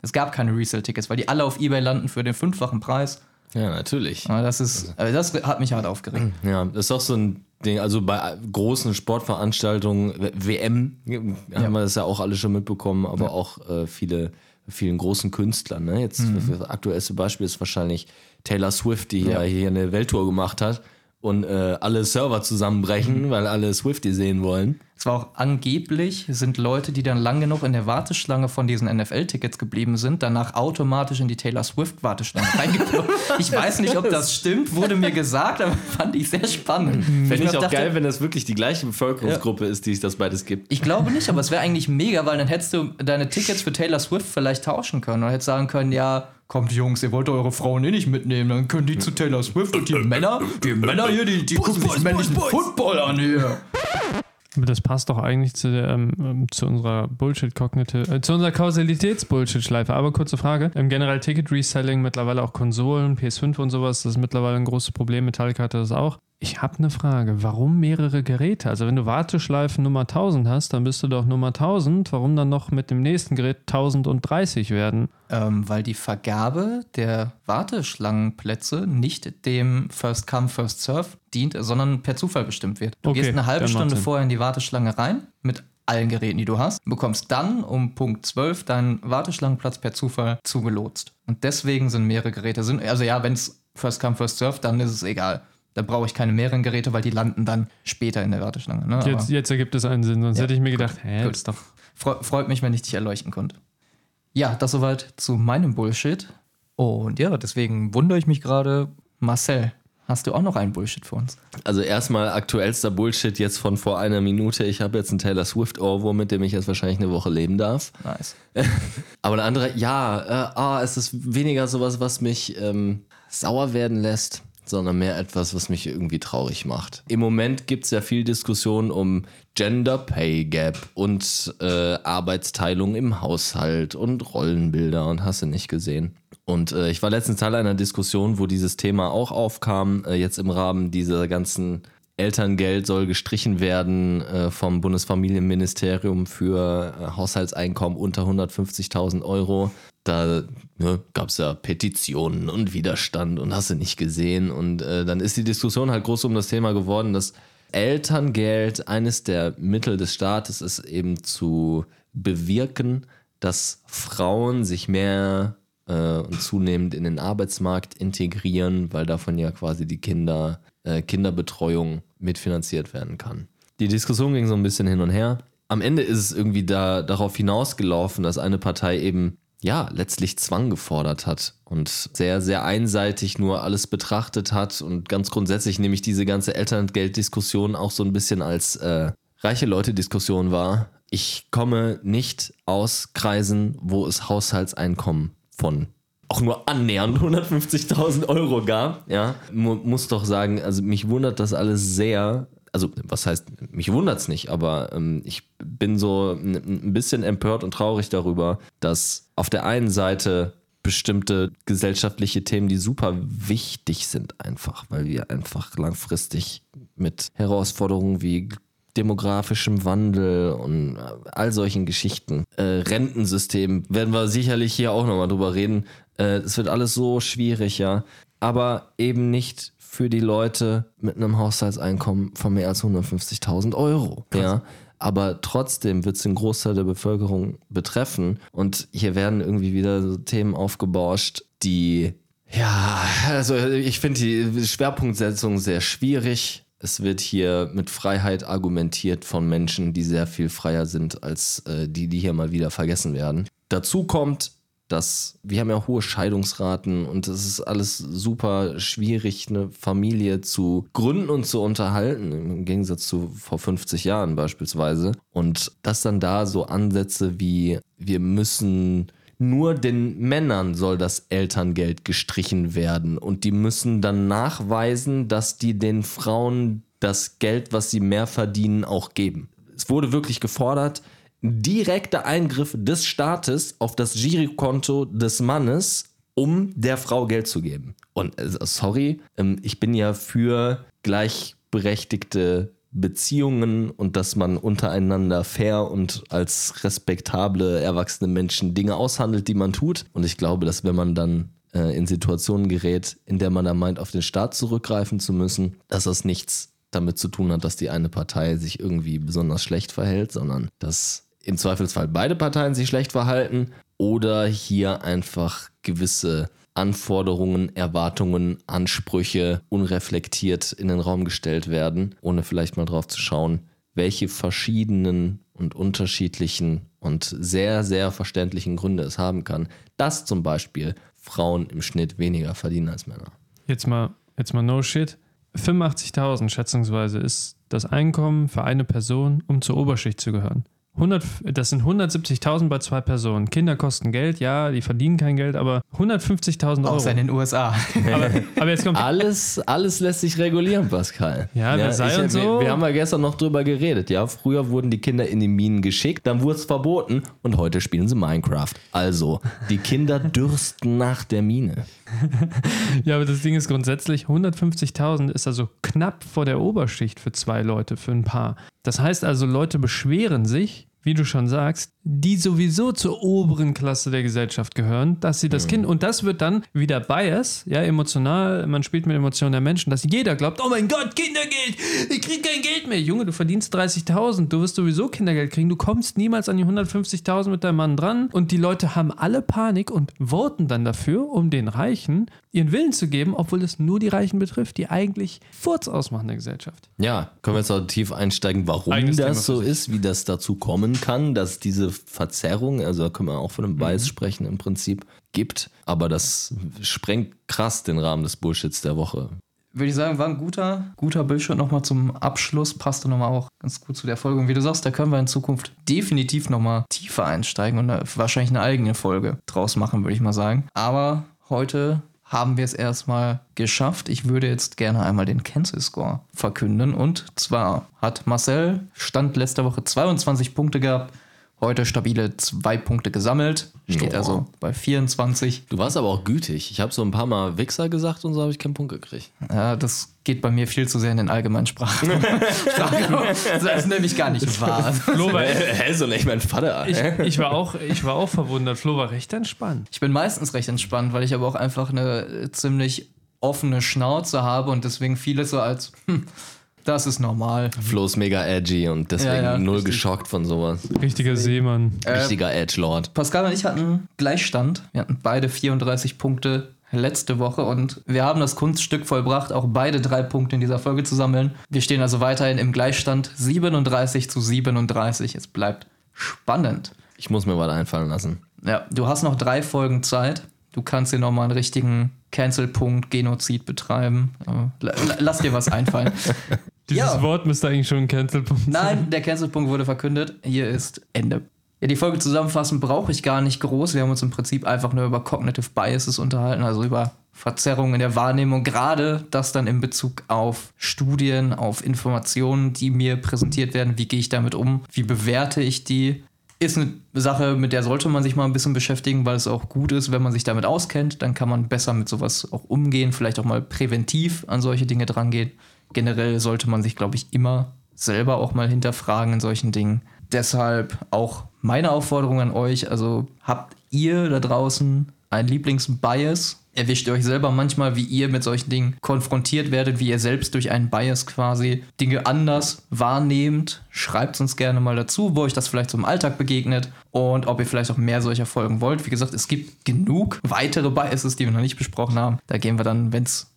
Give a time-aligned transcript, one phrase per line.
[0.03, 3.23] Es gab keine Resale-Tickets, weil die alle auf Ebay landen für den fünffachen Preis.
[3.55, 4.31] Ja, natürlich.
[4.31, 6.33] Aber das ist, also das hat mich hart aufgeregt.
[6.45, 7.45] Ja, das ist auch so ein
[7.79, 11.71] also bei großen Sportveranstaltungen, WM, haben ja.
[11.71, 13.31] wir das ja auch alle schon mitbekommen, aber ja.
[13.31, 14.33] auch äh, viele,
[14.67, 15.85] vielen großen Künstlern.
[15.85, 16.01] Ne?
[16.01, 16.59] Jetzt mhm.
[16.59, 18.07] das aktuellste Beispiel ist wahrscheinlich
[18.45, 20.83] Taylor Swift, die ja, ja hier eine Welttour gemacht hat
[21.21, 23.31] und äh, alle Server zusammenbrechen, mhm.
[23.31, 24.81] weil alle Swifty sehen wollen.
[24.97, 28.87] Es war auch angeblich, sind Leute, die dann lang genug in der Warteschlange von diesen
[28.95, 33.11] NFL-Tickets geblieben sind, danach automatisch in die Taylor Swift-Warteschlange reingekommen.
[33.39, 37.03] ich weiß nicht, ob das stimmt, wurde mir gesagt, aber fand ich sehr spannend.
[37.03, 39.71] Fände ich, ich auch dachte, geil, wenn das wirklich die gleiche Bevölkerungsgruppe ja.
[39.71, 40.71] ist, die es das beides gibt.
[40.71, 43.73] Ich glaube nicht, aber es wäre eigentlich mega, weil dann hättest du deine Tickets für
[43.73, 47.53] Taylor Swift vielleicht tauschen können und hättest sagen können, ja, kommt Jungs, ihr wollt eure
[47.53, 51.07] Frauen eh nicht mitnehmen, dann können die zu Taylor Swift und die Männer, die Männer
[51.07, 53.59] hier, die, die gucken sich männlichen Football an hier.
[54.57, 59.95] Das passt doch eigentlich zu, der, ähm, ähm zu unserer Bullshit-Cognitive, äh, zu unserer Kausalitäts-Bullshit-Schleife.
[59.95, 60.73] Aber kurze Frage.
[60.75, 65.27] Im generell Ticket-Reselling, mittlerweile auch Konsolen, PS5 und sowas, das ist mittlerweile ein großes Problem.
[65.27, 66.19] Metallica hatte das auch.
[66.43, 67.43] Ich habe eine Frage.
[67.43, 68.71] Warum mehrere Geräte?
[68.71, 72.13] Also wenn du Warteschleifen Nummer 1000 hast, dann bist du doch Nummer 1000.
[72.13, 75.11] Warum dann noch mit dem nächsten Gerät 1030 werden?
[75.29, 82.17] Ähm, weil die Vergabe der Warteschlangenplätze nicht dem First Come, First Serve dient, sondern per
[82.17, 82.95] Zufall bestimmt wird.
[83.03, 86.47] Du okay, gehst eine halbe Stunde vorher in die Warteschlange rein mit allen Geräten, die
[86.47, 91.13] du hast, bekommst dann um Punkt 12 deinen Warteschlangenplatz per Zufall zugelotst.
[91.27, 92.61] Und deswegen sind mehrere Geräte.
[92.61, 95.43] Also ja, wenn es First Come, First Serve, dann ist es egal.
[95.75, 98.87] Da brauche ich keine mehreren Geräte, weil die landen dann später in der Warteschlange.
[98.87, 99.03] Ne?
[99.07, 101.37] Jetzt, jetzt, ergibt es einen Sinn, sonst ja, hätte ich mir gedacht, gut, hä, gut.
[101.37, 101.57] ist doch.
[101.95, 103.57] freut mich, wenn ich dich erleuchten konnte.
[104.33, 106.29] Ja, das soweit zu meinem Bullshit.
[106.75, 109.73] Und ja, deswegen wundere ich mich gerade, Marcel,
[110.07, 111.37] hast du auch noch einen Bullshit für uns?
[111.63, 114.65] Also erstmal aktuellster Bullshit jetzt von vor einer Minute.
[114.65, 117.59] Ich habe jetzt einen Taylor Swift Ohrwurm, mit dem ich jetzt wahrscheinlich eine Woche leben
[117.59, 117.93] darf.
[118.03, 118.35] Nice.
[119.23, 124.01] Aber eine andere, ja, äh, ah, es ist weniger sowas, was mich ähm, sauer werden
[124.01, 127.03] lässt sondern mehr etwas, was mich irgendwie traurig macht.
[127.09, 133.21] Im Moment gibt es ja viel Diskussion um Gender Pay Gap und äh, Arbeitsteilung im
[133.21, 136.17] Haushalt und Rollenbilder und hast du nicht gesehen.
[136.45, 140.39] Und äh, ich war letztens Teil einer Diskussion, wo dieses Thema auch aufkam, äh, jetzt
[140.39, 141.83] im Rahmen dieser ganzen
[142.21, 149.71] Elterngeld soll gestrichen werden äh, vom Bundesfamilienministerium für äh, Haushaltseinkommen unter 150.000 Euro.
[150.05, 150.43] Da
[150.81, 154.51] ne, gab es ja Petitionen und Widerstand und hast du nicht gesehen.
[154.51, 157.35] Und äh, dann ist die Diskussion halt groß um das Thema geworden, dass
[157.73, 163.07] Elterngeld eines der Mittel des Staates ist, eben zu bewirken,
[163.39, 165.57] dass Frauen sich mehr
[165.87, 172.03] äh, und zunehmend in den Arbeitsmarkt integrieren, weil davon ja quasi die Kinder, äh, Kinderbetreuung
[172.19, 173.49] mitfinanziert werden kann.
[173.79, 175.39] Die Diskussion ging so ein bisschen hin und her.
[175.69, 180.71] Am Ende ist es irgendwie da, darauf hinausgelaufen, dass eine Partei eben ja, letztlich Zwang
[180.71, 186.25] gefordert hat und sehr, sehr einseitig nur alles betrachtet hat und ganz grundsätzlich nämlich diese
[186.25, 190.91] ganze Elterngelddiskussion auch so ein bisschen als äh, reiche Leute-Diskussion war.
[191.11, 195.89] Ich komme nicht aus Kreisen, wo es Haushaltseinkommen von
[196.31, 199.11] auch nur annähernd 150.000 Euro gab.
[199.11, 204.29] Ja, muss doch sagen, also mich wundert das alles sehr, also was heißt, mich wundert's
[204.29, 209.65] nicht, aber ähm, ich bin so ein, bisschen empört und traurig darüber, dass auf der
[209.65, 216.63] einen Seite bestimmte gesellschaftliche Themen, die super wichtig sind, einfach, weil wir einfach langfristig
[216.97, 218.49] mit Herausforderungen wie
[218.97, 221.01] demografischem Wandel und äh,
[221.33, 225.87] all solchen Geschichten, äh, Rentensystem, werden wir sicherlich hier auch nochmal drüber reden.
[226.19, 228.05] Äh, es wird alles so schwierig, ja.
[228.41, 234.25] Aber eben nicht für die Leute mit einem Haushaltseinkommen von mehr als 150.000 Euro.
[234.33, 234.63] Ja.
[235.01, 238.39] Aber trotzdem wird es den Großteil der Bevölkerung betreffen.
[238.53, 242.15] Und hier werden irgendwie wieder so Themen aufgebauscht, die,
[242.49, 246.63] ja, also ich finde die Schwerpunktsetzung sehr schwierig.
[246.79, 251.89] Es wird hier mit Freiheit argumentiert von Menschen, die sehr viel freier sind als äh,
[251.89, 253.49] die, die hier mal wieder vergessen werden.
[253.69, 254.53] Dazu kommt,
[254.91, 260.87] dass wir haben ja hohe Scheidungsraten und es ist alles super schwierig, eine Familie zu
[260.93, 265.13] gründen und zu unterhalten, im Gegensatz zu vor 50 Jahren beispielsweise.
[265.33, 272.05] Und dass dann da so Ansätze wie wir müssen nur den Männern soll das Elterngeld
[272.05, 278.01] gestrichen werden und die müssen dann nachweisen, dass die den Frauen das Geld, was sie
[278.01, 279.49] mehr verdienen, auch geben.
[279.75, 281.01] Es wurde wirklich gefordert,
[281.43, 287.95] direkter Eingriff des Staates auf das Girokonto des Mannes, um der Frau Geld zu geben.
[288.13, 295.91] Und äh, sorry, ähm, ich bin ja für gleichberechtigte Beziehungen und dass man untereinander fair
[295.91, 300.05] und als respektable, erwachsene Menschen Dinge aushandelt, die man tut.
[300.13, 303.75] Und ich glaube, dass wenn man dann äh, in Situationen gerät, in der man da
[303.75, 307.77] meint, auf den Staat zurückgreifen zu müssen, dass das nichts damit zu tun hat, dass
[307.77, 312.89] die eine Partei sich irgendwie besonders schlecht verhält, sondern dass im Zweifelsfall beide Parteien sich
[312.89, 322.15] schlecht verhalten oder hier einfach gewisse Anforderungen, Erwartungen, Ansprüche unreflektiert in den Raum gestellt werden,
[322.21, 329.03] ohne vielleicht mal drauf zu schauen, welche verschiedenen und unterschiedlichen und sehr, sehr verständlichen Gründe
[329.03, 333.33] es haben kann, dass zum Beispiel Frauen im Schnitt weniger verdienen als Männer.
[333.67, 335.19] Jetzt mal, jetzt mal no shit.
[335.57, 340.65] 85.000 schätzungsweise ist das Einkommen für eine Person, um zur Oberschicht zu gehören.
[340.97, 343.49] 100, das sind 170.000 bei zwei Personen.
[343.49, 346.97] Kinder kosten Geld, ja, die verdienen kein Geld, aber 150.000 Euro.
[346.97, 347.75] Außer in den USA.
[348.13, 348.99] Aber, aber jetzt kommt.
[348.99, 351.49] Alles, alles lässt sich regulieren, Pascal.
[351.55, 352.39] Ja, Versailles und so.
[352.39, 354.27] Wir, wir haben ja gestern noch drüber geredet, ja.
[354.27, 358.09] Früher wurden die Kinder in die Minen geschickt, dann wurde es verboten und heute spielen
[358.09, 358.75] sie Minecraft.
[358.93, 361.85] Also, die Kinder dürsten nach der Mine.
[363.05, 367.63] ja, aber das Ding ist grundsätzlich, 150.000 ist also knapp vor der Oberschicht für zwei
[367.63, 368.57] Leute, für ein Paar.
[368.83, 374.11] Das heißt also, Leute beschweren sich, wie du schon sagst, die sowieso zur oberen Klasse
[374.11, 375.69] der Gesellschaft gehören, dass sie das mhm.
[375.69, 379.91] Kind, und das wird dann wieder Bias, ja, emotional, man spielt mit Emotionen der Menschen,
[379.91, 381.77] dass jeder glaubt, oh mein Gott, Kindergeld,
[382.11, 383.01] ich krieg kein Geld mehr.
[383.01, 387.49] Junge, du verdienst 30.000, du wirst sowieso Kindergeld kriegen, du kommst niemals an die 150.000
[387.49, 391.49] mit deinem Mann dran und die Leute haben alle Panik und voten dann dafür, um
[391.51, 395.87] den Reichen ihren Willen zu geben, obwohl es nur die Reichen betrifft, die eigentlich Furz
[395.87, 396.89] ausmachen der Gesellschaft.
[396.99, 400.57] Ja, können wir jetzt auch tief einsteigen, warum Eigenes das so ist, wie das dazu
[400.57, 404.09] kommen kann, dass diese Verzerrung, also da können wir auch von einem Bias mhm.
[404.09, 405.71] sprechen im Prinzip, gibt.
[405.85, 409.31] Aber das sprengt krass den Rahmen des Bullshits der Woche.
[409.73, 412.75] Würde ich sagen, war ein guter, guter Bildschirm nochmal zum Abschluss.
[412.75, 414.41] Passte nochmal auch ganz gut zu der Folge.
[414.41, 418.51] Und wie du sagst, da können wir in Zukunft definitiv nochmal tiefer einsteigen und wahrscheinlich
[418.51, 420.67] eine eigene Folge draus machen, würde ich mal sagen.
[420.75, 424.09] Aber heute haben wir es erstmal geschafft.
[424.09, 426.95] Ich würde jetzt gerne einmal den Cancel Score verkünden.
[426.95, 431.13] Und zwar hat Marcel Stand letzter Woche 22 Punkte gehabt.
[431.61, 433.71] Heute stabile zwei Punkte gesammelt.
[433.87, 434.19] Steht Joa.
[434.19, 435.65] also bei 24.
[435.69, 436.71] Du warst aber auch gütig.
[436.71, 439.31] Ich habe so ein paar Mal Wichser gesagt und so habe ich keinen Punkt gekriegt.
[439.53, 442.09] Ja, das geht bei mir viel zu sehr in den Allgemeinsprachen.
[442.77, 444.93] das ist nämlich gar nicht wahr.
[444.95, 446.89] Flo war, Hä, so nicht mein Vater.
[446.89, 448.79] Ich, ich, war auch, ich war auch verwundert.
[448.79, 449.89] Flo war recht entspannt.
[449.93, 454.71] Ich bin meistens recht entspannt, weil ich aber auch einfach eine ziemlich offene Schnauze habe
[454.71, 456.27] und deswegen vieles so als hm,
[456.85, 457.71] das ist normal.
[457.81, 459.95] Flo ist mega edgy und deswegen ja, ja, null richtig.
[459.95, 460.81] geschockt von sowas.
[461.01, 461.93] Richtiger Seemann.
[462.05, 463.15] Äh, Richtiger Edgelord.
[463.15, 464.83] Pascal und ich hatten Gleichstand.
[464.93, 470.01] Wir hatten beide 34 Punkte letzte Woche und wir haben das Kunststück vollbracht, auch beide
[470.01, 471.53] drei Punkte in dieser Folge zu sammeln.
[471.69, 475.35] Wir stehen also weiterhin im Gleichstand 37 zu 37.
[475.35, 476.93] Es bleibt spannend.
[477.17, 478.43] Ich muss mir was einfallen lassen.
[478.65, 480.43] Ja, du hast noch drei Folgen Zeit.
[480.73, 484.35] Du kannst dir nochmal einen richtigen Cancel-Punkt, Genozid betreiben.
[484.81, 486.13] Lass dir was einfallen.
[486.91, 487.23] Dieses ja.
[487.23, 488.73] Wort müsste eigentlich schon ein Cancel-Punkt sein.
[488.73, 490.35] Nein, der Cancel-Punkt wurde verkündet.
[490.43, 491.43] Hier ist Ende.
[491.81, 493.95] Ja, die Folge zusammenfassen brauche ich gar nicht groß.
[493.95, 498.01] Wir haben uns im Prinzip einfach nur über Cognitive Biases unterhalten, also über Verzerrungen in
[498.01, 503.97] der Wahrnehmung, gerade das dann in Bezug auf Studien, auf Informationen, die mir präsentiert werden.
[503.97, 504.83] Wie gehe ich damit um?
[504.93, 506.23] Wie bewerte ich die?
[506.59, 509.71] Ist eine Sache, mit der sollte man sich mal ein bisschen beschäftigen, weil es auch
[509.71, 511.23] gut ist, wenn man sich damit auskennt.
[511.23, 515.07] Dann kann man besser mit sowas auch umgehen, vielleicht auch mal präventiv an solche Dinge
[515.07, 515.53] drangehen.
[515.93, 520.03] Generell sollte man sich, glaube ich, immer selber auch mal hinterfragen in solchen Dingen.
[520.33, 526.57] Deshalb auch meine Aufforderung an euch, also habt ihr da draußen einen Lieblingsbias?
[526.73, 530.55] Erwischt ihr euch selber manchmal, wie ihr mit solchen Dingen konfrontiert werdet, wie ihr selbst
[530.55, 533.83] durch einen Bias quasi Dinge anders wahrnehmt?
[533.91, 537.59] Schreibt uns gerne mal dazu, wo euch das vielleicht so im Alltag begegnet und ob
[537.59, 539.05] ihr vielleicht auch mehr solcher Folgen wollt.
[539.05, 542.39] Wie gesagt, es gibt genug weitere Biases, die wir noch nicht besprochen haben.
[542.47, 543.51] Da gehen wir dann, wenn es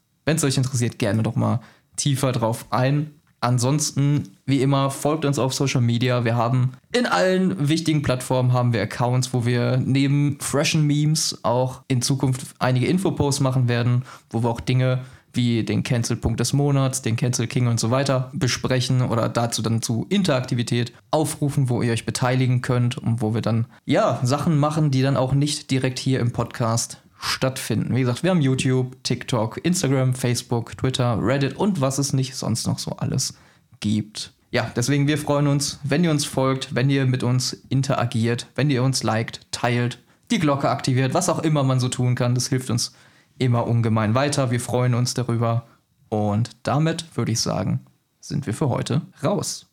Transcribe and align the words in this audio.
euch 0.44 0.58
interessiert, 0.58 0.98
gerne 0.98 1.22
doch 1.22 1.36
mal 1.36 1.60
tiefer 1.96 2.32
drauf 2.32 2.66
ein. 2.70 3.12
Ansonsten, 3.44 4.30
wie 4.46 4.62
immer, 4.62 4.90
folgt 4.90 5.26
uns 5.26 5.38
auf 5.38 5.54
Social 5.54 5.82
Media. 5.82 6.24
Wir 6.24 6.38
haben 6.38 6.72
in 6.94 7.06
allen 7.06 7.68
wichtigen 7.68 8.02
Plattformen 8.02 8.54
haben 8.54 8.72
wir 8.72 8.82
Accounts, 8.82 9.34
wo 9.34 9.46
wir 9.46 9.78
neben 9.78 10.38
freshen 10.40 10.88
Memes 10.88 11.40
auch 11.44 11.82
in 11.90 12.02
Zukunft 12.02 12.56
einige 12.60 12.86
Infoposts 12.86 13.42
machen 13.42 13.68
werden, 13.68 14.04
wo 14.30 14.44
wir 14.44 14.50
auch 14.50 14.62
Dinge 14.62 15.02
wie 15.34 15.64
den 15.64 15.84
Cancel-Punkt 15.84 16.40
des 16.40 16.54
Monats, 16.54 17.02
den 17.02 17.16
Cancel 17.16 17.48
King 17.48 17.68
und 17.68 17.80
so 17.80 17.92
weiter 17.92 18.30
besprechen 18.34 19.02
oder 19.02 19.28
dazu 19.28 19.62
dann 19.62 19.82
zu 19.82 20.06
Interaktivität 20.10 20.94
aufrufen, 21.12 21.70
wo 21.70 21.82
ihr 21.82 21.92
euch 21.92 22.06
beteiligen 22.06 22.62
könnt 22.62 22.98
und 22.98 23.22
wo 23.22 23.34
wir 23.34 23.42
dann 23.42 23.66
ja 23.86 24.20
Sachen 24.24 24.58
machen, 24.58 24.92
die 24.92 25.02
dann 25.02 25.18
auch 25.18 25.34
nicht 25.34 25.72
direkt 25.72 26.00
hier 26.00 26.20
im 26.20 26.32
Podcast 26.32 27.02
stattfinden. 27.24 27.96
Wie 27.96 28.02
gesagt, 28.02 28.24
wir 28.24 28.32
haben 28.32 28.42
YouTube, 28.42 29.02
TikTok, 29.04 29.60
Instagram, 29.64 30.14
Facebook, 30.14 30.78
Twitter, 30.78 31.18
Reddit 31.22 31.56
und 31.56 31.80
was 31.80 31.98
es 31.98 32.12
nicht 32.12 32.36
sonst 32.36 32.68
noch 32.68 32.80
so 32.80 32.92
alles 32.98 33.36
gibt. 33.80 34.34
Ja, 34.52 34.72
deswegen 34.76 35.08
wir 35.08 35.18
freuen 35.18 35.48
uns, 35.48 35.80
wenn 35.84 36.04
ihr 36.04 36.12
uns 36.12 36.26
folgt, 36.26 36.76
wenn 36.76 36.90
ihr 36.90 37.06
mit 37.06 37.24
uns 37.24 37.54
interagiert, 37.70 38.48
wenn 38.56 38.70
ihr 38.70 38.84
uns 38.84 39.04
liked, 39.04 39.48
teilt, 39.52 40.00
die 40.32 40.40
Glocke 40.40 40.70
aktiviert, 40.70 41.14
was 41.14 41.30
auch 41.30 41.40
immer 41.40 41.64
man 41.64 41.80
so 41.80 41.88
tun 41.88 42.16
kann. 42.16 42.36
Das 42.36 42.48
hilft 42.48 42.70
uns 42.70 42.94
immer 43.38 43.68
ungemein 43.68 44.16
weiter. 44.16 44.52
Wir 44.52 44.60
freuen 44.60 44.94
uns 44.94 45.14
darüber. 45.14 45.66
Und 46.10 46.52
damit 46.64 47.06
würde 47.16 47.32
ich 47.32 47.40
sagen, 47.40 47.80
sind 48.20 48.46
wir 48.46 48.54
für 48.54 48.70
heute 48.70 49.02
raus. 49.24 49.73